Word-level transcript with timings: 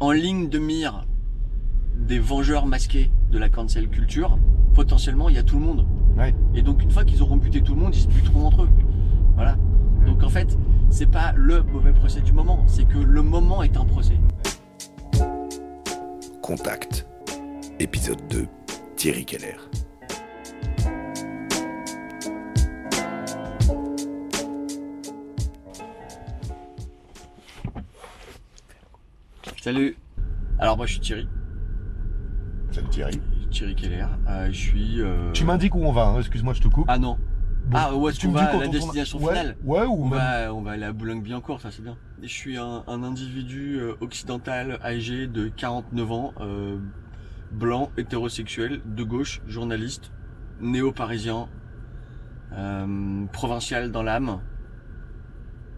en 0.00 0.12
ligne 0.12 0.48
de 0.48 0.58
mire 0.58 1.04
des 1.94 2.18
vengeurs 2.18 2.66
masqués 2.66 3.10
de 3.30 3.38
la 3.38 3.50
cancel 3.50 3.88
culture, 3.88 4.38
potentiellement 4.74 5.28
il 5.28 5.36
y 5.36 5.38
a 5.38 5.42
tout 5.42 5.58
le 5.58 5.64
monde. 5.64 5.86
Ouais. 6.16 6.34
Et 6.54 6.62
donc 6.62 6.82
une 6.82 6.90
fois 6.90 7.04
qu'ils 7.04 7.22
auront 7.22 7.36
buté 7.36 7.62
tout 7.62 7.74
le 7.74 7.80
monde, 7.82 7.94
ils 7.94 8.02
se 8.02 8.08
buteront 8.08 8.46
entre 8.46 8.62
eux. 8.62 8.70
Voilà. 9.34 9.56
Donc 10.06 10.22
en 10.22 10.30
fait, 10.30 10.58
c'est 10.88 11.10
pas 11.10 11.32
le 11.36 11.62
mauvais 11.62 11.92
procès 11.92 12.22
du 12.22 12.32
moment, 12.32 12.64
c'est 12.66 12.88
que 12.88 12.98
le 12.98 13.22
moment 13.22 13.62
est 13.62 13.76
un 13.76 13.84
procès. 13.84 14.18
Contact. 16.42 17.06
Épisode 17.78 18.20
2. 18.30 18.46
Thierry 18.96 19.24
Keller. 19.24 19.56
Salut. 29.60 29.96
Alors 30.58 30.76
moi 30.76 30.86
je 30.86 30.92
suis 30.92 31.00
Thierry, 31.00 31.28
Salut 32.70 32.88
Thierry. 32.88 33.20
Thierry 33.50 33.74
Keller. 33.74 34.06
Euh, 34.28 34.46
je 34.52 34.56
suis. 34.58 35.00
euh, 35.02 35.32
Tu 35.32 35.44
m'indiques 35.44 35.74
où 35.74 35.82
on 35.84 35.90
va, 35.92 36.06
hein, 36.06 36.18
excuse-moi, 36.18 36.54
je 36.54 36.60
te 36.62 36.68
coupe. 36.68 36.84
Ah 36.88 36.98
non. 36.98 37.18
Bon, 37.66 37.76
ah, 37.78 37.90
est-ce 38.08 38.18
tu 38.20 38.28
me 38.28 38.32
dis 38.32 38.38
va 38.44 38.52
La 38.58 38.68
on- 38.68 38.70
destination 38.70 39.18
ouais, 39.18 39.28
finale 39.34 39.56
Ouais, 39.64 39.84
ou 39.86 40.04
On 40.04 40.08
même- 40.08 40.18
va, 40.18 40.54
on 40.54 40.62
va 40.62 40.70
aller 40.72 40.84
à 40.84 40.92
Boulogne-Billancourt, 40.92 41.60
ça 41.60 41.70
c'est 41.70 41.82
bien. 41.82 41.96
Je 42.22 42.28
suis 42.28 42.56
un, 42.56 42.84
un 42.86 43.02
individu 43.02 43.76
euh, 43.80 43.94
occidental 44.00 44.78
âgé 44.84 45.26
de 45.26 45.48
49 45.48 46.10
ans, 46.12 46.32
euh, 46.40 46.78
blanc, 47.52 47.90
hétérosexuel, 47.98 48.80
de 48.86 49.02
gauche, 49.02 49.42
journaliste, 49.46 50.10
néo-parisien, 50.60 51.48
euh, 52.52 53.26
provincial 53.32 53.90
dans 53.90 54.02
l'âme. 54.02 54.40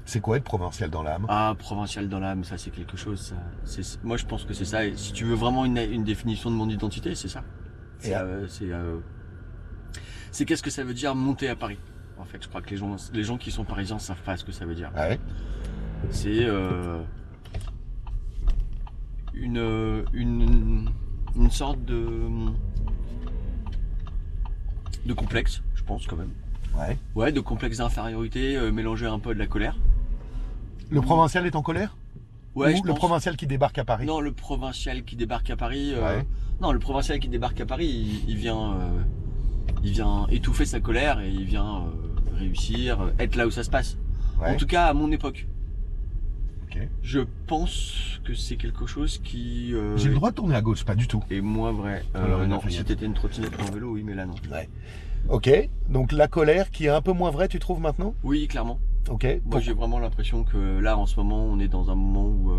C'est 0.04 0.20
quoi 0.20 0.36
être 0.36 0.44
provincial 0.44 0.90
dans 0.90 1.02
l'âme? 1.02 1.26
Ah, 1.28 1.54
provincial 1.58 2.08
dans 2.08 2.18
l'âme, 2.18 2.44
ça 2.44 2.58
c'est 2.58 2.70
quelque 2.70 2.96
chose. 2.96 3.34
Ça. 3.64 3.82
Moi 4.02 4.16
je 4.16 4.26
pense 4.26 4.44
que 4.44 4.52
c'est 4.52 4.64
ça. 4.64 4.84
Et 4.84 4.96
si 4.96 5.12
tu 5.12 5.24
veux 5.24 5.34
vraiment 5.34 5.64
une, 5.64 5.78
une 5.78 6.04
définition 6.04 6.50
de 6.50 6.56
mon 6.56 6.68
identité, 6.68 7.14
c'est 7.14 7.28
ça. 7.28 7.42
C'est 7.98 8.14
euh, 8.14 8.46
euh, 8.62 8.98
c'est 10.32 10.44
qu'est-ce 10.44 10.62
que 10.62 10.70
ça 10.70 10.82
veut 10.82 10.94
dire 10.94 11.14
monter 11.14 11.48
à 11.48 11.56
Paris? 11.56 11.78
En 12.18 12.24
fait, 12.24 12.42
je 12.42 12.48
crois 12.48 12.62
que 12.62 12.70
les 12.70 12.76
gens, 12.76 12.96
les 13.12 13.24
gens 13.24 13.38
qui 13.38 13.50
sont 13.50 13.64
parisiens 13.64 13.98
savent 13.98 14.22
pas 14.22 14.36
ce 14.36 14.44
que 14.44 14.52
ça 14.52 14.64
veut 14.64 14.74
dire. 14.74 14.90
Ouais? 14.96 15.18
C'est 16.10 16.44
euh, 16.44 16.98
une, 19.34 20.04
une, 20.12 20.90
une 21.36 21.50
sorte 21.50 21.84
de, 21.84 22.28
de 25.06 25.12
complexe, 25.12 25.62
je 25.74 25.82
pense 25.84 26.06
quand 26.06 26.16
même. 26.16 26.32
Ouais. 26.76 26.98
Ouais, 27.14 27.32
de 27.32 27.40
complexe 27.40 27.78
d'infériorité 27.78 28.56
euh, 28.56 28.72
mélangé 28.72 29.06
un 29.06 29.18
peu 29.18 29.34
de 29.34 29.38
la 29.38 29.46
colère. 29.46 29.76
Le 30.92 31.00
provincial 31.00 31.46
est 31.46 31.56
en 31.56 31.62
colère 31.62 31.96
Ouais, 32.54 32.74
Ou 32.74 32.76
je 32.76 32.82
le 32.82 32.88
pense. 32.90 32.98
provincial 32.98 33.36
qui 33.36 33.46
débarque 33.46 33.78
à 33.78 33.84
Paris 33.84 34.04
Non, 34.04 34.20
le 34.20 34.30
provincial 34.32 35.04
qui 35.04 35.16
débarque 35.16 35.48
à 35.48 35.56
Paris. 35.56 35.92
euh, 35.94 36.18
Ouais. 36.18 36.26
Non, 36.60 36.70
le 36.72 36.78
provincial 36.78 37.18
qui 37.18 37.28
débarque 37.28 37.58
à 37.60 37.66
Paris, 37.66 37.86
il, 37.88 38.28
il 38.30 38.36
vient, 38.36 38.74
euh, 38.74 39.00
il 39.82 39.92
vient 39.92 40.26
étouffer 40.30 40.66
sa 40.66 40.78
colère 40.80 41.20
et 41.20 41.30
il 41.30 41.44
vient 41.44 41.76
euh, 41.86 42.36
réussir, 42.36 43.00
euh, 43.00 43.10
être 43.18 43.36
là 43.36 43.46
où 43.46 43.50
ça 43.50 43.64
se 43.64 43.70
passe. 43.70 43.96
Ouais. 44.40 44.50
En 44.50 44.56
tout 44.56 44.66
cas, 44.66 44.86
à 44.86 44.92
mon 44.92 45.10
époque. 45.12 45.46
Ok. 46.64 46.78
Je 47.02 47.20
pense 47.46 48.20
que 48.24 48.34
c'est 48.34 48.56
quelque 48.56 48.86
chose 48.86 49.18
qui 49.24 49.72
euh, 49.74 49.96
J'ai 49.96 50.08
le 50.10 50.14
droit 50.14 50.30
de 50.30 50.36
tourner 50.36 50.54
à 50.54 50.60
gauche, 50.60 50.84
pas 50.84 50.94
du 50.94 51.06
tout. 51.08 51.22
est 51.30 51.40
moins 51.40 51.72
vrai. 51.72 52.04
Euh, 52.16 52.24
Alors, 52.24 52.46
non, 52.46 52.60
si 52.68 52.84
t'étais 52.84 53.06
une 53.06 53.14
trottinette 53.14 53.52
ou 53.58 53.62
un 53.66 53.70
vélo, 53.70 53.92
oui, 53.92 54.02
mais 54.04 54.14
là 54.14 54.26
non. 54.26 54.34
Ok. 55.30 55.48
Donc 55.88 56.12
la 56.12 56.28
colère 56.28 56.70
qui 56.70 56.84
est 56.84 56.90
un 56.90 57.00
peu 57.00 57.12
moins 57.12 57.30
vraie, 57.30 57.48
tu 57.48 57.58
trouves 57.58 57.80
maintenant? 57.80 58.14
Oui, 58.24 58.46
clairement. 58.46 58.78
Ok. 59.10 59.26
Moi, 59.44 59.60
j'ai 59.60 59.72
vraiment 59.72 59.98
l'impression 59.98 60.44
que 60.44 60.78
là, 60.78 60.96
en 60.96 61.06
ce 61.06 61.16
moment, 61.16 61.44
on 61.44 61.58
est 61.58 61.68
dans 61.68 61.90
un 61.90 61.94
moment 61.94 62.26
où 62.28 62.50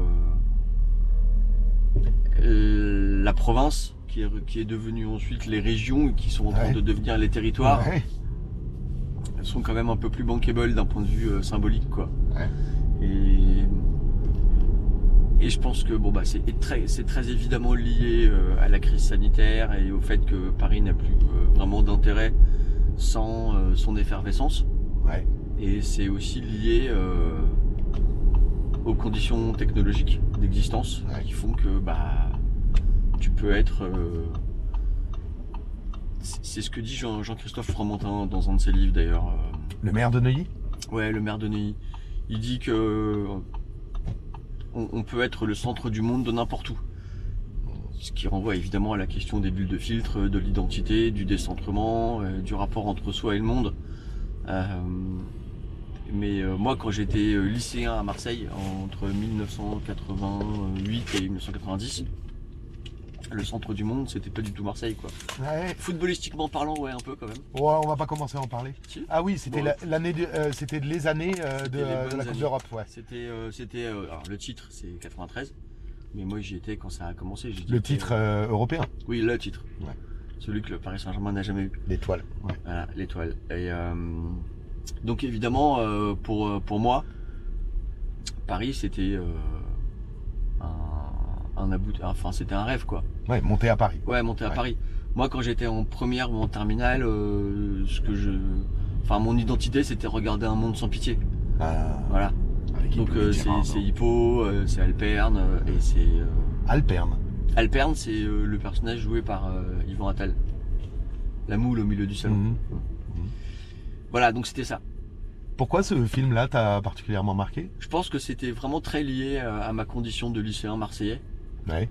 euh, 2.41 3.23
la 3.23 3.33
province, 3.33 3.95
qui 4.07 4.21
est, 4.21 4.45
qui 4.45 4.59
est 4.59 4.65
devenue 4.65 5.05
ensuite 5.07 5.45
les 5.45 5.59
régions, 5.59 6.09
et 6.09 6.13
qui 6.13 6.29
sont 6.29 6.47
en 6.47 6.51
train 6.51 6.65
Ouais. 6.67 6.73
de 6.73 6.81
devenir 6.81 7.17
les 7.17 7.29
territoires, 7.29 7.81
Ouais. 7.87 8.03
sont 9.43 9.61
quand 9.61 9.73
même 9.73 9.89
un 9.89 9.97
peu 9.97 10.09
plus 10.09 10.23
bankable 10.23 10.73
d'un 10.73 10.85
point 10.85 11.01
de 11.01 11.07
vue 11.07 11.29
euh, 11.29 11.41
symbolique, 11.41 11.89
quoi. 11.89 12.09
Ouais. 12.35 12.49
Et 13.01 13.63
et 15.41 15.49
je 15.49 15.59
pense 15.59 15.83
que 15.83 15.93
bon 15.93 16.11
bah 16.13 16.21
c'est 16.23 16.57
très 16.61 16.87
c'est 16.87 17.03
très 17.03 17.29
évidemment 17.29 17.73
lié 17.73 18.29
euh, 18.29 18.55
à 18.61 18.69
la 18.69 18.79
crise 18.79 19.01
sanitaire 19.03 19.73
et 19.73 19.91
au 19.91 19.99
fait 19.99 20.19
que 20.25 20.51
Paris 20.51 20.79
n'a 20.81 20.93
plus 20.93 21.07
euh, 21.09 21.47
vraiment 21.53 21.81
d'intérêt 21.83 22.33
sans 22.95 23.53
euh, 23.53 23.75
son 23.75 23.97
effervescence. 23.97 24.65
Ouais. 25.05 25.27
Et 25.59 25.81
c'est 25.81 26.09
aussi 26.09 26.41
lié 26.41 26.87
euh, 26.89 27.39
aux 28.85 28.93
conditions 28.95 29.53
technologiques 29.53 30.19
d'existence 30.39 31.03
Ouais. 31.07 31.23
qui 31.23 31.31
font 31.31 31.53
que 31.53 31.79
bah 31.79 32.29
tu 33.19 33.29
peux 33.31 33.51
être. 33.51 33.83
euh, 33.85 34.25
c'est 36.21 36.61
ce 36.61 36.69
que 36.69 36.79
dit 36.81 36.95
Jean- 36.95 37.23
Jean-Christophe 37.23 37.71
Fromentin 37.71 38.25
dans 38.25 38.49
un 38.49 38.55
de 38.55 38.61
ses 38.61 38.71
livres 38.71 38.93
d'ailleurs. 38.93 39.27
euh, 39.27 39.57
Le 39.83 39.91
maire 39.91 40.11
de 40.11 40.19
Neuilly? 40.19 40.47
Ouais, 40.91 41.11
le 41.11 41.21
maire 41.21 41.37
de 41.37 41.47
Neuilly. 41.47 41.75
Il 42.29 42.39
dit 42.39 42.59
que 42.59 43.25
on, 44.73 44.87
on 44.91 45.03
peut 45.03 45.21
être 45.21 45.45
le 45.45 45.53
centre 45.53 45.89
du 45.89 46.01
monde 46.01 46.23
de 46.25 46.31
n'importe 46.31 46.69
où. 46.71 46.77
Ce 47.99 48.11
qui 48.11 48.27
renvoie 48.27 48.55
évidemment 48.55 48.93
à 48.93 48.97
la 48.97 49.07
question 49.07 49.39
des 49.39 49.51
bulles 49.51 49.67
de 49.69 49.77
filtre, 49.77 50.27
de 50.27 50.37
l'identité, 50.39 51.11
du 51.11 51.23
décentrement, 51.25 52.21
euh, 52.21 52.39
du 52.41 52.53
rapport 52.53 52.87
entre 52.87 53.11
soi 53.13 53.35
et 53.35 53.37
le 53.37 53.45
monde. 53.45 53.73
Euh, 54.49 54.65
mais 56.11 56.41
euh, 56.41 56.57
moi, 56.57 56.75
quand 56.75 56.91
j'étais 56.91 57.33
euh, 57.33 57.41
lycéen 57.43 57.93
à 57.93 58.03
Marseille, 58.03 58.47
entre 58.83 59.07
1988 59.07 61.15
et 61.15 61.21
1990, 61.21 62.03
le 63.31 63.43
centre 63.43 63.73
du 63.73 63.83
monde, 63.83 64.07
c'était 64.09 64.29
pas 64.29 64.43
du 64.43 64.51
tout 64.51 64.63
Marseille, 64.63 64.95
quoi. 64.95 65.09
Ouais. 65.41 65.73
Footballistiquement 65.79 66.47
parlant, 66.49 66.75
ouais, 66.77 66.91
un 66.91 66.97
peu 66.97 67.15
quand 67.15 67.25
même. 67.27 67.37
Ouais, 67.55 67.73
on 67.83 67.87
va 67.87 67.95
pas 67.95 68.05
commencer 68.05 68.37
à 68.37 68.41
en 68.41 68.47
parler. 68.47 68.73
Si. 68.87 69.05
Ah 69.09 69.23
oui, 69.23 69.39
c'était 69.39 69.63
Bon. 69.63 69.73
l'année, 69.87 70.13
de- 70.13 70.25
euh, 70.25 70.51
c'était 70.51 70.79
les 70.79 71.07
années 71.07 71.33
euh, 71.39 71.65
de, 71.67 71.77
les 71.79 71.83
euh, 71.83 72.09
la 72.17 72.25
Coupe 72.25 72.37
d'Europe, 72.37 72.63
ouais. 72.71 72.83
C'était, 72.87 73.27
c'était, 73.51 73.87
alors 73.87 74.21
le 74.29 74.37
titre 74.37 74.67
c'est 74.69 74.99
93, 74.99 75.51
mais 76.13 76.25
moi 76.25 76.41
j'y 76.41 76.57
étais 76.57 76.77
quand 76.77 76.91
ça 76.91 77.07
a 77.07 77.13
commencé. 77.15 77.51
Le 77.67 77.81
titre 77.81 78.13
européen, 78.13 78.85
Oui, 79.07 79.21
le 79.21 79.35
titre. 79.39 79.63
Ouais. 79.81 79.95
Celui 80.39 80.61
que 80.61 80.69
le 80.71 80.77
Paris 80.79 80.99
Saint-Germain 80.99 81.31
n'a 81.31 81.41
jamais 81.41 81.63
eu. 81.63 81.71
l'étoile. 81.87 82.23
Ouais. 82.43 82.53
Voilà, 82.65 82.87
l'étoile. 82.95 83.35
Et 83.49 83.71
euh, 83.71 83.95
donc 85.03 85.23
évidemment, 85.23 85.79
euh, 85.79 86.13
pour 86.21 86.47
euh, 86.47 86.59
pour 86.59 86.79
moi, 86.79 87.03
Paris 88.47 88.73
c'était 88.73 89.13
euh, 89.15 89.23
un, 90.61 91.61
un 91.61 91.71
about- 91.71 92.03
enfin 92.03 92.31
c'était 92.31 92.55
un 92.55 92.63
rêve 92.63 92.85
quoi. 92.85 93.03
Ouais, 93.27 93.41
monter 93.41 93.69
à 93.69 93.77
Paris. 93.77 93.99
Ouais, 94.07 94.21
monter 94.23 94.45
à 94.45 94.49
Ouais. 94.49 94.55
Paris. 94.55 94.77
Moi, 95.15 95.29
quand 95.29 95.41
j'étais 95.41 95.67
en 95.67 95.83
première 95.83 96.31
ou 96.31 96.37
en 96.37 96.47
terminale, 96.47 97.03
euh, 97.03 97.85
ce 97.85 98.01
que 98.01 98.15
je, 98.15 98.31
enfin 99.03 99.19
mon 99.19 99.37
identité 99.37 99.83
c'était 99.83 100.07
regarder 100.07 100.45
un 100.45 100.55
monde 100.55 100.75
sans 100.75 100.89
pitié. 100.89 101.19
Ah, 101.59 101.99
Voilà. 102.09 102.31
avec 102.77 102.95
Donc 102.95 103.09
c'est 103.31 103.79
Hippo, 103.79 104.45
c'est 104.65 104.81
Alperne 104.81 105.41
et 105.67 105.79
c'est 105.79 106.07
Alperne. 106.67 107.17
Alperne, 107.55 107.93
c'est 107.93 108.23
le 108.23 108.57
personnage 108.57 108.99
joué 108.99 109.21
par 109.21 109.47
Yvan 109.87 110.07
Attal. 110.07 110.33
La 111.47 111.57
moule 111.57 111.79
au 111.81 111.85
milieu 111.85 112.07
du 112.07 112.15
salon. 112.15 112.35
Mhm. 112.35 112.55
Voilà, 114.13 114.31
donc 114.31 114.47
c'était 114.47 114.63
ça. 114.63 114.79
Pourquoi 115.57 115.83
ce 115.83 116.05
film-là 116.05 116.47
t'a 116.47 116.79
particulièrement 116.81 117.33
marqué? 117.33 117.69
Je 117.79 117.87
pense 117.87 118.09
que 118.09 118.19
c'était 118.19 118.51
vraiment 118.51 118.79
très 118.79 119.03
lié 119.03 119.39
euh, 119.43 119.61
à 119.61 119.73
ma 119.73 119.85
condition 119.85 120.29
de 120.29 120.39
lycéen 120.39 120.77
marseillais 120.77 121.19
Ouais. 121.67 121.89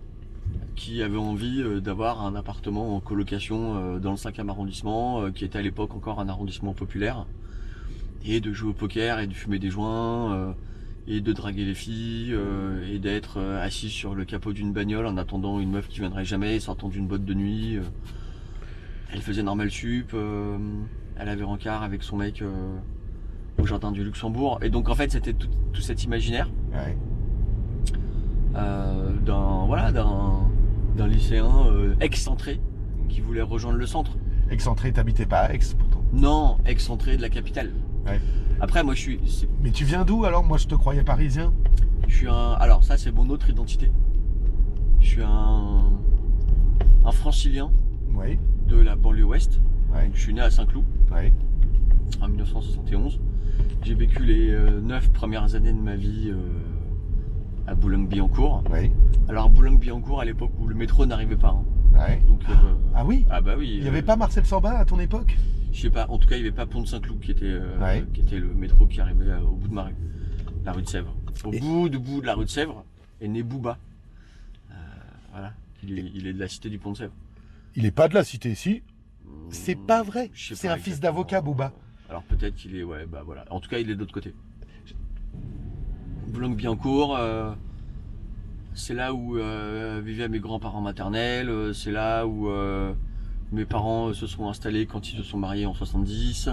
qui 0.77 1.03
avait 1.03 1.19
envie 1.19 1.61
euh, 1.63 1.81
d'avoir 1.81 2.25
un 2.25 2.35
appartement 2.37 2.97
en 2.97 3.01
colocation 3.01 3.77
euh, 3.77 3.99
dans 3.99 4.13
le 4.13 4.17
5e 4.17 4.49
arrondissement, 4.49 5.31
qui 5.33 5.45
était 5.45 5.59
à 5.59 5.63
l'époque 5.63 5.95
encore 5.95 6.21
un 6.21 6.29
arrondissement 6.29 6.73
populaire, 6.75 7.27
et 8.25 8.41
de 8.41 8.53
jouer 8.53 8.71
au 8.71 8.75
poker 8.75 9.19
et 9.19 9.27
de 9.27 9.35
fumer 9.35 9.59
des 9.59 9.71
joints, 9.71 10.55
et 11.09 11.21
de 11.21 11.33
draguer 11.33 11.65
les 11.65 11.75
filles, 11.75 12.37
et 12.89 13.01
d'être 13.01 13.41
assis 13.41 13.91
sur 13.91 14.15
le 14.15 14.25
capot 14.25 14.53
d'une 14.53 14.73
bagnole 14.73 15.07
en 15.07 15.17
attendant 15.17 15.59
une 15.59 15.73
meuf 15.73 15.89
qui 15.89 15.99
viendrait 15.99 16.25
jamais, 16.25 16.61
sortant 16.61 16.89
d'une 16.89 17.09
boîte 17.09 17.25
de 17.25 17.35
nuit. 17.35 17.79
Elle 19.13 19.23
faisait 19.23 19.43
normal 19.43 19.73
sup, 19.73 20.15
elle 21.23 21.29
avait 21.29 21.45
rencard 21.45 21.83
avec 21.85 22.03
son 22.03 22.17
mec 22.17 22.43
euh, 22.43 22.51
au 23.61 23.65
jardin 23.65 23.93
du 23.93 24.03
Luxembourg, 24.03 24.59
et 24.63 24.71
donc 24.71 24.89
en 24.89 24.95
fait 24.97 25.13
c'était 25.13 25.33
tout, 25.33 25.47
tout 25.73 25.81
cet 25.81 26.03
imaginaire 26.03 26.51
Ouais. 26.73 26.97
euh, 28.57 29.13
d'un 29.25 29.65
voilà 29.67 29.93
d'un 29.93 31.07
lycéen 31.07 31.67
euh, 31.69 31.95
excentré 32.01 32.61
qui 33.09 33.21
voulait 33.21 33.43
rejoindre 33.43 33.79
le 33.79 33.87
centre. 33.87 34.13
Excentré, 34.51 34.93
t'habitais 34.93 35.27
pas 35.27 35.41
à 35.43 35.53
Aix 35.55 35.61
pourtant. 35.79 36.03
Non, 36.13 36.59
excentré 36.67 37.17
de 37.17 37.23
la 37.23 37.29
capitale. 37.31 37.71
Ouais. 38.07 38.21
Après, 38.61 38.83
moi, 38.85 38.95
je 38.95 39.01
suis, 39.01 39.21
Mais 39.63 39.71
tu 39.71 39.85
viens 39.85 40.05
d'où 40.05 40.25
alors? 40.25 40.45
Moi 40.45 40.59
je 40.59 40.67
te 40.67 40.75
croyais 40.75 41.03
parisien. 41.05 41.53
je 42.09 42.17
suis 42.17 42.29
un. 42.29 42.53
Alors 42.59 42.83
ça, 42.85 42.97
c'est 42.97 43.13
mon 43.13 43.29
autre 43.31 43.49
identité. 43.49 43.91
Je 45.01 45.07
suis 45.07 45.23
un 45.23 45.83
un 47.05 47.11
francilien 47.13 47.71
Oui. 48.15 48.39
de 48.69 48.77
la 48.77 48.95
banlieue 48.97 49.25
ouest. 49.25 49.61
Ouais. 49.93 50.07
Donc, 50.07 50.15
je 50.15 50.21
suis 50.21 50.33
né 50.35 50.41
à 50.41 50.51
Saint-Cloud 50.51 50.85
Ouais. 51.13 51.33
en 52.21 52.29
1971. 52.29 53.21
J'ai 53.83 53.95
vécu 53.95 54.23
les 54.25 54.51
euh, 54.51 54.81
neuf 54.81 55.11
premières 55.11 55.55
années 55.55 55.73
de 55.73 55.79
ma 55.79 55.97
vie 55.97 56.31
euh, 56.31 56.37
à 57.67 57.75
Boulogne-Billancourt. 57.75 58.65
Alors 59.29 59.51
Boulogne-Billancourt 59.51 60.21
à 60.21 60.25
l'époque 60.25 60.53
où 60.59 60.67
le 60.67 60.75
métro 60.75 61.07
n'arrivait 61.07 61.37
pas. 61.37 61.51
hein. 61.51 61.65
Ouais. 61.99 62.23
Donc 62.27 62.41
euh, 62.49 62.55
Ah 62.95 63.05
oui? 63.05 63.27
Ah 63.31 63.41
bah 63.41 63.55
oui. 63.59 63.71
Il 63.77 63.83
n'y 63.83 63.89
avait 63.89 63.99
euh, 63.99 64.07
pas 64.07 64.17
Marcel 64.17 64.47
Samba 64.47 64.79
à 64.79 64.85
ton 64.85 64.99
époque? 65.01 65.37
Je 65.73 65.81
sais 65.83 65.91
pas. 65.91 66.07
En 66.09 66.19
tout 66.19 66.29
cas, 66.29 66.37
il 66.37 66.43
n'y 66.43 66.49
avait 66.49 66.57
pas 66.57 66.67
Pont 66.67 66.83
de 66.83 66.87
Saint-Cloud 66.87 67.21
qui 67.21 67.31
était 67.33 67.45
euh, 67.47 67.79
Ouais. 67.81 68.05
qui 68.15 68.21
était 68.21 68.39
le 68.39 68.53
métro 68.55 68.87
qui 68.87 69.01
arrivait 69.01 69.33
au 69.37 69.53
bout 69.53 69.69
de 69.69 69.75
ma 69.75 69.85
rue, 69.85 69.95
la 70.65 70.73
rue 70.73 70.83
de 70.83 70.89
Sèvres. 70.89 71.15
Au 71.45 71.53
Et- 71.53 71.61
bout 71.61 71.89
de 71.89 71.99
bout 71.99 72.21
de 72.21 72.27
la 72.27 72.35
rue 72.35 72.45
de 72.45 72.51
Sèvres 72.51 72.85
est 73.21 73.29
né 73.29 73.43
Bouba. 73.43 73.79
Voilà. 75.33 75.53
Il 75.83 75.99
est, 75.99 76.05
il 76.15 76.27
est 76.27 76.33
de 76.35 76.39
la 76.39 76.47
cité 76.49 76.69
du 76.69 76.79
Pont 76.79 76.93
de 76.93 76.97
Sèvres. 76.99 77.13
Il 77.75 77.87
est 77.87 77.91
pas 77.91 78.07
de 78.09 78.15
la 78.15 78.23
cité, 78.23 78.55
si. 78.55 78.83
C'est 79.51 79.75
pas 79.77 80.03
vrai. 80.03 80.31
C'est 80.35 80.69
un 80.69 80.77
fils 80.77 81.01
d'avocat, 81.01 81.41
Bouba. 81.41 81.73
Alors 82.09 82.23
peut-être 82.25 82.55
qu'il 82.55 82.77
est, 82.77 82.83
ouais, 82.83 83.07
bah 83.07 83.23
voilà. 83.25 83.45
En 83.51 83.61
tout 83.61 83.69
cas, 83.71 83.79
il 83.79 83.91
est 83.91 83.95
de 83.95 84.01
l'autre 84.01 84.13
côté. 84.13 84.35
Boulogne-Billancourt, 86.29 87.17
euh, 87.19 87.53
c'est 88.75 88.95
là 88.95 89.13
où 89.13 89.37
euh, 89.37 90.01
vivaient 90.05 90.29
mes 90.29 90.41
grands-parents 90.41 90.81
maternels. 90.81 91.49
euh, 91.49 91.73
c'est 91.73 91.91
là 91.93 92.27
où 92.27 92.49
euh, 92.49 92.93
mes 93.51 93.65
parents 93.67 94.13
se 94.15 94.27
sont 94.27 94.49
installés 94.49 94.87
quand 94.87 95.13
ils 95.13 95.17
se 95.17 95.23
sont 95.23 95.37
mariés 95.39 95.67
en 95.67 95.75
70. 95.75 96.49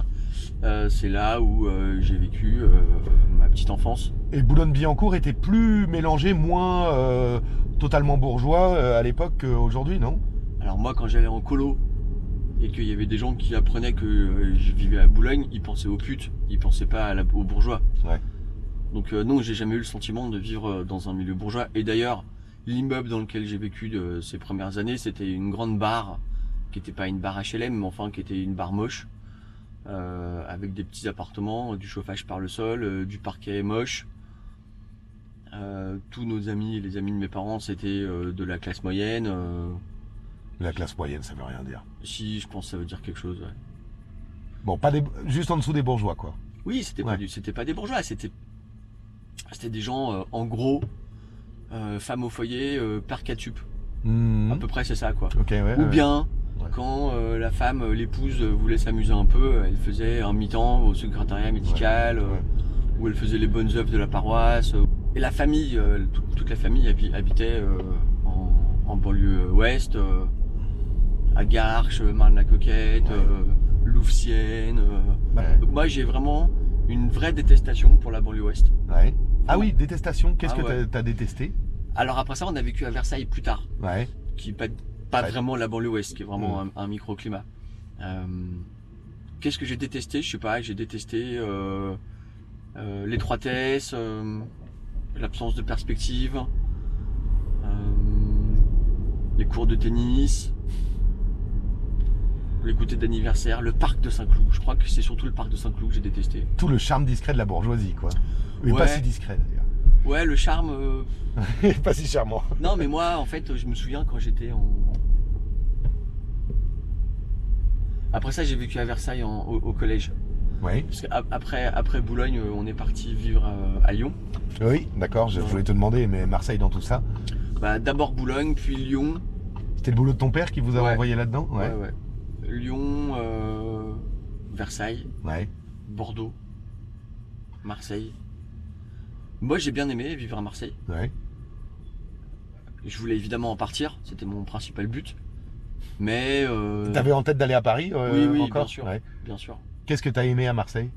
euh, 0.63 0.89
c'est 0.89 1.07
là 1.09 1.39
où 1.41 1.67
j'ai 2.01 2.17
vécu 2.17 2.61
ma 3.37 3.47
petite 3.47 3.69
enfance. 3.69 4.13
Et 4.33 4.41
Boulogne-Billancourt 4.41 5.15
était 5.15 5.33
plus 5.33 5.87
mélangé, 5.87 6.33
moins 6.33 7.41
totalement 7.79 8.17
bourgeois 8.17 8.97
à 8.97 9.01
l'époque 9.03 9.33
qu'aujourd'hui, 9.39 9.99
non? 9.99 10.19
Alors 10.59 10.77
moi, 10.77 10.93
quand 10.93 11.07
j'allais 11.07 11.27
en 11.27 11.39
colo 11.39 11.77
et 12.61 12.69
qu'il 12.69 12.83
y 12.83 12.91
avait 12.91 13.05
des 13.05 13.17
gens 13.17 13.35
qui 13.35 13.55
apprenaient 13.55 13.93
que 13.93 14.05
euh, 14.05 14.55
je 14.57 14.73
vivais 14.73 14.99
à 14.99 15.07
Boulogne, 15.07 15.47
ils 15.51 15.61
pensaient 15.61 15.87
aux 15.87 15.97
putes, 15.97 16.29
ils 16.49 16.59
pensaient 16.59 16.85
pas 16.85 17.05
à 17.05 17.13
la- 17.13 17.23
aux 17.33 17.43
bourgeois. 17.43 17.81
Ouais. 18.05 18.19
Donc 18.93 19.13
euh, 19.13 19.23
non, 19.23 19.41
j'ai 19.41 19.53
jamais 19.53 19.75
eu 19.75 19.79
le 19.79 19.83
sentiment 19.83 20.29
de 20.29 20.37
vivre 20.37 20.69
euh, 20.69 20.83
dans 20.83 21.09
un 21.09 21.13
milieu 21.13 21.33
bourgeois. 21.33 21.67
Et 21.75 21.83
d'ailleurs, 21.83 22.23
l'immeuble 22.67 23.07
dans 23.09 23.19
lequel 23.19 23.45
j'ai 23.45 23.57
vécu 23.57 23.89
de 23.89 24.19
ces 24.21 24.37
premières 24.37 24.77
années, 24.77 24.97
c'était 24.97 25.31
une 25.31 25.51
grande 25.51 25.77
barre 25.79 26.19
qui 26.71 26.79
n'était 26.79 26.91
pas 26.91 27.07
une 27.07 27.19
barre 27.19 27.39
HLM, 27.41 27.73
mais 27.79 27.85
enfin 27.85 28.11
qui 28.11 28.19
était 28.19 28.41
une 28.43 28.53
barre 28.55 28.73
moche, 28.73 29.07
euh, 29.87 30.43
avec 30.47 30.73
des 30.73 30.83
petits 30.83 31.07
appartements, 31.07 31.75
du 31.75 31.87
chauffage 31.87 32.25
par 32.25 32.39
le 32.39 32.47
sol, 32.47 32.83
euh, 32.83 33.05
du 33.05 33.17
parquet 33.19 33.63
moche. 33.63 34.05
Euh, 35.53 35.97
tous 36.11 36.25
nos 36.25 36.47
amis 36.49 36.75
et 36.77 36.79
les 36.79 36.97
amis 36.97 37.11
de 37.11 37.17
mes 37.17 37.27
parents, 37.27 37.59
c'était 37.59 38.01
de 38.05 38.43
la 38.43 38.59
classe 38.59 38.83
moyenne. 38.83 39.27
La 40.59 40.73
classe 40.73 40.97
moyenne, 40.97 41.23
ça 41.23 41.33
veut 41.33 41.43
rien 41.43 41.63
dire. 41.63 41.83
si, 42.03 42.39
je 42.39 42.47
pense 42.47 42.65
que 42.65 42.71
ça 42.71 42.77
veut 42.77 42.85
dire 42.85 43.01
quelque 43.01 43.19
chose. 43.19 43.39
ouais. 43.39 43.53
Bon, 44.65 44.77
pas 44.77 44.91
des... 44.91 45.03
juste 45.27 45.51
en 45.51 45.57
dessous 45.57 45.71
des 45.73 45.81
bourgeois, 45.81 46.15
quoi. 46.15 46.33
Oui, 46.65 46.83
c'était 46.83 47.03
Ouais. 47.03 47.17
pas 47.17 47.51
pas 47.53 47.65
des 47.65 47.73
bourgeois, 47.73 48.03
c'était, 48.03 48.29
c'était 49.51 49.69
des 49.69 49.79
gens 49.81 50.11
euh, 50.13 50.23
en 50.33 50.45
gros, 50.45 50.81
euh, 51.71 51.99
femmes 51.99 52.23
au 52.25 52.29
foyer, 52.29 52.77
euh, 52.77 52.99
père 52.99 53.23
catup. 53.23 53.57
Mhm. 54.03 54.51
À 54.51 54.55
peu 54.57 54.67
près 54.67 54.83
c'est 54.83 54.95
ça 54.95 55.13
quoi. 55.13 55.29
Ouais. 55.49 55.75
Ou 55.77 55.85
bien 55.85 56.27
quand 56.73 57.11
euh, 57.13 57.37
la 57.39 57.51
femme, 57.51 57.93
l'épouse 57.93 58.41
voulait 58.41 58.77
s'amuser 58.77 59.13
un 59.13 59.23
peu, 59.25 59.63
elle 59.65 59.77
faisait 59.77 60.21
un 60.21 60.33
mi-temps 60.33 60.81
au 60.83 60.93
secrétariat 60.93 61.51
médical, 61.53 62.21
où 62.99 63.07
elle 63.07 63.15
faisait 63.15 63.37
les 63.37 63.47
bonnes 63.47 63.69
œuvres 63.77 63.89
de 63.89 63.97
la 63.97 64.07
paroisse. 64.07 64.73
Et 65.15 65.19
la 65.21 65.31
famille, 65.31 65.79
tout- 66.13 66.21
toute 66.35 66.49
la 66.49 66.57
famille 66.57 66.87
habi- 66.89 67.13
habitait 67.13 67.63
en, 68.25 68.51
en 68.85 68.95
banlieue 68.97 69.49
ouest, 69.51 69.97
à 71.39 71.45
Garches, 71.45 72.01
Marne-la-Coquette, 72.01 73.05
Ouais. 73.07 73.11
euh, 73.15 73.43
Louvciennes. 73.85 74.79
euh, 74.79 75.57
donc 75.57 75.71
moi 75.71 75.87
j'ai 75.87 76.03
vraiment 76.03 76.49
une 76.89 77.09
vraie 77.09 77.31
détestation 77.31 77.95
pour 77.97 78.11
la 78.11 78.19
banlieue 78.19 78.43
ouest. 78.43 78.71
Ouais. 78.89 79.13
Ah 79.47 79.57
oui, 79.57 79.71
détestation. 79.71 80.35
Qu'est-ce 80.35 80.53
Ah 80.57 80.61
que 80.61 80.67
t'as- 80.67 80.85
t'as 80.85 81.01
détesté? 81.01 81.53
Alors 81.95 82.19
après 82.19 82.35
ça 82.35 82.45
on 82.45 82.55
a 82.57 82.61
vécu 82.61 82.85
à 82.85 82.89
Versailles 82.91 83.25
plus 83.25 83.41
tard, 83.41 83.63
Ouais. 83.81 84.07
qui 84.35 84.49
est 84.49 84.53
pas, 84.53 84.67
pas 85.11 85.23
Ouais. 85.23 85.29
vraiment 85.31 85.55
la 85.55 85.67
banlieue 85.69 85.89
ouest, 85.89 86.13
qui 86.15 86.23
est 86.23 86.25
vraiment 86.25 86.59
un, 86.61 86.71
un 86.75 86.87
microclimat. 86.87 87.45
Euh, 88.01 88.25
Qu'est-ce 89.39 89.57
que 89.57 89.65
j'ai 89.65 89.77
détesté? 89.77 90.21
Je 90.21 90.29
sais 90.31 90.37
pas, 90.37 90.59
j'ai 90.61 90.75
détesté 90.75 91.37
euh, 91.37 91.95
euh, 92.75 93.05
l'étroitesse, 93.07 93.91
euh, 93.93 94.39
l'absence 95.15 95.55
de 95.55 95.61
perspective, 95.61 96.35
euh, 97.63 97.67
les 99.37 99.45
cours 99.45 99.65
de 99.67 99.75
tennis, 99.75 100.53
les 102.65 102.73
goûters 102.73 102.97
d'anniversaire, 102.97 103.61
le 103.61 103.71
parc 103.71 103.99
de 104.01 104.09
Saint-Cloud. 104.09 104.47
Je 104.51 104.59
crois 104.59 104.75
que 104.75 104.87
c'est 104.87 105.01
surtout 105.01 105.25
le 105.25 105.31
parc 105.31 105.49
de 105.49 105.55
Saint-Cloud 105.55 105.89
que 105.89 105.95
j'ai 105.95 106.01
détesté. 106.01 106.45
Tout 106.57 106.67
le 106.67 106.77
charme 106.77 107.05
discret 107.05 107.33
de 107.33 107.37
la 107.37 107.45
bourgeoisie, 107.45 107.93
quoi. 107.93 108.09
Mais 108.63 108.73
pas 108.73 108.87
si 108.87 109.01
discret, 109.01 109.37
d'ailleurs. 109.37 109.63
Ouais, 110.05 110.25
le 110.25 110.35
charme. 110.35 110.69
euh, 110.71 111.73
pas 111.83 111.93
si 111.93 112.05
charmant. 112.07 112.43
Non, 112.61 112.75
mais 112.77 112.87
moi, 112.87 113.17
en 113.17 113.25
fait, 113.25 113.55
je 113.55 113.65
me 113.67 113.75
souviens 113.75 114.05
quand 114.05 114.19
j'étais 114.19 114.51
en. 114.51 114.65
Après 118.11 118.31
ça, 118.31 118.43
j'ai 118.43 118.55
vécu 118.55 118.79
à 118.79 118.85
Versailles 118.85 119.23
en- 119.23 119.43
au, 119.47 119.55
au 119.57 119.73
collège. 119.73 120.11
Oui. 120.61 120.81
Parce 120.83 121.01
qu'après 121.01 121.65
après 121.67 122.01
Boulogne, 122.01 122.39
euh, 122.39 122.51
on 122.53 122.65
est 122.65 122.73
parti 122.73 123.13
vivre 123.13 123.45
euh, 123.45 123.79
à 123.83 123.93
Lyon. 123.93 124.11
Oui, 124.61 124.87
d'accord, 124.97 125.29
je 125.29 125.39
voulais 125.39 125.63
te 125.63 125.71
demander, 125.71 126.07
mais 126.07 126.25
Marseille 126.25 126.57
dans 126.57 126.69
tout 126.69 126.81
ça. 126.81 127.01
Bah, 127.61 127.79
D'abord 127.79 128.11
Boulogne, 128.11 128.55
puis 128.55 128.75
Lyon. 128.75 129.15
C'était 129.77 129.91
le 129.91 129.95
boulot 129.97 130.13
de 130.13 130.17
ton 130.17 130.31
père 130.31 130.51
qui 130.51 130.59
vous 130.59 130.75
a 130.75 130.81
Ouais. 130.83 130.91
envoyé 130.93 131.15
là-dedans? 131.15 131.47
Ouais, 131.51 131.69
ouais. 131.71 131.91
Lyon, 132.49 133.15
euh, 133.15 133.93
Versailles, 134.53 135.07
Ouais. 135.23 135.49
Bordeaux, 135.87 136.33
Marseille. 137.63 138.13
Moi, 139.41 139.57
j'ai 139.57 139.71
bien 139.71 139.87
aimé 139.89 140.15
vivre 140.15 140.37
à 140.37 140.41
Marseille. 140.41 140.73
Ouais. 140.87 141.11
Je 142.85 142.97
voulais 142.97 143.15
évidemment 143.15 143.51
en 143.51 143.55
partir, 143.57 143.99
c'était 144.03 144.25
mon 144.25 144.43
principal 144.43 144.87
but. 144.87 145.15
Mais. 145.99 146.45
euh, 146.47 146.91
T'avais 146.91 147.11
en 147.11 147.23
tête 147.23 147.37
d'aller 147.37 147.53
à 147.53 147.61
Paris 147.61 147.91
euh, 147.93 148.13
Oui, 148.13 148.37
oui, 148.39 148.41
encore 148.41 148.63
bien 148.63 148.67
sûr. 148.67 148.85
Ouais. 148.85 149.01
Bien 149.25 149.37
sûr. 149.37 149.57
Qu'est-ce 149.85 150.01
que 150.03 150.09
t'as 150.09 150.25
aimé 150.25 150.47
à 150.47 150.53
Marseille? 150.53 150.89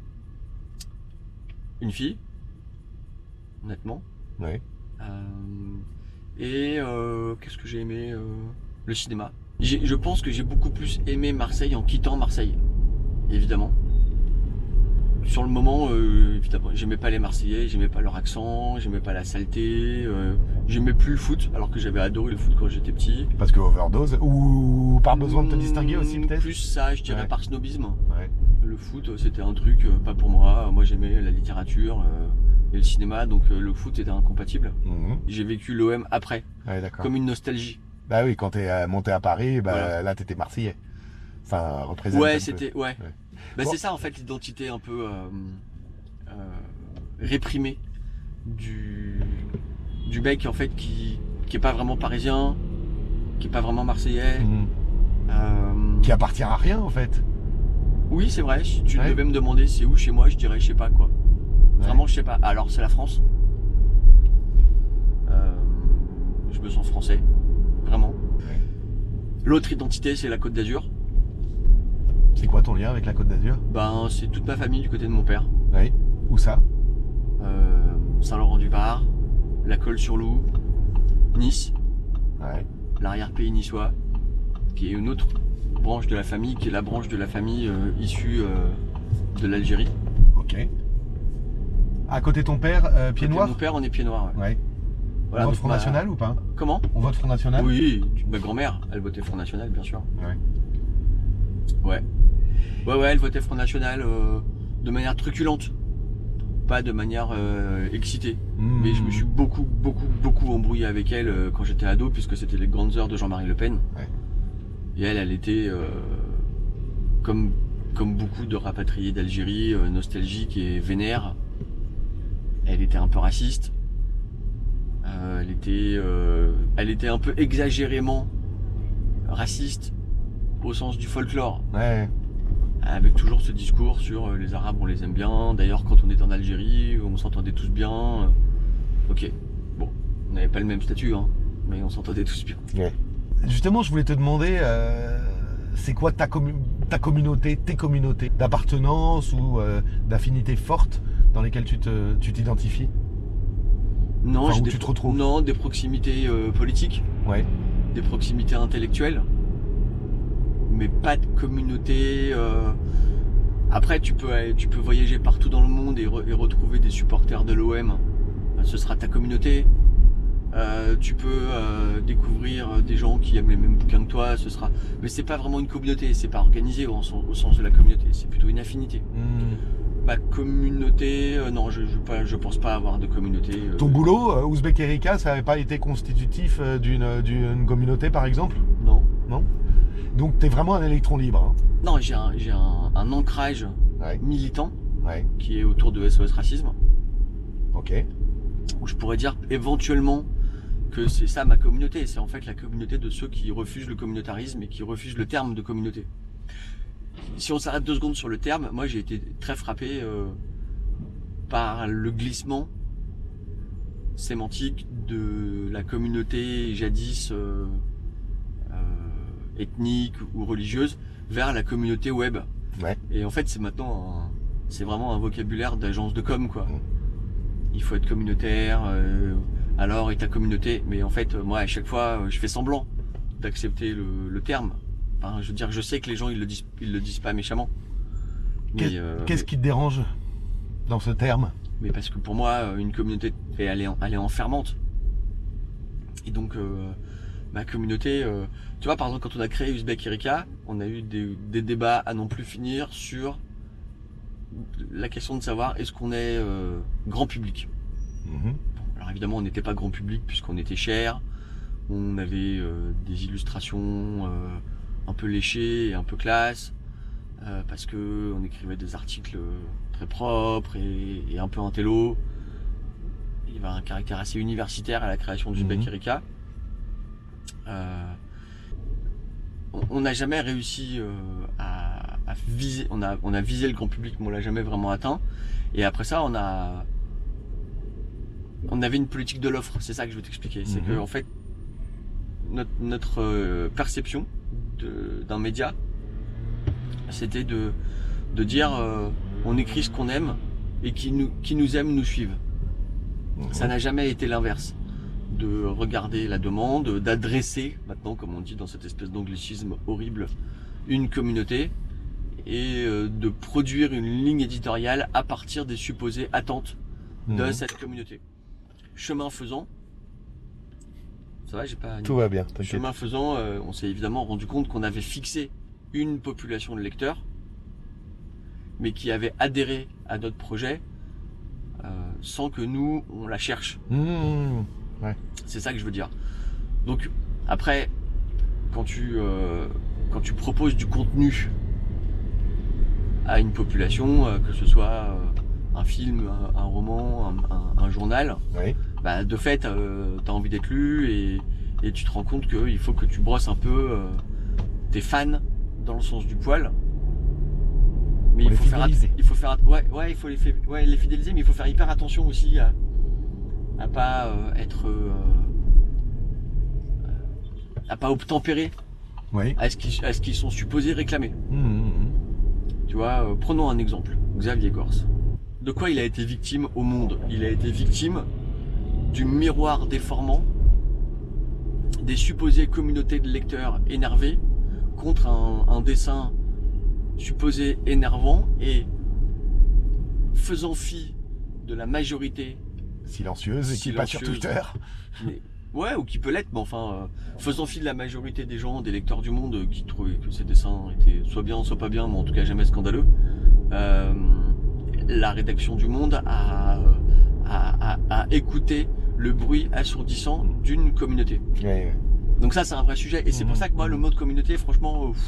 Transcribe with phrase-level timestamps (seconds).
[1.80, 2.18] Une fille,
[3.64, 4.02] honnêtement.
[4.38, 4.60] Ouais.
[5.00, 5.22] Euh,
[6.38, 6.78] et
[7.40, 8.14] qu'est-ce que j'ai aimé
[8.86, 9.32] Le cinéma.
[9.62, 12.54] Je pense que j'ai beaucoup plus aimé Marseille en quittant Marseille,
[13.30, 13.70] évidemment.
[15.24, 19.12] Sur le moment, euh, évidemment, j'aimais pas les Marseillais, j'aimais pas leur accent, j'aimais pas
[19.12, 20.34] la saleté, euh,
[20.66, 23.28] j'aimais plus le foot, alors que j'avais adoré le foot quand j'étais petit.
[23.38, 26.40] Parce que overdose Ou par besoin de te distinguer aussi, Mmh, peut-être?
[26.40, 27.28] Plus ça, je dirais Ouais.
[27.28, 27.84] par snobisme.
[28.10, 28.28] Ouais.
[28.64, 30.68] Le foot, euh, c'était un truc euh, pas pour moi.
[30.72, 32.04] Moi, j'aimais la littérature
[32.72, 34.72] et le cinéma, donc le foot était incompatible.
[34.84, 35.18] Mhm.
[35.28, 37.78] J'ai vécu l'OM après, Ouais, comme une nostalgie.
[38.08, 40.02] Bah oui, quand t'es euh, monté à Paris, bah Voilà.
[40.02, 40.76] là t'étais Marseillais.
[41.44, 42.20] Enfin, représente.
[42.20, 42.80] un Ouais, c'était ouais.
[43.00, 43.12] Ouais.
[43.56, 43.70] Bah, Bon.
[43.70, 45.10] c'est ça en fait l'identité un peu euh,
[46.28, 46.32] euh,
[47.20, 47.78] réprimée
[48.46, 49.20] du
[50.10, 52.56] du mec en fait qui qui est pas vraiment parisien,
[53.40, 54.40] qui est pas vraiment marseillais.
[54.40, 54.66] Mhm.
[55.30, 57.22] Euh, Qui appartient à rien en fait.
[58.10, 58.62] Oui, c'est vrai.
[58.64, 59.08] Si tu Ouais.
[59.10, 61.06] devais me demander c'est où chez moi, je dirais je sais pas quoi.
[61.06, 61.86] Ouais.
[61.86, 62.38] Vraiment, je sais pas.
[62.42, 63.22] Alors c'est la France.
[65.30, 65.54] Euh,
[66.52, 67.20] je me sens français,
[67.92, 68.14] vraiment.
[68.38, 68.58] Ouais.
[69.44, 70.88] L'autre identité, c'est la Côte d'Azur.
[72.34, 73.56] C'est quoi ton lien avec la Côte d'Azur?
[73.72, 75.44] Ben, c'est toute ma famille du côté de mon père.
[75.74, 75.92] Oui.
[76.30, 76.58] Où ça?
[77.42, 79.04] Euh, Saint-Laurent-du-Var,
[79.66, 80.40] la Colle-sur-Loup,
[81.36, 81.72] Nice,
[82.40, 82.64] Ouais.
[83.00, 83.92] l'arrière-pays niçois,
[84.74, 85.26] qui est une autre
[85.74, 88.46] branche de la famille, qui est la branche de la famille euh, issue euh,
[89.40, 89.88] de l'Algérie.
[90.36, 90.56] Ok.
[92.08, 93.48] À côté de ton père, pied noir?
[93.48, 94.32] Mon père, on est pied noir.
[94.36, 94.40] ouais.
[94.42, 94.58] Ouais.
[95.32, 96.36] Voilà, on vote Front ma- National ou pas?
[96.54, 96.80] Comment?
[96.94, 97.64] On vote Front National?
[97.64, 100.00] Oui, ma grand-mère, elle votait Front National, bien sûr.
[100.18, 100.36] Ouais.
[101.82, 102.02] Ouais.
[102.86, 104.38] Ouais, ouais, elle votait Front National euh,
[104.84, 105.72] de manière truculente.
[106.68, 108.36] pas de manière euh, excitée.
[108.58, 108.80] Hmm.
[108.82, 112.36] Mais je me suis beaucoup, beaucoup, beaucoup embrouillé avec elle euh, quand j'étais ado, puisque
[112.36, 113.74] c'était les grandes heures de Jean-Marie Le Pen.
[113.96, 114.08] Ouais.
[114.96, 115.88] Et elle, elle était euh,
[117.22, 117.52] comme,
[117.94, 121.34] comme beaucoup de rapatriés d'Algérie, euh, nostalgique et vénère.
[122.66, 123.72] Elle était un peu raciste.
[125.12, 128.26] Euh, elle était, euh, elle était un peu exagérément
[129.28, 129.92] raciste
[130.62, 132.08] au sens du folklore Ouais.
[132.82, 135.54] avec toujours ce discours sur euh, les Arabes, on les aime bien.
[135.54, 138.32] D'ailleurs, quand on était en Algérie, on s'entendait tous bien.
[139.10, 139.30] Ok,
[139.78, 139.88] bon,
[140.30, 141.26] on n'avait pas le même statut, hein,
[141.68, 142.56] mais on s'entendait tous bien.
[143.46, 144.60] Justement, je voulais te demander,
[145.74, 146.28] c'est quoi ta,
[146.88, 149.58] ta communauté, tes communautés d'appartenance ou
[150.08, 151.02] d'affinité forte
[151.34, 151.78] dans lesquelles tu
[152.32, 152.88] t'identifies?
[154.24, 157.44] Non, Enfin, j'ai où des, tu te retrouves non, des proximités euh, politiques, Ouais.
[157.94, 159.22] des proximités intellectuelles,
[160.70, 162.30] mais pas de communauté.
[162.32, 162.72] euh,
[163.70, 166.78] Après, tu peux, aller- tu peux voyager partout dans le monde et, re- et retrouver
[166.78, 167.96] des supporters de l'OM.
[168.64, 169.66] Ce sera ta communauté.
[170.54, 174.36] Euh, tu peux euh, découvrir des gens qui aiment les mêmes bouquins que toi.
[174.36, 176.12] Ce sera, mais c'est pas vraiment une communauté.
[176.12, 178.04] C'est pas organisé au, sens- au sens de la communauté.
[178.12, 178.98] C'est plutôt une affinité.
[179.14, 179.56] Hmm.
[180.04, 183.52] Ma communauté, euh, non, je, je, pas- je pense pas avoir de communauté.
[183.54, 188.56] euh, Ton boulot, euh, Ouzbek Erika, ça n'avait pas été constitutif d'une communauté, par exemple?
[188.84, 189.02] Non.
[190.16, 191.54] Donc, tu es vraiment un électron libre.
[191.84, 193.72] Non, j'ai un, j'ai un, un ancrage hein.
[193.98, 194.18] Ouais.
[194.22, 194.70] militant
[195.02, 195.24] Ouais.
[195.38, 196.68] qui est autour de SOS Racisme,
[197.74, 197.92] Ok.
[198.82, 200.24] où je pourrais dire éventuellement
[200.90, 202.06] que c'est ça ma communauté.
[202.06, 205.24] C'est en fait la communauté de ceux qui refusent le communautarisme et qui refusent le
[205.26, 206.06] terme de communauté.
[207.36, 210.26] Si on s'arrête deux secondes sur le terme, moi j'ai été très frappé euh,
[211.48, 212.68] par le glissement
[214.16, 217.66] sémantique de la communauté jadis euh,
[218.70, 218.74] euh,
[219.58, 220.98] ethnique ou religieuse
[221.30, 222.38] vers la communauté web.
[222.82, 222.96] Ouais.
[223.10, 224.30] Et en fait, c'est maintenant, un-
[224.68, 226.64] c'est vraiment un vocabulaire d'agence de com, quoi.
[226.64, 226.80] Mm.
[227.74, 228.82] Il faut être communautaire.
[228.86, 229.34] euh,
[229.78, 230.82] alors, et ta communauté.
[230.86, 232.86] Mais en fait, moi, à chaque fois, je fais semblant
[233.40, 234.72] d'accepter le, le terme.
[235.40, 237.32] Je veux dire, je sais que les gens, ils le disent, ils le disent pas
[237.32, 237.68] méchamment.
[238.80, 240.00] Euh, Qu'est-ce qui te dérange
[240.88, 241.52] dans ce terme?
[241.80, 244.76] Mais parce que pour moi, euh, une communauté, elle est, elle est enfermante.
[246.26, 246.90] Et donc, euh,
[247.52, 248.46] ma communauté, euh,
[248.80, 251.62] tu vois, par exemple, quand on a créé Uzbek Erika, on a eu des, des
[251.62, 253.38] débats à non plus finir sur
[254.90, 256.38] la question de savoir est-ce qu'on est
[257.08, 257.68] grand public?
[258.26, 258.54] Mhm.
[258.96, 261.22] Alors évidemment, on n'était pas grand public puisqu'on était cher.
[261.90, 262.60] On avait
[263.06, 264.28] des illustrations
[265.06, 266.72] un peu léchées et un peu classe.
[267.44, 269.36] euh, parce que on écrivait des articles
[269.92, 272.16] très propres et, et un peu intello.
[273.48, 276.22] Il y avait un caractère assez universitaire à la création du Erika.
[277.68, 278.12] Euh,
[279.90, 281.12] on- n'a jamais réussi euh,
[281.58, 282.86] à, à viser.
[282.90, 285.20] On a, on a visé le grand public, mais on l'a jamais vraiment atteint.
[285.74, 286.84] Et après ça, on a
[288.68, 290.64] on avait une politique de l'offre, c'est ça que je veux t'expliquer.
[290.64, 290.86] C'est Mhm.
[290.86, 291.26] que en fait,
[292.52, 294.26] notre, notre perception
[295.28, 295.74] d'un média,
[297.10, 297.72] c'était de,
[298.34, 299.08] de dire euh,
[299.44, 300.34] on écrit ce qu'on aime
[300.82, 302.36] et qui nous, qui nous aiment nous suivent.
[303.36, 303.52] Mhm.
[303.52, 304.74] Ça n'a jamais été l'inverse.
[305.38, 310.26] De regarder la demande, d'adresser, maintenant comme on dit dans cette espèce d'anglicisme horrible,
[310.88, 311.70] une communauté
[312.46, 316.76] et euh, de produire une ligne éditoriale à partir des supposées attentes
[317.28, 317.52] de Mhm.
[317.52, 318.20] cette communauté.
[318.94, 319.68] Chemin faisant,
[321.52, 322.00] ça va, j'ai pas.
[322.02, 322.44] Tout va bien.
[322.62, 325.50] Chemin faisant, euh, on s'est évidemment rendu compte qu'on avait fixé
[325.92, 327.22] une population de lecteurs,
[328.80, 330.80] mais qui avait adhéré à notre projet
[331.84, 331.88] euh,
[332.22, 333.78] sans que nous on la cherche.
[333.90, 334.64] Mhm.
[335.46, 336.08] C'est ça que je veux dire.
[336.86, 337.10] Donc
[337.48, 337.90] après,
[338.72, 339.66] quand tu euh,
[340.10, 341.50] quand tu proposes du contenu
[343.26, 345.16] à une population, que ce soit
[345.74, 348.74] un film, un, un roman, un, un- un journal, Oui.
[349.02, 351.40] Bah, de fait, euh, t'as envie d'être lu et,
[351.82, 354.06] et tu te rends compte qu'il faut que tu brosses un peu euh,
[354.90, 355.40] tes fans
[355.84, 356.70] dans le sens du poil.
[358.34, 360.96] Mais il faut faire, il faut faire, ouais, ouais, il faut les, fi- ouais, les
[360.96, 362.72] fidéliser, mais il faut faire hyper attention aussi à,
[363.78, 365.10] à pas euh, être, euh,
[367.88, 368.70] à pas obtempérer
[369.34, 369.54] Oui.
[369.58, 371.32] à ce qu'ils, sont supposés réclamer.
[371.50, 371.90] Mhm.
[372.86, 374.16] Tu vois, euh, prenons un exemple.
[374.38, 375.06] Xavier Gorce.
[375.60, 377.18] De quoi il a été victime au monde?
[377.30, 378.22] Il a été victime
[379.12, 380.42] du miroir déformant
[382.02, 384.38] des supposées communautés de lecteurs énervés
[384.96, 386.32] contre un, un dessin
[387.18, 388.86] supposé énervant et
[390.34, 391.14] faisant fi
[391.66, 392.58] de la majorité,
[393.04, 394.20] Silencieuse et qui passe sur.
[394.22, 394.60] Twitter.
[395.26, 395.42] mais-
[395.74, 397.06] ouais, ou qui peut l'être, mais enfin, euh,
[397.38, 400.30] faisant fi de la majorité des gens, des lecteurs du monde euh, qui trouvaient que
[400.30, 403.04] ces dessins étaient soit bien, soit pas bien, mais en tout cas jamais scandaleux,
[403.72, 404.12] euh,
[405.08, 406.78] la rédaction du Monde a,
[407.46, 408.88] a, a- a écouté
[409.22, 411.40] le bruit assourdissant d'une communauté.
[411.62, 411.96] Ouais, ouais.
[412.40, 413.22] Donc ça, c'est un vrai sujet.
[413.24, 413.58] Et c'est pour Mhm.
[413.60, 415.22] ça que moi, le mot de communauté, franchement, euh, pff,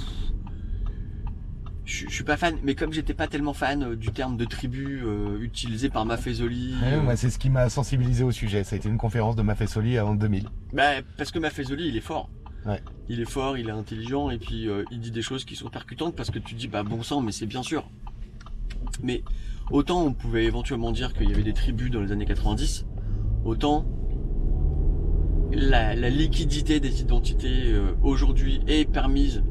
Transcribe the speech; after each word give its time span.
je 1.84 2.06
je 2.08 2.12
suis 2.14 2.24
pas 2.24 2.36
fan. 2.36 2.56
Mais 2.64 2.74
comme 2.74 2.92
j'étais 2.92 3.14
pas 3.14 3.26
tellement 3.28 3.52
fan 3.54 3.82
euh, 3.82 3.96
du 3.96 4.10
terme 4.10 4.36
de 4.36 4.44
tribu 4.44 5.02
euh, 5.04 5.38
utilisé 5.40 5.90
par 5.90 6.04
Maffezoli, 6.06 6.74
Ouais, 6.82 7.00
moi, 7.00 7.14
c'est 7.16 7.30
ce 7.30 7.38
qui 7.38 7.50
m'a 7.50 7.68
sensibilisé 7.68 8.24
au 8.24 8.32
sujet. 8.32 8.64
Ça 8.64 8.74
a 8.74 8.78
été 8.78 8.88
une 8.88 8.98
conférence 8.98 9.36
de 9.36 9.42
Maffesoli 9.42 9.98
en 10.00 10.14
2000. 10.14 10.48
bah, 10.72 11.02
parce 11.16 11.30
que 11.30 11.38
Maffezoli, 11.38 11.88
il 11.88 11.96
est 11.96 12.00
fort. 12.00 12.30
Ouais. 12.66 12.80
Il 13.10 13.20
est 13.20 13.30
fort, 13.30 13.58
il 13.58 13.68
est 13.68 13.72
intelligent, 13.72 14.30
et 14.30 14.38
puis 14.38 14.68
euh, 14.68 14.84
il 14.90 14.98
dit 14.98 15.10
des 15.10 15.20
choses 15.22 15.44
qui 15.44 15.54
sont 15.54 15.68
percutantes 15.68 16.16
parce 16.16 16.30
que 16.30 16.38
tu 16.38 16.54
dis, 16.54 16.66
bah 16.66 16.82
bon 16.82 17.02
sang, 17.02 17.20
mais 17.20 17.30
c'est 17.30 17.44
bien 17.46 17.62
sûr. 17.62 17.88
Mais 19.02 19.22
autant 19.70 20.02
on 20.02 20.14
pouvait 20.14 20.44
éventuellement 20.46 20.90
dire 20.90 21.12
qu'il 21.12 21.28
y 21.28 21.32
avait 21.34 21.42
des 21.42 21.52
tribus 21.52 21.90
dans 21.90 22.00
les 22.00 22.10
années 22.10 22.24
90, 22.24 22.86
autant 23.44 23.84
la, 25.52 25.94
la 25.94 26.10
liquidité 26.10 26.80
des 26.80 27.00
identités 27.00 27.72
euh, 27.72 27.92
aujourd'hui 28.02 28.60
est 28.66 28.90
permise 28.90 29.42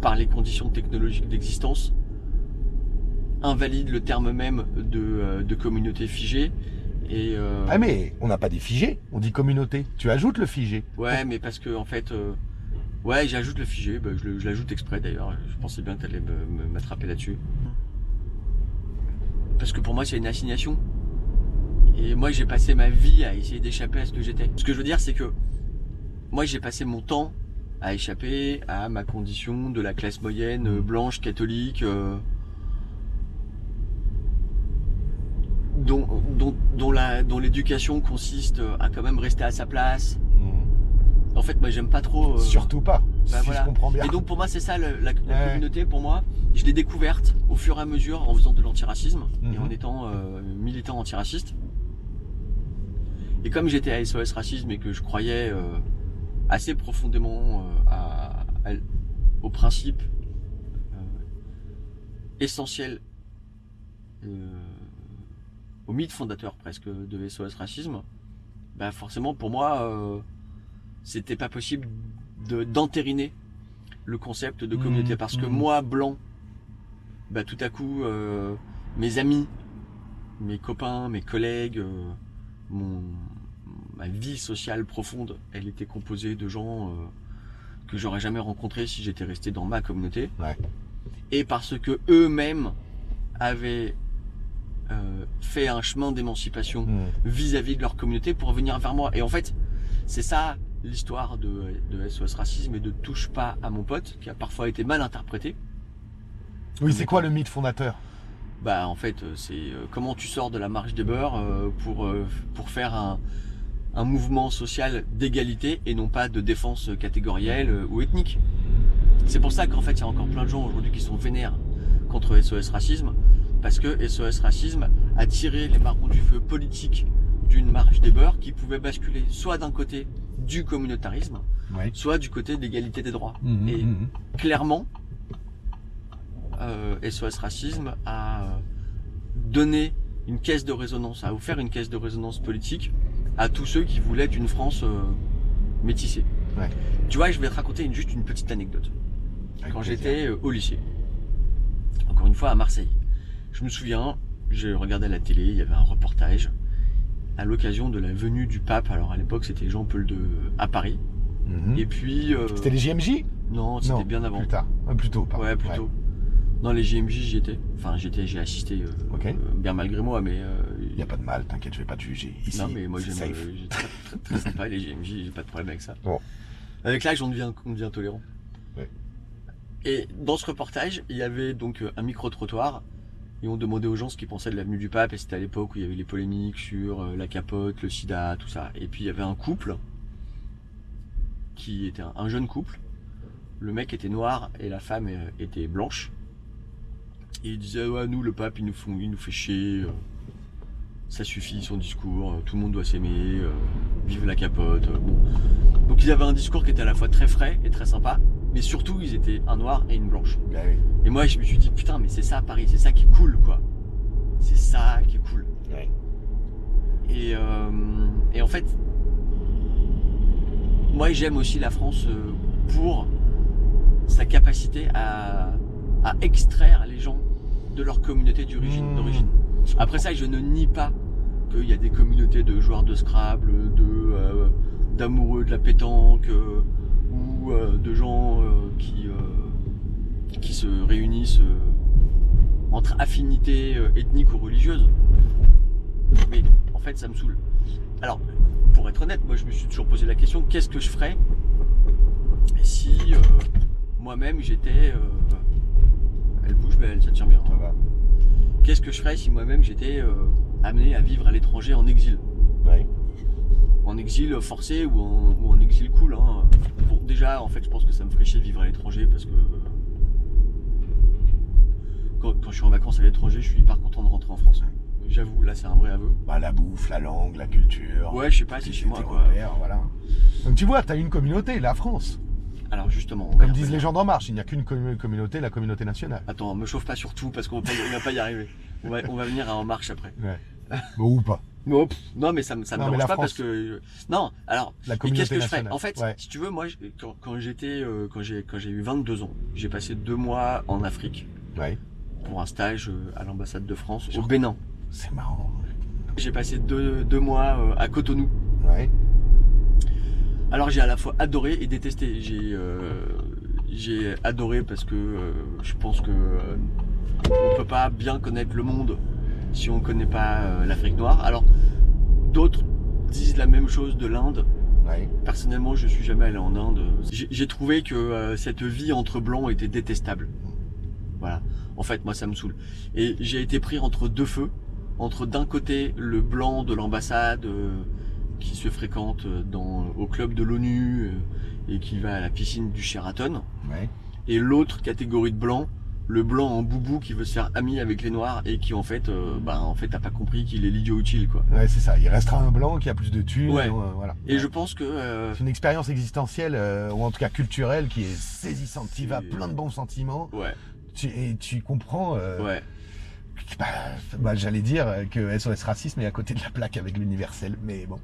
par 0.00 0.14
les 0.16 0.26
conditions 0.26 0.68
technologiques 0.68 1.28
d'existence, 1.28 1.94
invalide 3.42 3.88
le 3.88 4.00
terme 4.00 4.32
même 4.32 4.64
de, 4.76 5.00
euh, 5.00 5.42
de 5.42 5.54
communauté 5.54 6.06
figée. 6.06 6.52
Et, 7.08 7.34
euh, 7.36 7.64
Ah, 7.68 7.78
mais 7.78 8.14
on 8.20 8.28
n'a 8.28 8.38
pas 8.38 8.48
des 8.48 8.58
figés, 8.58 8.98
on 9.12 9.20
dit 9.20 9.32
communauté. 9.32 9.86
Tu 9.96 10.10
ajoutes 10.10 10.38
le 10.38 10.46
figé. 10.46 10.84
Ouais, 10.98 11.24
mais 11.24 11.38
parce 11.38 11.58
que 11.58 11.74
en 11.74 11.84
fait, 11.84 12.10
euh, 12.12 12.32
ouais, 13.04 13.26
j'ajoute 13.28 13.58
le 13.58 13.64
figé. 13.64 13.98
Bah, 13.98 14.10
je 14.16 14.44
l'ajoute 14.46 14.70
exprès 14.72 15.00
d'ailleurs. 15.00 15.32
Je 15.48 15.56
pensais 15.60 15.82
bien 15.82 15.96
que 15.96 16.06
me- 16.06 16.66
m'attraper 16.72 17.06
là-dessus. 17.06 17.36
Parce 19.58 19.72
que 19.72 19.80
pour 19.80 19.94
moi, 19.94 20.04
c'est 20.04 20.16
une 20.16 20.26
assignation. 20.26 20.76
Et 21.96 22.14
moi, 22.14 22.30
j'ai 22.30 22.46
passé 22.46 22.74
ma 22.74 22.88
vie 22.90 23.24
à 23.24 23.34
essayer 23.34 23.60
d'échapper 23.60 24.00
à 24.00 24.06
ce 24.06 24.12
que 24.12 24.22
j'étais. 24.22 24.50
Ce 24.56 24.64
que 24.64 24.72
je 24.72 24.78
veux 24.78 24.84
dire, 24.84 24.98
c'est 25.00 25.12
que 25.12 25.32
moi, 26.30 26.44
j'ai 26.44 26.58
passé 26.60 26.84
mon 26.84 27.00
temps 27.00 27.32
à 27.80 27.94
échapper 27.94 28.60
à 28.68 28.88
ma 28.88 29.04
condition 29.04 29.70
de 29.70 29.80
la 29.80 29.92
classe 29.94 30.22
moyenne 30.22 30.66
euh, 30.68 30.80
blanche 30.80 31.20
catholique. 31.20 31.82
euh, 31.82 32.16
dont, 35.76 36.06
dont, 36.38 36.54
dont 36.76 36.92
la 36.92 37.22
dont 37.24 37.38
l'éducation 37.38 38.00
consiste 38.00 38.60
à 38.78 38.88
quand 38.88 39.02
même 39.02 39.18
rester 39.18 39.42
à 39.44 39.50
sa 39.50 39.66
place, 39.66 40.18
en 41.34 41.40
fait, 41.42 41.58
moi, 41.60 41.70
j'aime 41.70 41.88
pas 41.88 42.02
trop. 42.02 42.34
euh, 42.34 42.38
Surtout 42.38 42.82
pas, 42.82 42.98
bah, 43.30 43.38
si 43.40 43.46
voilà. 43.46 43.60
je 43.62 43.64
comprends 43.66 43.90
bien. 43.90 44.04
Et 44.04 44.08
donc, 44.08 44.26
pour 44.26 44.36
moi, 44.36 44.46
c'est 44.48 44.60
ça 44.60 44.76
le- 44.76 44.98
la, 45.00 45.12
la 45.12 45.20
Ouais. 45.44 45.48
communauté. 45.48 45.86
Pour 45.86 46.00
moi, 46.02 46.22
je 46.54 46.62
l'ai 46.66 46.74
découverte 46.74 47.34
au 47.48 47.56
fur 47.56 47.78
et 47.78 47.80
à 47.80 47.86
mesure 47.86 48.28
en 48.28 48.34
faisant 48.34 48.52
de 48.52 48.60
l'antiracisme 48.60 49.24
et 49.42 49.46
Mhm. 49.58 49.62
en 49.62 49.70
étant 49.70 50.08
euh, 50.08 50.42
militant 50.42 50.98
antiraciste. 50.98 51.54
Et 53.44 53.50
comme 53.50 53.68
j'étais 53.68 53.90
à 53.92 54.04
SOS 54.04 54.32
Racisme 54.32 54.70
et 54.70 54.78
que 54.78 54.92
je 54.92 55.02
croyais 55.02 55.50
euh, 55.50 55.78
assez 56.48 56.74
profondément 56.74 57.66
euh, 57.66 57.90
à, 57.90 58.44
à- 58.64 58.74
au 59.42 59.50
principe 59.50 60.00
euh, 60.94 60.96
essentiel, 62.40 63.00
euh, 64.24 64.48
au 65.86 65.92
mythe 65.92 66.12
fondateur 66.12 66.54
presque 66.54 66.88
de 66.88 67.28
SOS 67.28 67.54
Racisme, 67.54 68.02
bah 68.76 68.92
forcément 68.92 69.34
pour 69.34 69.50
moi, 69.50 69.82
euh, 69.82 70.20
c'était 71.02 71.36
pas 71.36 71.48
possible 71.48 71.88
de- 72.48 72.62
d'entériner 72.64 73.32
le 74.04 74.18
concept 74.18 74.62
de 74.64 74.76
communauté 74.76 75.12
Mhm, 75.12 75.18
parce 75.18 75.36
que 75.36 75.46
mhm. 75.46 75.52
moi 75.52 75.82
blanc 75.82 76.16
bah 77.30 77.44
tout 77.44 77.56
à 77.60 77.68
coup 77.70 78.02
euh, 78.04 78.54
mes 78.96 79.18
amis 79.18 79.46
mes 80.40 80.58
copains 80.58 81.08
mes 81.08 81.22
collègues 81.22 81.78
euh, 81.78 82.10
mon 82.68 83.00
ma 84.02 84.08
vie 84.08 84.36
sociale 84.36 84.84
profonde 84.84 85.38
elle 85.52 85.68
était 85.68 85.86
composée 85.86 86.34
de 86.34 86.48
gens 86.48 86.88
euh, 86.88 86.92
que 87.86 87.96
j'aurais 87.96 88.18
jamais 88.18 88.40
rencontrés 88.40 88.88
si 88.88 89.00
j'étais 89.04 89.22
resté 89.24 89.52
dans 89.52 89.64
ma 89.64 89.80
communauté 89.80 90.28
Ouais. 90.40 90.56
et 91.30 91.44
parce 91.44 91.78
que 91.78 92.00
eux-mêmes 92.08 92.72
avaient 93.38 93.94
euh, 94.90 95.24
fait 95.40 95.68
un 95.68 95.82
chemin 95.82 96.10
d'émancipation 96.10 96.82
Hmm. 96.84 97.04
vis-à-vis 97.24 97.76
de 97.76 97.82
leur 97.82 97.94
communauté 97.96 98.34
pour 98.34 98.52
venir 98.52 98.78
vers 98.80 98.94
moi. 98.94 99.10
Et 99.14 99.22
en 99.22 99.28
fait, 99.28 99.54
c'est 100.06 100.22
ça 100.22 100.56
l'histoire 100.82 101.38
de, 101.38 101.52
de 101.92 102.08
SOS 102.08 102.34
Racisme 102.34 102.74
et 102.74 102.80
de 102.80 102.90
Touche 102.90 103.28
pas 103.28 103.56
à 103.62 103.70
mon 103.70 103.84
pote, 103.84 104.18
qui 104.20 104.28
a 104.30 104.34
parfois 104.34 104.68
été 104.68 104.82
mal 104.84 105.00
interprété. 105.00 105.54
Oui, 106.80 106.92
c'est 106.92 107.06
quoi 107.06 107.22
le 107.22 107.30
mythe 107.30 107.48
fondateur? 107.48 107.94
Bah 108.64 108.86
en 108.88 108.96
fait, 108.96 109.22
euh, 109.22 109.32
c'est 109.36 109.62
comment 109.92 110.14
tu 110.16 110.26
sors 110.26 110.50
de 110.50 110.58
la 110.58 110.68
marche 110.68 110.92
des 110.94 111.04
beurs 111.04 111.34
pour, 111.84 112.12
pour 112.54 112.68
faire 112.68 112.94
un, 112.94 113.18
un 113.94 114.04
mouvement 114.04 114.50
social 114.50 115.04
d'égalité 115.12 115.80
et 115.86 115.94
non 115.94 116.08
pas 116.08 116.28
de 116.28 116.40
défense 116.40 116.90
catégorielle 116.98 117.68
euh, 117.70 117.86
ou 117.90 118.00
ethnique. 118.00 118.38
C'est 119.26 119.40
pour 119.40 119.52
ça 119.52 119.66
qu'en 119.66 119.80
fait, 119.80 119.92
il 119.92 120.00
y 120.00 120.02
a 120.02 120.06
encore 120.06 120.26
plein 120.26 120.44
de 120.44 120.48
gens 120.48 120.66
aujourd'hui 120.66 120.90
qui 120.90 121.00
sont 121.00 121.16
vénères 121.16 121.54
contre 122.08 122.38
SOS 122.40 122.70
Racisme, 122.70 123.14
parce 123.62 123.78
que 123.78 124.06
SOS 124.06 124.40
Racisme 124.40 124.88
a 125.16 125.26
tiré 125.26 125.68
les 125.68 125.78
marrons 125.78 126.08
du 126.08 126.18
feu 126.18 126.40
politique 126.40 127.06
d'une 127.48 127.70
marche 127.70 128.00
des 128.00 128.10
beurs 128.10 128.38
qui 128.38 128.52
pouvait 128.52 128.78
basculer 128.78 129.24
soit 129.28 129.58
d'un 129.58 129.70
côté 129.70 130.06
du 130.38 130.64
communautarisme, 130.64 131.38
soit 131.92 132.18
du 132.18 132.30
côté 132.30 132.56
de 132.56 132.62
l'égalité 132.62 133.02
des 133.02 133.12
droits. 133.12 133.34
Mhm, 133.42 133.68
Et 133.68 133.82
mhm. 133.82 134.08
clairement, 134.36 134.86
euh, 136.60 136.96
SOS 137.08 137.38
Racisme 137.38 137.94
a 138.04 138.42
euh, 138.42 138.46
donné 139.36 139.92
une 140.28 140.38
caisse 140.38 140.64
de 140.64 140.72
résonance, 140.72 141.24
a 141.24 141.34
offert 141.34 141.58
une 141.58 141.70
caisse 141.70 141.90
de 141.90 141.96
résonance 141.96 142.38
politique 142.38 142.92
à 143.38 143.48
tous 143.48 143.66
ceux 143.66 143.82
qui 143.84 144.00
voulaient 144.00 144.26
une 144.26 144.48
France 144.48 144.82
euh, 144.84 145.00
métissée. 145.84 146.24
Ouais. 146.58 146.68
Tu 147.08 147.16
vois, 147.16 147.30
je 147.30 147.40
vais 147.40 147.48
te 147.48 147.54
raconter 147.54 147.84
une- 147.84 147.94
juste 147.94 148.12
une 148.12 148.24
petite 148.24 148.50
anecdote. 148.50 148.90
Avec 149.62 149.72
Quand 149.74 149.82
j'étais 149.82 150.26
euh, 150.26 150.36
au 150.42 150.50
lycée, 150.50 150.78
encore 152.10 152.26
une 152.26 152.34
fois 152.34 152.50
à 152.50 152.54
Marseille, 152.54 152.88
je 153.52 153.64
me 153.64 153.68
souviens, 153.68 154.16
je 154.50 154.68
regardais 154.68 155.08
la 155.08 155.18
télé, 155.18 155.44
il 155.44 155.56
y 155.56 155.60
avait 155.62 155.74
un 155.74 155.80
reportage 155.82 156.50
à 157.38 157.44
l'occasion 157.44 157.88
de 157.88 157.98
la 157.98 158.12
venue 158.12 158.46
du 158.46 158.58
pape. 158.60 158.90
Alors 158.90 159.12
à 159.12 159.16
l'époque, 159.16 159.44
c'était 159.44 159.68
Jean-Paul 159.70 160.06
II 160.10 160.16
à 160.58 160.68
Paris. 160.68 160.98
Mhm. 161.46 161.76
Et 161.78 161.86
puis, 161.86 162.34
euh, 162.34 162.46
C'était 162.56 162.70
les 162.70 162.78
JMJ 162.78 163.24
non, 163.50 163.80
c'était 163.82 163.92
Non, 163.94 164.02
bien 164.04 164.24
avant. 164.24 164.38
Plus 164.38 164.48
tard. 164.48 164.66
Euh, 164.88 164.94
plus 164.94 165.10
tôt, 165.10 165.24
pardon. 165.26 165.44
Ouais, 165.44 165.56
plutôt. 165.56 165.90
Dans 166.62 166.72
les 166.72 166.82
JMJ, 166.82 167.10
j'y 167.12 167.36
étais. 167.36 167.58
Enfin, 167.76 167.98
j'étais, 167.98 168.26
j'ai 168.26 168.38
assisté, 168.38 168.80
euh, 168.82 169.14
Ok. 169.14 169.26
euh, 169.26 169.32
bien 169.56 169.74
malgré 169.74 170.00
moi, 170.00 170.22
mais. 170.22 170.38
Il 170.92 170.96
n'y 170.96 171.02
a 171.02 171.06
pas 171.06 171.16
de 171.16 171.22
mal, 171.22 171.44
t'inquiète, 171.46 171.72
je 171.74 171.78
vais 171.78 171.84
pas 171.86 171.96
te 171.96 172.02
juger. 172.02 172.34
Ici, 172.46 172.58
non, 172.58 172.68
mais 172.68 172.86
moi 172.86 173.00
j'aime. 173.00 173.14
safe. 173.14 173.30
euh, 173.46 173.66
très, 173.68 173.88
très, 174.04 174.18
très 174.18 174.38
sympa 174.38 174.68
les 174.68 174.78
JMJ, 174.78 175.24
j'ai 175.24 175.30
pas 175.30 175.42
de 175.42 175.46
problème 175.48 175.68
avec 175.70 175.80
ça. 175.80 175.94
Bon. 176.04 176.20
Avec 176.84 177.02
l'âge, 177.04 177.22
on 177.22 177.28
devient, 177.28 177.52
on 177.64 177.70
devient 177.72 177.90
tolérant. 177.92 178.20
Ouais. 178.76 178.88
Et 179.84 180.06
dans 180.20 180.36
ce 180.36 180.44
reportage, 180.46 181.02
il 181.08 181.16
y 181.16 181.22
avait 181.22 181.54
donc 181.54 181.82
euh, 181.82 181.90
un 181.96 182.02
micro-trottoir. 182.02 182.82
Et 183.42 183.48
on 183.48 183.56
demandait 183.56 183.88
aux 183.88 183.96
gens 183.96 184.08
ce 184.08 184.16
qu'ils 184.16 184.28
pensaient 184.28 184.50
de 184.52 184.56
l'avenue 184.56 184.78
du 184.78 184.88
pape. 184.88 185.12
Et 185.12 185.16
c'était 185.16 185.34
à 185.36 185.38
l'époque 185.38 185.74
où 185.74 185.78
il 185.78 185.82
y 185.82 185.84
avait 185.84 185.94
les 185.96 186.04
polémiques 186.04 186.58
sur 186.58 187.02
euh, 187.02 187.16
la 187.16 187.26
capote, 187.26 187.80
le 187.82 187.88
sida, 187.88 188.36
tout 188.38 188.46
ça. 188.48 188.70
Et 188.76 188.86
puis 188.86 189.02
il 189.04 189.06
y 189.06 189.10
avait 189.10 189.22
un 189.22 189.34
couple 189.34 189.76
qui 191.56 191.86
était 191.86 192.02
un, 192.02 192.12
un 192.16 192.28
jeune 192.28 192.46
couple. 192.46 192.78
Le 193.60 193.72
mec 193.72 193.92
était 193.94 194.08
noir 194.08 194.50
et 194.60 194.68
la 194.68 194.80
femme 194.80 195.08
euh, 195.08 195.30
était 195.40 195.66
blanche. 195.66 196.10
Et 197.44 197.50
il 197.50 197.58
disait 197.58 197.86
ouais 197.86 198.06
nous 198.06 198.22
le 198.22 198.32
pape 198.32 198.58
il 198.58 198.64
nous, 198.66 198.72
font, 198.72 198.96
il 199.00 199.10
nous 199.10 199.16
fait 199.16 199.32
chier. 199.32 199.84
Ça 201.12 201.24
suffit 201.24 201.60
son 201.62 201.76
discours. 201.76 202.32
euh, 202.32 202.42
tout 202.46 202.56
le 202.56 202.62
monde 202.62 202.72
doit 202.72 202.84
s'aimer. 202.84 203.10
euh, 203.10 203.50
vive 204.06 204.24
la 204.24 204.34
capote. 204.34 204.88
euh, 204.88 204.98
bon. 204.98 205.14
Donc 205.86 206.02
ils 206.02 206.10
avaient 206.10 206.24
un 206.24 206.32
discours 206.32 206.64
qui 206.64 206.70
était 206.70 206.80
à 206.80 206.86
la 206.86 206.94
fois 206.94 207.08
très 207.08 207.26
frais 207.28 207.60
et 207.64 207.70
très 207.70 207.84
sympa. 207.84 208.18
Mais 208.54 208.62
surtout 208.62 208.98
ils 209.02 209.14
étaient 209.14 209.42
un 209.46 209.56
noir 209.56 209.84
et 209.90 209.94
une 209.96 210.08
blanche. 210.08 210.38
Bah 210.50 210.60
oui. 210.66 210.76
Et 211.04 211.10
moi, 211.10 211.26
je 211.26 211.38
me 211.38 211.44
suis 211.44 211.58
dit, 211.58 211.70
putain, 211.70 211.98
mais 211.98 212.08
c'est 212.08 212.22
ça 212.22 212.40
Paris, 212.40 212.64
c'est 212.66 212.78
ça 212.78 212.92
qui 212.92 213.04
est 213.04 213.16
cool, 213.16 213.36
quoi. 213.44 213.60
C'est 214.40 214.56
ça 214.56 215.00
qui 215.06 215.16
est 215.16 215.20
cool. 215.30 215.44
Ouais. 215.70 215.90
Et, 217.10 217.34
euh, 217.34 218.06
et 218.32 218.40
en 218.40 218.46
fait, 218.46 218.64
moi, 220.94 221.12
j'aime 221.12 221.36
aussi 221.36 221.58
la 221.58 221.70
France 221.70 222.06
pour 222.68 223.06
sa 224.06 224.24
capacité 224.24 224.88
à, 224.94 225.50
à 226.04 226.14
extraire 226.22 226.86
les 226.88 226.98
gens 226.98 227.18
de 227.76 227.82
leur 227.82 228.00
communauté 228.00 228.44
d'origine. 228.46 228.92
Mmh. 228.92 228.96
d'origine. 228.96 229.26
Après 229.78 229.98
ça, 229.98 230.12
je 230.14 230.24
ne 230.24 230.38
nie 230.38 230.66
pas 230.66 230.92
qu'il 231.52 231.68
y 231.68 231.72
a 231.72 231.76
des 231.76 231.90
communautés 231.90 232.42
de 232.42 232.60
joueurs 232.60 232.82
de 232.82 232.94
Scrabble, 232.94 233.74
de 233.74 233.84
euh, 234.12 234.48
d'amoureux 234.96 235.44
de 235.44 235.50
la 235.50 235.58
pétanque, 235.58 236.28
euh, 236.28 236.62
ou 237.12 237.52
euh, 237.52 237.76
de 237.76 237.94
gens 237.94 238.42
qui 238.78 239.06
qui 240.40 240.54
se 240.54 240.66
réunissent 240.66 241.40
entre 242.72 242.94
affinités 242.98 243.76
ethniques 243.96 244.32
ou 244.32 244.38
religieuses. 244.38 244.88
Mais 246.30 246.42
en 246.74 246.78
fait, 246.78 246.98
ça 246.98 247.08
me 247.08 247.14
saoule. 247.14 247.36
Alors, 248.00 248.20
pour 248.74 248.88
être 248.88 249.02
honnête, 249.02 249.20
moi, 249.26 249.36
je 249.36 249.44
me 249.44 249.50
suis 249.50 249.68
toujours 249.68 249.86
posé 249.86 250.06
la 250.06 250.14
question 250.14 250.42
qu'est-ce 250.42 250.68
que 250.68 250.80
je 250.80 250.88
ferais 250.88 251.16
si 252.62 253.14
euh, 253.14 253.18
moi-même 254.00 254.40
j'étais. 254.40 254.92
euh, 254.94 255.36
elle 256.46 256.54
bouge, 256.54 256.76
mais 256.80 256.86
elle 256.88 257.02
ça 257.02 257.10
tient 257.10 257.26
bien. 257.26 257.42
Va. 257.60 257.72
qu'est-ce 258.64 258.80
que 258.80 258.90
je 258.90 259.00
ferais 259.00 259.16
si 259.16 259.30
moi-même 259.30 259.62
j'étais 259.62 260.00
euh, 260.00 260.12
amené 260.62 260.94
à 260.94 261.00
vivre 261.00 261.26
à 261.26 261.32
l'étranger 261.32 261.74
en 261.74 261.86
exil 261.86 262.18
Ouais. 262.64 262.86
En 263.84 263.96
exil 263.96 264.36
forcé 264.40 264.84
ou 264.84 265.00
en, 265.00 265.36
ou 265.42 265.50
en 265.50 265.60
exil 265.60 265.90
cool. 265.90 266.14
Hein. 266.14 266.44
Bon, 266.88 267.00
déjà, 267.04 267.42
en 267.42 267.48
fait, 267.48 267.64
je 267.64 267.68
pense 267.70 267.84
que 267.84 267.92
ça 267.92 268.04
me 268.04 268.10
ferait 268.10 268.24
chier 268.24 268.38
de 268.40 268.44
vivre 268.44 268.60
à 268.60 268.66
l'étranger 268.66 269.06
parce 269.06 269.24
que 269.24 269.30
quand, 272.20 272.34
quand 272.40 272.50
je 272.50 272.56
suis 272.56 272.64
en 272.64 272.70
vacances 272.70 273.00
à 273.00 273.02
l'étranger, 273.02 273.40
je 273.42 273.48
suis 273.50 273.60
hyper 273.60 273.80
content 273.80 274.02
de 274.02 274.08
rentrer 274.08 274.30
en 274.32 274.36
France. 274.36 274.62
J'avoue, 275.08 275.42
là, 275.42 275.54
c'est 275.54 275.66
un 275.66 275.74
vrai 275.74 275.90
aveu. 275.90 276.10
Bah, 276.26 276.38
la 276.38 276.52
bouffe, 276.52 276.88
la 276.88 276.98
langue, 277.00 277.36
la 277.36 277.46
culture. 277.46 278.14
Ouais, 278.14 278.30
je 278.30 278.38
sais 278.38 278.44
pas, 278.44 278.60
c'est 278.60 278.72
chez 278.72 278.86
moi, 278.86 279.02
quoi. 279.02 279.24
repères, 279.24 279.54
voilà. 279.58 279.80
Donc 280.44 280.54
tu 280.54 280.64
vois, 280.64 280.82
t'as 280.82 280.96
une 280.96 281.10
communauté, 281.10 281.60
la 281.60 281.74
France. 281.74 282.18
Alors 282.70 282.88
justement, 282.88 283.28
on 283.32 283.36
Comme 283.36 283.52
disent 283.52 283.70
les 283.70 283.80
gens 283.80 283.92
d'En 283.92 284.04
Marche, 284.06 284.30
il 284.30 284.34
n'y 284.34 284.40
a 284.40 284.44
qu'une 284.44 284.62
commu- 284.62 284.96
communauté, 284.96 285.40
la 285.40 285.50
communauté 285.50 285.84
nationale. 285.84 286.22
Attends, 286.26 286.54
me 286.54 286.64
chauffe 286.64 286.86
pas 286.86 286.96
sur 286.96 287.12
tout 287.12 287.28
parce 287.28 287.46
qu'on 287.46 287.60
va, 287.60 287.70
va 287.92 288.00
pas 288.02 288.12
y 288.12 288.18
arriver. 288.18 288.48
On 288.84 288.88
va, 288.88 289.00
on 289.10 289.14
va 289.16 289.24
venir 289.26 289.50
à 289.50 289.54
En 289.54 289.64
Marche 289.64 289.90
après. 289.90 290.14
Ouais. 290.22 290.38
Ou 290.98 291.20
pas. 291.20 291.40
Non, 291.64 291.86
pff, 291.86 291.96
non, 292.16 292.32
mais 292.32 292.42
ça, 292.42 292.56
ça 292.64 292.76
me 292.76 292.82
Non, 292.82 292.90
dérange 292.90 293.06
pas 293.06 293.14
parce 293.14 293.34
que 293.34 293.80
non. 294.10 294.32
Alors, 294.48 294.74
qu'est-ce 294.84 295.30
que 295.30 295.36
je 295.36 295.40
nationale. 295.42 295.72
En 295.72 295.78
fait, 295.78 295.96
Ouais. 296.00 296.12
si 296.16 296.28
tu 296.28 296.38
veux, 296.38 296.50
moi, 296.50 296.66
quand, 297.00 297.14
quand 297.20 297.38
j'étais, 297.38 297.82
euh, 297.84 298.08
quand 298.12 298.20
j'ai, 298.20 298.42
quand 298.42 298.58
j'ai 298.58 298.70
eu 298.70 298.82
22 298.82 299.22
ans, 299.22 299.30
j'ai 299.54 299.68
passé 299.68 299.94
deux 299.94 300.16
mois 300.16 300.64
en 300.66 300.82
Afrique 300.82 301.28
Ouais. 301.56 301.78
pour 302.24 302.40
un 302.40 302.46
stage 302.46 302.88
euh, 302.88 303.12
à 303.14 303.22
l'ambassade 303.22 303.64
de 303.64 303.74
France 303.76 304.10
au 304.18 304.22
Bénin. 304.22 304.56
C'est 304.90 305.12
marrant. 305.12 305.52
J'ai 306.16 306.32
passé 306.32 306.58
deux, 306.58 307.04
deux 307.04 307.20
mois 307.20 307.56
euh, 307.60 307.74
à 307.78 307.86
Cotonou. 307.86 308.28
Ouais. 308.64 308.90
Alors 310.50 310.68
j'ai 310.68 310.80
à 310.80 310.86
la 310.88 310.96
fois 310.96 311.14
adoré 311.20 311.58
et 311.60 311.68
détesté. 311.68 312.20
J'ai 312.20 312.58
j'ai 313.70 314.16
adoré 314.24 314.62
parce 314.64 314.82
que 314.84 315.32
je 315.62 315.74
pense 315.74 316.00
que 316.00 316.10
on 317.30 317.56
peut 317.56 317.64
pas 317.64 317.88
bien 317.88 318.18
connaître 318.18 318.54
le 318.56 318.64
monde 318.64 318.98
si 319.52 319.70
on 319.70 319.80
connaît 319.80 320.06
pas 320.06 320.42
euh, 320.42 320.66
l'Afrique 320.66 320.96
noire. 320.96 321.24
Alors 321.24 321.44
d'autres 322.32 322.62
disent 323.10 323.36
la 323.36 323.46
même 323.46 323.68
chose 323.68 323.96
de 323.96 324.06
l'Inde. 324.06 324.44
Ouais. 324.86 325.08
Personnellement, 325.24 325.74
je 325.76 325.86
suis 325.86 326.02
jamais 326.04 326.26
allé 326.26 326.38
en 326.38 326.56
Inde. 326.56 326.80
J'ai 327.10 327.46
trouvé 327.46 327.82
que 327.82 327.94
euh, 327.94 328.36
cette 328.36 328.62
vie 328.62 328.92
entre 328.92 329.20
blancs 329.20 329.50
était 329.50 329.68
détestable. 329.68 330.28
Voilà. 331.20 331.40
En 331.76 331.82
fait, 331.84 332.04
moi, 332.04 332.14
ça 332.14 332.26
me 332.26 332.34
saoule. 332.34 332.56
Et 332.94 333.14
j'ai 333.20 333.40
été 333.42 333.60
pris 333.60 333.78
entre 333.78 334.08
deux 334.08 334.24
feux. 334.24 334.50
Entre 334.98 335.24
d'un 335.26 335.46
côté 335.46 335.94
le 335.96 336.20
blanc 336.20 336.64
de 336.64 336.74
l'ambassade 336.74 337.44
euh, 337.46 337.70
qui 338.40 338.56
se 338.56 338.68
fréquente 338.68 339.26
dans, 339.50 339.86
au 339.96 340.06
club 340.06 340.34
de 340.34 340.42
l'ONU 340.42 341.10
et 341.68 341.78
qui 341.78 341.98
va 341.98 342.14
à 342.16 342.20
la 342.20 342.28
piscine 342.28 342.72
du 342.72 342.82
Sheraton, 342.82 343.42
Ouais. 343.70 343.88
et 344.26 344.38
l'autre 344.40 344.82
catégorie 344.82 345.30
de 345.32 345.36
blanc, 345.38 345.68
le 346.08 346.22
blanc 346.22 346.48
en 346.48 346.62
boubou 346.62 346.98
qui 346.98 347.12
veut 347.14 347.24
se 347.24 347.32
faire 347.34 347.50
ami 347.54 347.80
avec 347.80 348.02
les 348.02 348.10
noirs 348.10 348.42
et 348.44 348.58
qui 348.58 348.74
en 348.74 348.82
fait, 348.82 349.08
euh, 349.08 349.38
bah, 349.40 349.60
en 349.60 349.74
fait, 349.74 349.88
t'as 349.88 349.98
pas 350.00 350.10
compris 350.10 350.44
qu'il 350.44 350.64
est 350.66 350.70
l'idiot 350.70 350.98
utile, 350.98 351.28
quoi. 351.28 351.44
Ouais, 351.52 351.68
c'est 351.68 351.80
ça. 351.80 351.96
Il 351.98 352.08
restera 352.08 352.38
un 352.38 352.50
blanc 352.50 352.78
qui 352.78 352.88
a 352.90 352.94
plus 352.94 353.10
de 353.10 353.22
thunes. 353.22 353.50
Ouais. 353.50 353.68
euh, 353.68 353.70
voilà. 353.94 354.14
Et 354.26 354.34
Ouais. 354.34 354.38
je 354.38 354.46
pense 354.46 354.74
que 354.74 354.84
euh, 354.84 355.32
C'est 355.34 355.40
une 355.40 355.48
expérience 355.48 355.88
existentielle, 355.88 356.54
euh, 356.54 356.90
ou 356.92 357.02
en 357.04 357.10
tout 357.10 357.18
cas 357.18 357.28
culturelle, 357.30 357.88
qui 357.88 358.02
est 358.02 358.14
saisissante. 358.16 358.88
Tu 358.94 359.06
vas 359.06 359.22
plein 359.22 359.48
de 359.48 359.54
bons 359.54 359.70
sentiments. 359.70 360.28
ouais, 360.32 360.54
Tu, 360.94 361.06
et 361.06 361.36
tu 361.38 361.62
comprends, 361.62 362.14
ouais. 362.14 362.62
bah, 363.58 363.66
bah, 364.18 364.34
j'allais 364.34 364.62
dire 364.62 364.86
que 365.10 365.38
SOS 365.38 365.62
Racisme 365.62 366.00
est 366.00 366.06
à 366.06 366.10
côté 366.10 366.34
de 366.34 366.40
la 366.40 366.50
plaque 366.50 366.76
avec 366.76 366.98
l'universel, 366.98 367.56
mais 367.62 367.86
bon, 367.86 367.98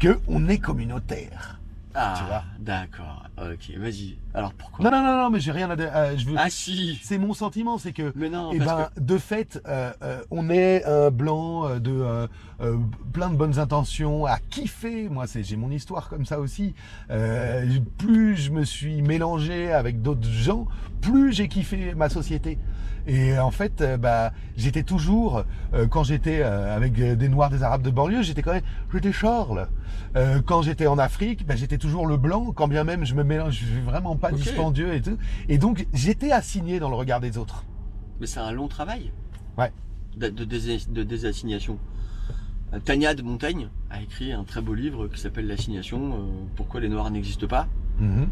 que 0.00 0.18
on 0.28 0.48
est 0.48 0.58
communautaire. 0.58 1.60
Ah, 1.94 2.14
Tu 2.18 2.24
vois. 2.24 2.42
d'accord. 2.58 3.22
Ok, 3.38 3.76
vas-y. 3.78 4.16
Alors 4.34 4.52
pourquoi 4.52 4.84
Non, 4.84 4.90
non, 4.90 5.02
non, 5.02 5.16
non, 5.24 5.30
mais 5.30 5.38
j'ai 5.40 5.52
rien 5.52 5.70
à 5.70 5.76
dire. 5.76 5.90
euh, 5.94 6.16
je 6.16 6.26
veux. 6.26 6.34
Ah 6.36 6.50
si. 6.50 6.98
C'est 7.02 7.18
mon 7.18 7.34
sentiment, 7.34 7.78
c'est 7.78 7.92
que 7.92 8.12
Mais 8.16 8.28
non, 8.28 8.50
parce 8.58 8.90
ben, 8.96 9.02
de 9.04 9.18
fait, 9.18 9.60
euh, 9.68 9.92
euh, 10.02 10.22
on 10.30 10.50
est 10.50 10.84
un 10.84 11.10
blanc 11.10 11.68
euh, 11.68 11.78
de 11.78 12.28
plein 13.12 13.30
de 13.30 13.36
bonnes 13.36 13.58
intentions, 13.58 14.26
à 14.26 14.38
kiffer. 14.38 15.08
Moi, 15.08 15.26
c'est 15.26 15.42
j'ai 15.44 15.56
mon 15.56 15.70
histoire 15.70 16.08
comme 16.08 16.24
ça 16.26 16.40
aussi. 16.40 16.74
Plus 17.98 18.36
je 18.36 18.50
me 18.50 18.64
suis 18.64 19.02
mélangé 19.02 19.72
avec 19.72 20.02
d'autres 20.02 20.28
gens, 20.28 20.66
plus 21.00 21.32
j'ai 21.32 21.48
kiffé 21.48 21.94
ma 21.94 22.08
société. 22.08 22.58
Et 23.06 23.38
en 23.38 23.50
fait, 23.50 23.80
euh, 23.80 23.96
bah, 23.96 24.32
j'étais 24.56 24.82
toujours, 24.82 25.44
euh, 25.74 25.86
quand 25.86 26.04
j'étais 26.04 26.40
euh, 26.42 26.74
avec 26.74 26.98
euh, 26.98 27.14
des 27.16 27.28
Noirs, 27.28 27.50
des 27.50 27.62
Arabes 27.62 27.82
de 27.82 27.90
banlieue, 27.90 28.22
j'étais 28.22 28.40
quand 28.42 28.52
même, 28.52 28.62
j'étais 28.92 29.12
Charles. 29.12 29.68
Euh, 30.16 30.40
quand 30.44 30.62
j'étais 30.62 30.86
en 30.86 30.96
Afrique, 30.98 31.46
bah, 31.46 31.54
j'étais 31.56 31.76
toujours 31.78 32.06
le 32.06 32.16
blanc, 32.16 32.52
quand 32.54 32.66
bien 32.68 32.82
même 32.84 33.04
je 33.04 33.14
me 33.14 33.22
mélange, 33.24 33.54
je 33.60 33.66
suis 33.66 33.80
vraiment 33.80 34.16
pas 34.16 34.30
Ok. 34.30 34.36
dispendieux 34.36 34.94
et 34.94 35.02
tout. 35.02 35.18
Et 35.48 35.58
donc, 35.58 35.86
j'étais 35.92 36.32
assigné 36.32 36.80
dans 36.80 36.88
le 36.88 36.96
regard 36.96 37.20
des 37.20 37.36
autres. 37.36 37.64
mais 38.20 38.26
c'est 38.26 38.40
un 38.40 38.52
long 38.52 38.68
travail. 38.68 39.12
Ouais. 39.58 39.70
De, 40.16 40.28
de, 40.28 40.44
dés- 40.44 40.86
de 40.88 41.02
désassignation. 41.02 41.78
Euh, 42.72 42.78
Tania 42.78 43.14
de 43.14 43.22
Montaigne 43.22 43.68
a 43.90 44.00
écrit 44.00 44.32
un 44.32 44.44
très 44.44 44.62
beau 44.62 44.72
livre 44.74 45.08
qui 45.08 45.20
s'appelle 45.20 45.46
L'assignation. 45.46 46.12
euh, 46.14 46.16
pourquoi 46.56 46.80
les 46.80 46.88
Noirs 46.88 47.10
n'existent 47.10 47.46
pas? 47.48 47.66
Mhm. 47.98 48.28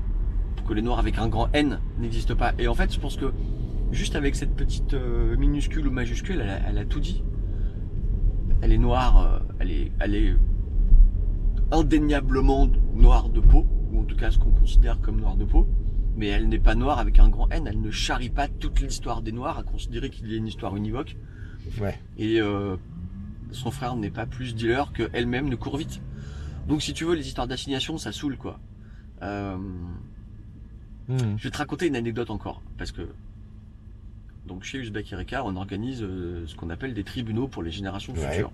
Pourquoi 0.57 0.77
les 0.77 0.83
Noirs 0.83 0.99
avec 1.01 1.19
un 1.19 1.29
grand 1.29 1.49
N 1.53 1.81
n'existent 1.99 2.37
pas? 2.37 2.53
Et 2.59 2.69
en 2.69 2.75
fait, 2.75 2.93
je 2.93 3.01
pense 3.01 3.17
que 3.17 3.33
juste 3.93 4.17
avec 4.17 4.35
cette 4.35 4.55
petite 4.57 4.95
euh, 4.95 5.37
minuscule 5.37 5.87
ou 5.87 5.91
majuscule, 5.91 6.41
elle 6.41 6.51
a, 6.51 6.59
elle 6.69 6.79
a 6.79 6.85
tout 6.85 7.01
dit. 7.01 7.23
Elle 8.61 8.73
est 8.73 8.79
noire, 8.79 9.19
euh, 9.19 9.39
elle 9.61 9.71
est, 9.71 9.93
elle 10.01 10.15
est 10.15 10.35
indéniablement 11.71 12.69
noire 12.95 13.29
de 13.29 13.41
peau, 13.41 13.67
ou 13.93 14.01
en 14.01 14.05
tout 14.05 14.17
cas 14.17 14.31
ce 14.31 14.39
qu'on 14.39 14.51
considère 14.51 15.01
comme 15.01 15.21
noire 15.21 15.37
de 15.37 15.45
peau, 15.45 15.67
mais 16.17 16.27
elle 16.27 16.49
n'est 16.49 16.59
pas 16.59 16.75
noire 16.75 16.99
avec 16.99 17.19
un 17.19 17.29
grand 17.29 17.49
N, 17.51 17.67
elle 17.67 17.81
ne 17.81 17.91
charrie 17.91 18.29
pas 18.29 18.49
toute 18.49 18.81
l'histoire 18.81 19.23
des 19.23 19.33
Noirs 19.33 19.59
à 19.59 19.63
considérer 19.63 20.11
qu'il 20.11 20.31
y 20.31 20.35
a 20.35 20.37
une 20.37 20.47
histoire 20.47 20.77
univoque, 20.77 21.17
Ouais. 21.81 21.99
et 22.19 22.41
euh, 22.41 22.77
son 23.53 23.71
frère 23.71 23.97
n'est 23.97 24.11
pas 24.11 24.27
plus 24.27 24.55
dealer 24.55 24.93
qu'elle-même 24.93 25.49
ne 25.49 25.55
court 25.57 25.77
vite. 25.77 26.03
Donc 26.69 26.83
si 26.83 26.93
tu 26.93 27.05
veux, 27.05 27.15
les 27.15 27.27
histoires 27.27 27.47
d'assignation, 27.49 27.97
ça 27.99 28.13
saoule 28.13 28.37
quoi. 28.37 28.59
Euh, 29.23 29.57
Mhm. 31.09 31.37
je 31.37 31.45
vais 31.45 31.51
te 31.51 31.59
raconter 31.59 31.87
une 31.89 31.97
anecdote 31.97 32.31
encore, 32.31 32.63
parce 32.79 32.93
que 32.93 33.03
donc 34.47 34.65
chez 34.65 34.79
Uzbek 34.79 35.13
Ereka, 35.13 35.45
on 35.45 35.57
organise 35.57 36.03
euh, 36.03 36.45
ce 36.47 36.55
qu'on 36.57 36.71
appelle 36.71 36.95
des 36.95 37.05
tribunaux 37.05 37.49
pour 37.49 37.63
les 37.63 37.71
générations 37.71 38.13
Ouais. 38.15 38.31
futures. 38.33 38.51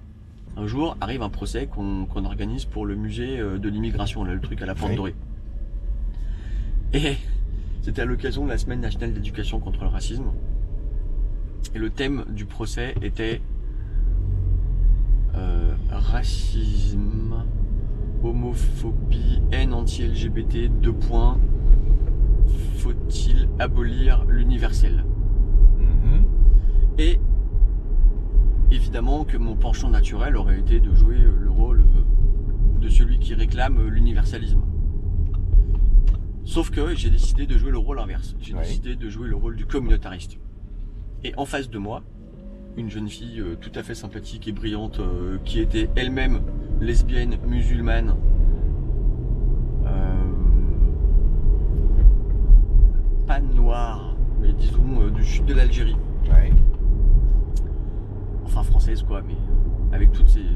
Un 0.56 0.66
jour 0.66 0.96
arrive 1.00 1.22
un 1.22 1.28
procès 1.28 1.66
qu'on 1.66 2.06
organise 2.24 2.64
pour 2.64 2.84
le 2.84 2.94
musée 2.96 3.38
euh, 3.38 3.58
de 3.58 3.68
l'immigration, 3.68 4.24
le 4.24 4.40
truc 4.40 4.60
à 4.62 4.66
la 4.66 4.74
Porte 4.74 4.90
Ouais. 4.90 4.96
Dorée. 4.96 5.14
Et 6.92 7.16
c'était 7.82 8.02
à 8.02 8.04
l'occasion 8.04 8.44
de 8.44 8.50
la 8.50 8.58
semaine 8.58 8.80
nationale 8.80 9.12
d'éducation 9.12 9.60
contre 9.60 9.82
le 9.82 9.88
racisme. 9.88 10.24
Et 11.74 11.78
le 11.78 11.90
thème 11.90 12.24
du 12.30 12.44
procès 12.44 12.94
était 13.02 13.40
euh, 15.34 15.74
racisme, 15.90 17.44
homophobie, 18.22 19.40
haine 19.52 19.72
anti-LGBT, 19.74 20.68
deux 20.80 20.92
points. 20.92 21.38
Faut-il 22.78 23.48
abolir 23.58 24.24
l'universel? 24.26 25.04
Et 26.98 27.20
évidemment 28.72 29.24
que 29.24 29.36
mon 29.36 29.54
penchant 29.54 29.88
naturel 29.88 30.36
aurait 30.36 30.58
été 30.58 30.80
de 30.80 30.94
jouer 30.94 31.16
euh, 31.16 31.32
le 31.38 31.50
rôle 31.50 31.80
euh, 31.80 32.80
de 32.80 32.88
celui 32.88 33.18
qui 33.18 33.34
réclame 33.34 33.78
euh, 33.78 33.88
l'universalisme. 33.88 34.62
Sauf 36.44 36.70
que 36.70 36.94
j'ai 36.94 37.10
décidé 37.10 37.46
de 37.46 37.56
jouer 37.56 37.70
le 37.70 37.78
rôle 37.78 37.98
inverse. 38.00 38.34
J'ai 38.40 38.54
décidé 38.54 38.96
de 38.96 39.08
jouer 39.08 39.28
le 39.28 39.36
rôle 39.36 39.54
du 39.54 39.66
communautariste. 39.66 40.38
Et 41.22 41.34
en 41.36 41.44
face 41.44 41.68
de 41.70 41.78
moi, 41.78 42.02
une 42.76 42.90
jeune 42.90 43.08
fille 43.08 43.42
tout 43.60 43.72
à 43.74 43.82
fait 43.82 43.94
sympathique 43.94 44.48
et 44.48 44.52
brillante 44.52 45.00
qui 45.44 45.60
était 45.60 45.90
elle-même 45.94 46.40
lesbienne, 46.80 47.36
musulmane. 47.46 48.16
euh, 49.84 50.32
pas 53.26 53.40
noire, 53.40 54.14
mais 54.40 54.52
disons 54.52 55.08
du 55.14 55.24
sud 55.24 55.44
de 55.46 55.54
l'Algérie. 55.54 55.96
Enfin 58.48 58.62
française 58.62 59.02
quoi, 59.02 59.20
mais 59.20 59.34
euh, 59.34 59.94
avec 59.94 60.10
toutes 60.12 60.28
ces, 60.28 60.46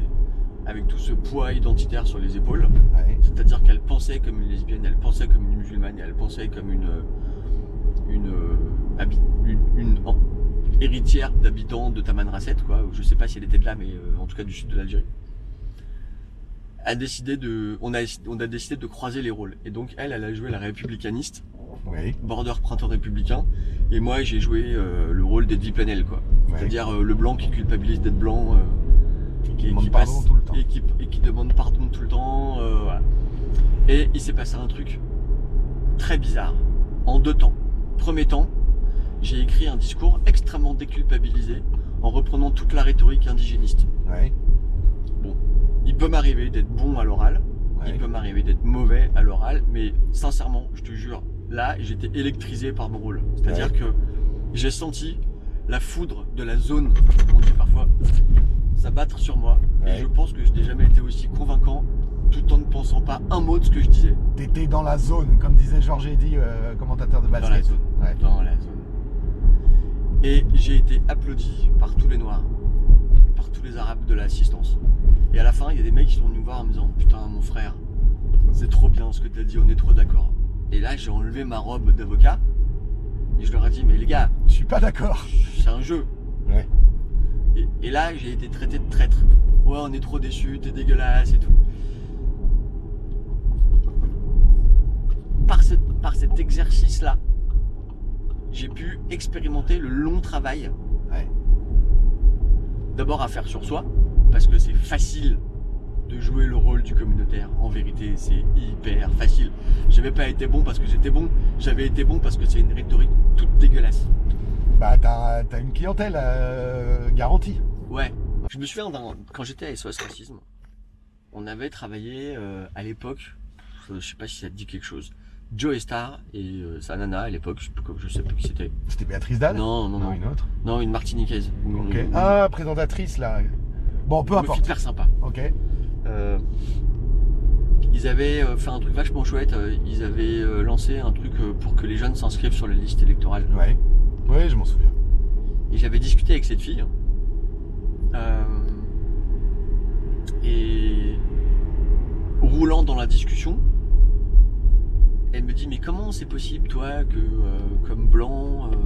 avec 0.64 0.88
tout 0.88 0.96
ce 0.96 1.12
poids 1.12 1.52
identitaire 1.52 2.06
sur 2.06 2.18
les 2.18 2.38
épaules. 2.38 2.66
Ouais. 2.94 3.18
C'est-à-dire 3.20 3.62
qu'elle 3.62 3.80
pensait 3.80 4.18
comme 4.18 4.40
une 4.40 4.48
lesbienne, 4.48 4.84
elle 4.86 4.96
pensait 4.96 5.28
comme 5.28 5.46
une 5.50 5.58
musulmane, 5.58 5.98
elle 5.98 6.14
pensait 6.14 6.48
comme 6.48 6.72
une, 6.72 6.86
euh, 6.86 7.02
une, 8.08 8.28
euh, 8.28 9.04
une, 9.44 9.58
une 9.76 9.98
héritière 10.80 11.32
d'habitants 11.32 11.90
de 11.90 12.00
Tamanrasset, 12.00 12.56
quoi. 12.66 12.82
Je 12.92 13.02
sais 13.02 13.14
pas 13.14 13.28
si 13.28 13.38
elle 13.38 13.44
était 13.44 13.58
de 13.58 13.64
là, 13.66 13.74
mais 13.74 13.88
en 14.18 14.26
tout 14.26 14.36
cas 14.36 14.44
du 14.44 14.52
sud 14.52 14.68
de 14.68 14.76
l'Algérie. 14.76 15.04
A 16.84 16.94
décidé 16.96 17.36
de, 17.36 17.78
on 17.80 17.94
a, 17.94 18.00
on 18.26 18.40
a 18.40 18.46
décidé 18.46 18.76
de 18.76 18.86
croiser 18.86 19.22
les 19.22 19.30
rôles. 19.30 19.56
Et 19.64 19.70
donc 19.70 19.94
elle, 19.96 20.12
elle 20.12 20.24
a 20.24 20.34
joué 20.34 20.50
la 20.50 20.58
républicaniste, 20.58 21.44
Oui. 21.86 22.14
border 22.22 22.54
printemps 22.60 22.88
républicain, 22.88 23.44
et 23.92 24.00
moi 24.00 24.22
j'ai 24.24 24.40
joué 24.40 24.64
euh, 24.74 25.12
le 25.12 25.24
rôle 25.24 25.46
d'Edwy 25.46 25.70
Plenel, 25.72 26.04
quoi. 26.04 26.20
Ouais. 26.48 26.54
C'est-à-dire 26.58 26.92
euh, 26.92 27.02
le 27.02 27.14
blanc 27.14 27.36
qui 27.36 27.50
culpabilise 27.50 28.00
d'être 28.00 28.18
blanc, 28.18 28.54
euh, 28.56 29.54
Qui 29.58 29.66
et 29.66 29.70
demande 29.70 29.84
qui 29.84 29.90
pardon 29.90 30.12
passe- 30.12 30.24
tout 30.26 30.34
le 30.34 30.42
temps. 30.42 30.54
et 30.54 30.64
qui, 30.64 30.82
et 31.00 31.06
qui 31.06 31.20
demande 31.20 31.52
pardon 31.54 31.86
tout 31.90 32.00
le 32.02 32.08
temps. 32.08 32.58
euh, 32.60 32.80
voilà. 32.82 33.00
Et 33.88 34.08
il 34.12 34.20
s'est 34.20 34.32
passé 34.32 34.56
un 34.56 34.66
truc 34.66 34.98
très 35.98 36.18
bizarre 36.18 36.54
en 37.06 37.18
deux 37.20 37.34
temps. 37.34 37.52
Premier 37.98 38.24
temps, 38.26 38.48
j'ai 39.22 39.40
écrit 39.40 39.68
un 39.68 39.76
discours 39.76 40.20
extrêmement 40.26 40.74
déculpabilisé 40.74 41.62
en 42.02 42.10
reprenant 42.10 42.50
toute 42.50 42.72
la 42.72 42.82
rhétorique 42.82 43.28
indigéniste. 43.28 43.86
Ouais. 44.10 44.32
Il 45.84 45.96
peut 45.96 46.08
m'arriver 46.08 46.50
d'être 46.50 46.68
bon 46.68 46.98
à 46.98 47.04
l'oral, 47.04 47.40
ouais. 47.80 47.90
il 47.90 47.98
peut 47.98 48.06
m'arriver 48.06 48.42
d'être 48.42 48.64
mauvais 48.64 49.10
à 49.14 49.22
l'oral, 49.22 49.62
mais 49.70 49.92
sincèrement, 50.12 50.68
je 50.74 50.82
te 50.82 50.92
jure, 50.92 51.22
là, 51.50 51.76
j'étais 51.78 52.10
électrisé 52.18 52.72
par 52.72 52.88
mon 52.88 52.98
rôle. 52.98 53.20
C'est-à-dire 53.36 53.72
Ouais. 53.72 53.78
que 53.78 53.84
j'ai 54.54 54.70
senti 54.70 55.18
la 55.68 55.80
foudre 55.80 56.26
de 56.36 56.42
la 56.42 56.56
zone, 56.56 56.92
on 57.34 57.40
dit 57.40 57.52
parfois, 57.52 57.86
s'abattre 58.76 59.18
sur 59.18 59.36
moi. 59.36 59.58
Ouais. 59.84 59.98
Et 59.98 60.02
je 60.02 60.06
pense 60.06 60.32
que 60.32 60.44
je 60.44 60.52
n'ai 60.52 60.62
jamais 60.64 60.84
été 60.84 61.00
aussi 61.00 61.28
convaincant 61.28 61.84
tout 62.30 62.52
en 62.52 62.58
ne 62.58 62.64
pensant 62.64 63.00
pas 63.00 63.20
un 63.30 63.40
mot 63.40 63.58
de 63.58 63.64
ce 63.64 63.70
que 63.70 63.80
je 63.82 63.88
disais. 63.88 64.14
T'étais 64.36 64.66
dans 64.66 64.82
la 64.82 64.96
zone, 64.98 65.38
comme 65.38 65.54
disait 65.54 65.82
Georges 65.82 66.06
Eddy, 66.06 66.32
euh, 66.36 66.74
commentateur 66.76 67.20
de 67.22 67.28
basket. 67.28 67.50
Dans 67.50 67.56
la 67.56 67.62
zone. 67.62 67.78
Ouais. 68.00 68.14
Dans 68.20 68.42
la 68.42 68.52
zone. 68.58 68.68
Et 70.24 70.46
j'ai 70.54 70.76
été 70.76 71.02
applaudi 71.08 71.70
par 71.78 71.94
tous 71.96 72.08
les 72.08 72.16
noirs, 72.16 72.42
par 73.36 73.50
tous 73.50 73.62
les 73.64 73.76
arabes 73.76 74.04
de 74.06 74.14
l'assistance. 74.14 74.78
Et 75.34 75.38
à 75.38 75.42
la 75.42 75.52
fin, 75.52 75.70
il 75.70 75.78
y 75.78 75.80
a 75.80 75.82
des 75.82 75.90
mecs 75.90 76.08
qui 76.08 76.16
sont 76.16 76.26
venus 76.26 76.40
me 76.40 76.44
voir 76.44 76.60
en 76.60 76.64
me 76.64 76.70
disant 76.70 76.90
Putain, 76.98 77.26
mon 77.26 77.40
frère, 77.40 77.74
c'est 78.52 78.68
trop 78.70 78.88
bien 78.88 79.12
ce 79.12 79.20
que 79.20 79.28
t'as 79.28 79.44
dit, 79.44 79.58
on 79.58 79.68
est 79.68 79.76
trop 79.76 79.92
d'accord. 79.92 80.32
Et 80.72 80.80
là, 80.80 80.96
j'ai 80.96 81.10
enlevé 81.10 81.44
ma 81.44 81.58
robe 81.58 81.90
d'avocat 81.92 82.38
et 83.40 83.44
je 83.44 83.52
leur 83.52 83.66
ai 83.66 83.70
dit 83.70 83.84
Mais 83.84 83.96
les 83.96 84.06
gars, 84.06 84.30
Je 84.46 84.52
suis 84.52 84.64
pas 84.64 84.80
d'accord. 84.80 85.24
c'est 85.58 85.68
un 85.70 85.80
jeu. 85.80 86.06
Ouais. 86.48 86.66
Et, 87.56 87.66
et 87.82 87.90
là, 87.90 88.14
j'ai 88.14 88.32
été 88.32 88.48
traité 88.48 88.78
de 88.78 88.88
traître. 88.90 89.18
Ouais, 89.64 89.78
on 89.80 89.92
est 89.92 90.00
trop 90.00 90.18
déçus, 90.18 90.58
t'es 90.60 90.70
dégueulasse 90.72 91.32
et 91.34 91.38
tout. 91.38 91.52
Par, 95.46 95.62
ce- 95.62 95.74
par 95.74 96.14
cet 96.14 96.38
exercice-là, 96.38 97.16
j'ai 98.50 98.68
pu 98.68 98.98
expérimenter 99.10 99.78
le 99.78 99.88
long 99.88 100.20
travail. 100.20 100.70
Ouais. 101.10 101.26
D'abord 102.96 103.22
à 103.22 103.28
faire 103.28 103.46
sur 103.46 103.64
soi, 103.64 103.84
parce 104.32 104.46
que 104.46 104.58
c'est 104.58 104.72
facile 104.74 105.38
de 106.08 106.18
jouer 106.20 106.46
le 106.46 106.56
rôle 106.56 106.82
du 106.82 106.94
communautaire. 106.94 107.48
En 107.60 107.68
vérité, 107.68 108.14
c'est 108.16 108.44
hyper 108.56 109.10
facile. 109.12 109.50
J'avais 109.88 110.10
pas 110.10 110.28
été 110.28 110.46
bon 110.46 110.62
parce 110.62 110.78
que 110.78 110.86
j'étais 110.86 111.10
bon, 111.10 111.28
j'avais 111.58 111.86
été 111.86 112.04
bon 112.04 112.18
parce 112.18 112.36
que 112.36 112.44
c'est 112.46 112.60
une 112.60 112.72
rhétorique 112.72 113.10
toute 113.36 113.56
dégueulasse. 113.58 114.06
Bah, 114.80 114.98
t'as 114.98 115.44
une 115.60 115.72
clientèle 115.72 116.14
euh, 116.16 117.08
garantie. 117.10 117.60
Ouais. 117.88 118.12
Je 118.50 118.58
me 118.58 118.66
souviens 118.66 118.90
quand 119.32 119.44
j'étais 119.44 119.66
à 119.66 119.76
SOS 119.76 119.98
Racisme, 120.02 120.40
on 121.32 121.46
avait 121.46 121.70
travaillé 121.70 122.34
euh, 122.36 122.66
à 122.74 122.82
l'époque, 122.82 123.36
je 123.94 124.00
sais 124.00 124.16
pas 124.16 124.26
si 124.26 124.40
ça 124.40 124.48
te 124.48 124.54
dit 124.54 124.66
quelque 124.66 124.84
chose, 124.84 125.10
Joe 125.54 125.78
Star 125.78 126.20
et 126.34 126.60
euh, 126.62 126.80
sa 126.80 126.96
nana 126.96 127.20
à 127.20 127.30
l'époque, 127.30 127.58
je 127.60 127.66
sais 127.66 127.70
plus, 127.70 127.82
je 127.98 128.08
sais 128.08 128.22
plus 128.22 128.34
qui 128.36 128.48
c'était. 128.48 128.70
C'était 128.88 129.04
Béatrice 129.04 129.38
Dalle 129.38 129.56
Non, 129.56 129.88
non, 129.88 129.98
non, 130.00 130.12
une 130.12 130.24
autre. 130.24 130.48
non, 130.64 130.80
une 130.80 130.90
Martiniquaise. 130.90 131.50
Une- 131.64 131.76
Ok. 131.86 131.94
une- 131.94 132.10
Ah, 132.14 132.48
présentatrice 132.50 133.18
là. 133.18 133.40
Bon, 134.06 134.24
peu 134.24 134.36
importe. 134.36 134.58
hyper 134.58 134.78
sympa. 134.78 135.06
Ok. 135.22 135.40
Euh, 136.06 136.38
ils 137.92 138.08
avaient 138.08 138.42
euh, 138.42 138.56
fait 138.56 138.70
un 138.70 138.80
truc 138.80 138.94
vachement 138.94 139.24
chouette. 139.24 139.52
euh, 139.52 139.74
Ils 139.86 140.02
avaient 140.02 140.42
lancé 140.62 140.98
un 140.98 141.12
truc 141.12 141.32
pour 141.60 141.74
que 141.74 141.86
les 141.86 141.96
jeunes 141.96 142.14
s'inscrivent 142.14 142.52
sur 142.52 142.66
les 142.66 142.74
listes 142.76 143.02
électorales. 143.02 143.46
Ouais. 143.56 143.76
Ouais, 144.28 144.48
je 144.48 144.56
m'en 144.56 144.64
souviens. 144.64 144.92
Et 145.72 145.76
j'avais 145.78 145.98
discuté 145.98 146.32
avec 146.32 146.44
cette 146.44 146.60
fille. 146.60 146.84
Euh, 148.14 148.44
et 150.44 151.16
roulant 152.40 152.82
dans 152.82 152.94
la 152.96 153.06
discussion, 153.06 153.58
elle 155.32 155.44
me 155.44 155.52
dit 155.52 155.66
mais 155.68 155.78
comment 155.78 156.12
c'est 156.12 156.26
possible 156.26 156.68
toi 156.68 157.04
que 157.04 157.16
euh, 157.16 157.58
comme 157.86 158.06
blanc 158.06 158.68
euh, 158.70 158.76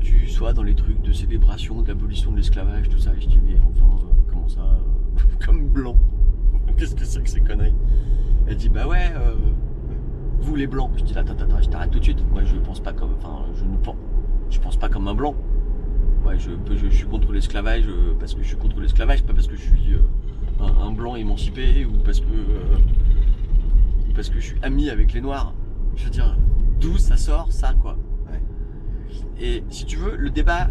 tu 0.00 0.28
sois 0.28 0.52
dans 0.52 0.62
les 0.62 0.74
trucs 0.76 1.00
de 1.02 1.12
célébration 1.12 1.82
de 1.82 1.88
l'abolition 1.88 2.30
de 2.30 2.36
l'esclavage 2.36 2.88
tout 2.88 2.98
ça? 2.98 3.12
Et 3.16 3.20
je 3.20 3.26
dis 3.26 3.40
mais 3.44 3.56
enfin 3.66 3.98
ça 4.48 4.78
comme 5.44 5.68
blanc. 5.68 5.96
Qu'est-ce 6.76 6.94
que 6.94 7.04
c'est 7.04 7.22
que 7.22 7.30
ces 7.30 7.40
conneries? 7.40 7.74
Elle 8.46 8.56
dit 8.56 8.68
bah 8.68 8.86
ouais 8.86 9.12
euh, 9.14 9.34
vous 10.40 10.54
les 10.54 10.66
blancs. 10.66 10.90
Je 10.96 11.04
dis 11.04 11.16
attends 11.16 11.34
attends 11.34 11.60
je 11.60 11.68
t'arrête 11.68 11.90
tout 11.90 11.98
de 11.98 12.04
suite. 12.04 12.22
Moi 12.32 12.44
je 12.44 12.56
pense 12.56 12.80
pas 12.80 12.92
comme 12.92 13.14
enfin 13.18 13.44
je 13.54 13.64
ne 13.64 13.76
pense 13.76 13.96
je 14.50 14.60
pense 14.60 14.76
pas 14.76 14.88
comme 14.88 15.08
un 15.08 15.14
blanc. 15.14 15.34
Ouais, 16.24 16.38
je, 16.38 16.50
je, 16.74 16.88
je 16.88 16.96
suis 16.96 17.06
contre 17.06 17.32
l'esclavage 17.32 17.84
euh, 17.88 18.14
parce 18.18 18.34
que 18.34 18.42
je 18.42 18.48
suis 18.48 18.56
contre 18.56 18.80
l'esclavage, 18.80 19.22
pas 19.22 19.32
parce 19.32 19.46
que 19.46 19.56
je 19.56 19.62
suis 19.62 19.94
euh, 19.94 20.66
un, 20.80 20.90
blanc 20.90 21.14
émancipé 21.14 21.84
ou 21.84 21.92
parce 21.98 22.20
que 22.20 22.26
parce 24.14 24.30
que 24.30 24.40
je 24.40 24.46
suis 24.46 24.56
ami 24.62 24.90
avec 24.90 25.12
les 25.12 25.20
noirs. 25.20 25.54
Je 25.94 26.04
veux 26.04 26.10
dire, 26.10 26.36
d'où 26.80 26.98
ça 26.98 27.16
sort 27.16 27.52
ça 27.52 27.74
quoi. 27.74 27.96
Et 29.38 29.64
si 29.68 29.84
tu 29.84 29.96
veux, 29.96 30.16
le 30.16 30.30
débat 30.30 30.70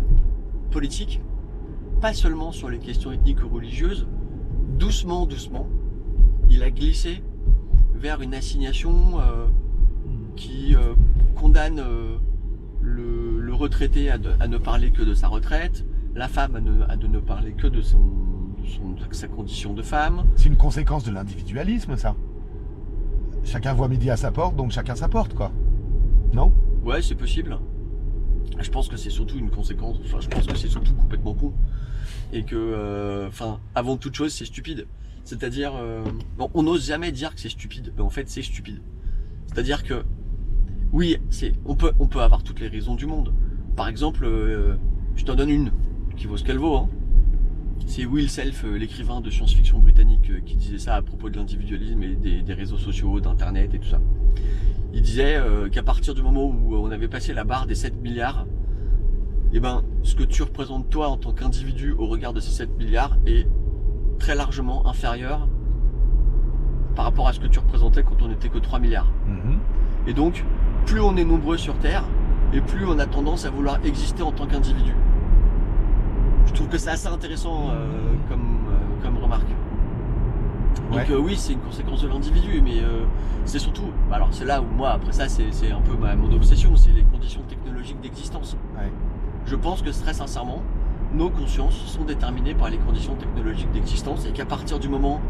politique, 0.71 1.21
pas 2.01 2.13
seulement 2.13 2.51
sur 2.51 2.69
les 2.69 2.79
questions 2.79 3.11
ethniques 3.11 3.43
ou 3.43 3.49
religieuses, 3.49 4.07
doucement, 4.77 5.25
doucement, 5.25 5.67
il 6.49 6.63
a 6.63 6.69
glissé 6.71 7.23
vers 7.95 8.21
une 8.21 8.33
assignation 8.33 9.19
euh, 9.19 9.47
qui 10.35 10.75
euh, 10.75 10.93
condamne 11.35 11.79
euh, 11.79 12.17
le, 12.81 13.39
le 13.39 13.53
retraité 13.53 14.11
à, 14.11 14.17
de- 14.17 14.31
à 14.39 14.47
ne 14.47 14.57
parler 14.57 14.91
que 14.91 15.01
de 15.03 15.13
sa 15.13 15.27
retraite, 15.27 15.85
la 16.13 16.27
femme 16.27 16.55
à, 16.55 16.61
ne, 16.61 16.83
à 16.87 16.95
de 16.97 17.07
ne 17.07 17.19
parler 17.19 17.53
que 17.53 17.67
de, 17.67 17.81
son, 17.81 17.97
de 17.99 18.67
son- 18.67 18.91
de 18.91 19.13
sa 19.13 19.27
condition 19.27 19.73
de 19.73 19.81
femme. 19.81 20.23
C'est 20.35 20.49
une 20.49 20.57
conséquence 20.57 21.03
de 21.03 21.11
l'individualisme, 21.11 21.95
ça. 21.97 22.15
Chacun 23.43 23.73
voit 23.73 23.87
midi 23.87 24.09
à 24.09 24.17
sa 24.17 24.31
porte, 24.31 24.55
donc 24.55 24.71
chacun 24.71 24.95
sa 24.95 25.07
porte, 25.07 25.33
quoi. 25.33 25.51
Non? 26.33 26.51
Ouais, 26.83 27.01
c'est 27.01 27.15
possible. 27.15 27.57
Je 28.59 28.69
pense 28.69 28.87
que 28.87 28.97
c'est 28.97 29.09
surtout 29.09 29.37
une 29.37 29.49
conséquence. 29.49 29.97
Enfin, 30.03 30.19
je 30.19 30.27
pense 30.27 30.47
que 30.47 30.57
c'est 30.57 30.69
surtout 30.69 30.93
complètement 30.93 31.33
con. 31.33 31.53
Et 32.33 32.43
que, 32.43 32.55
euh, 32.55 33.27
enfin, 33.27 33.59
avant 33.75 33.97
toute 33.97 34.15
chose, 34.15 34.33
c'est 34.33 34.45
stupide. 34.45 34.87
C'est-à-dire, 35.23 35.73
euh, 35.75 36.03
bon, 36.37 36.49
on 36.53 36.63
n'ose 36.63 36.85
jamais 36.85 37.11
dire 37.11 37.33
que 37.33 37.41
c'est 37.41 37.49
stupide, 37.49 37.93
mais 37.95 38.03
en 38.03 38.09
fait, 38.09 38.29
c'est 38.29 38.41
stupide. 38.41 38.81
C'est-à-dire 39.47 39.83
que, 39.83 40.03
oui, 40.91 41.17
c'est, 41.29 41.53
on 41.65 41.75
peut, 41.75 41.93
on 41.99 42.07
peut 42.07 42.21
avoir 42.21 42.43
toutes 42.43 42.59
les 42.59 42.67
raisons 42.67 42.95
du 42.95 43.05
monde. 43.05 43.33
Par 43.75 43.87
exemple, 43.87 44.23
euh, 44.25 44.75
je 45.15 45.25
t'en 45.25 45.35
donne 45.35 45.49
une 45.49 45.71
qui 46.15 46.27
vaut 46.27 46.37
ce 46.37 46.43
qu'elle 46.43 46.57
vaut. 46.59 46.75
Hein. 46.75 46.89
C'est 47.85 48.05
Will 48.05 48.29
Self, 48.29 48.65
euh, 48.65 48.77
l'écrivain 48.77 49.21
de 49.21 49.29
science-fiction 49.29 49.79
britannique, 49.79 50.29
euh, 50.29 50.39
qui 50.45 50.55
disait 50.55 50.79
ça 50.79 50.95
à 50.95 51.01
propos 51.01 51.29
de 51.29 51.37
l'individualisme 51.37 52.01
et 52.03 52.15
des, 52.15 52.41
des 52.41 52.53
réseaux 52.53 52.77
sociaux, 52.77 53.19
d'internet 53.19 53.73
et 53.73 53.79
tout 53.79 53.87
ça. 53.87 54.01
Il 54.93 55.01
disait 55.01 55.35
euh, 55.35 55.69
qu'à 55.69 55.83
partir 55.83 56.13
du 56.13 56.21
moment 56.21 56.45
où 56.45 56.75
on 56.75 56.89
avait 56.91 57.07
passé 57.07 57.33
la 57.33 57.43
barre 57.43 57.67
des 57.67 57.75
7 57.75 58.01
milliards, 58.01 58.45
eh 59.53 59.59
ben, 59.59 59.83
ce 60.03 60.15
que 60.15 60.23
tu 60.23 60.41
représentes 60.41 60.89
toi 60.89 61.09
en 61.09 61.17
tant 61.17 61.31
qu'individu 61.31 61.91
au 61.91 62.07
regard 62.07 62.33
de 62.33 62.39
ces 62.39 62.51
7 62.51 62.77
milliards 62.77 63.17
est 63.25 63.47
très 64.19 64.35
largement 64.35 64.87
inférieur 64.87 65.47
par 66.95 67.05
rapport 67.05 67.27
à 67.27 67.33
ce 67.33 67.39
que 67.39 67.47
tu 67.47 67.59
représentais 67.59 68.03
quand 68.03 68.21
on 68.21 68.29
n'était 68.29 68.49
que 68.49 68.57
3 68.57 68.79
milliards. 68.79 69.11
Mhm. 69.27 69.59
Et 70.07 70.13
donc, 70.13 70.43
plus 70.85 71.01
on 71.01 71.15
est 71.17 71.25
nombreux 71.25 71.57
sur 71.57 71.77
Terre, 71.79 72.03
et 72.53 72.61
plus 72.61 72.85
on 72.85 72.97
a 72.99 73.05
tendance 73.05 73.45
à 73.45 73.49
vouloir 73.49 73.79
exister 73.85 74.23
en 74.23 74.31
tant 74.31 74.47
qu'individu. 74.47 74.93
Je 76.45 76.53
trouve 76.53 76.67
que 76.67 76.77
c'est 76.77 76.89
assez 76.89 77.07
intéressant 77.07 77.69
euh, 77.69 78.13
comme, 78.29 78.59
euh, 78.69 79.03
comme 79.03 79.17
remarque. 79.17 79.47
Donc 80.91 80.99
Ouais. 80.99 81.07
euh, 81.11 81.17
oui, 81.19 81.35
c'est 81.35 81.53
une 81.53 81.59
conséquence 81.59 82.01
de 82.03 82.07
l'individu, 82.07 82.61
mais 82.63 82.79
euh, 82.79 83.05
c'est 83.45 83.59
surtout, 83.59 83.85
bah 84.09 84.17
alors 84.17 84.27
c'est 84.31 84.45
là 84.45 84.61
où 84.61 84.65
moi, 84.75 84.91
après 84.91 85.11
ça, 85.11 85.27
c'est 85.27 85.51
c'est 85.51 85.71
un 85.71 85.81
peu 85.81 85.95
ma, 85.97 86.15
mon 86.15 86.31
obsession, 86.33 86.75
c'est 86.75 86.91
les 86.91 87.03
conditions 87.03 87.41
technologiques 87.47 87.99
d'existence. 88.01 88.55
Ouais. 88.77 88.91
Je 89.45 89.55
pense 89.55 89.81
que 89.81 89.89
très 89.89 90.13
sincèrement, 90.13 90.61
nos 91.13 91.29
consciences 91.29 91.75
sont 91.75 92.03
déterminées 92.03 92.53
par 92.53 92.69
les 92.69 92.77
conditions 92.77 93.15
technologiques 93.15 93.71
d'existence 93.71 94.25
et 94.27 94.31
qu'à 94.31 94.45
partir 94.45 94.79
du 94.79 94.87
moment 94.89 95.21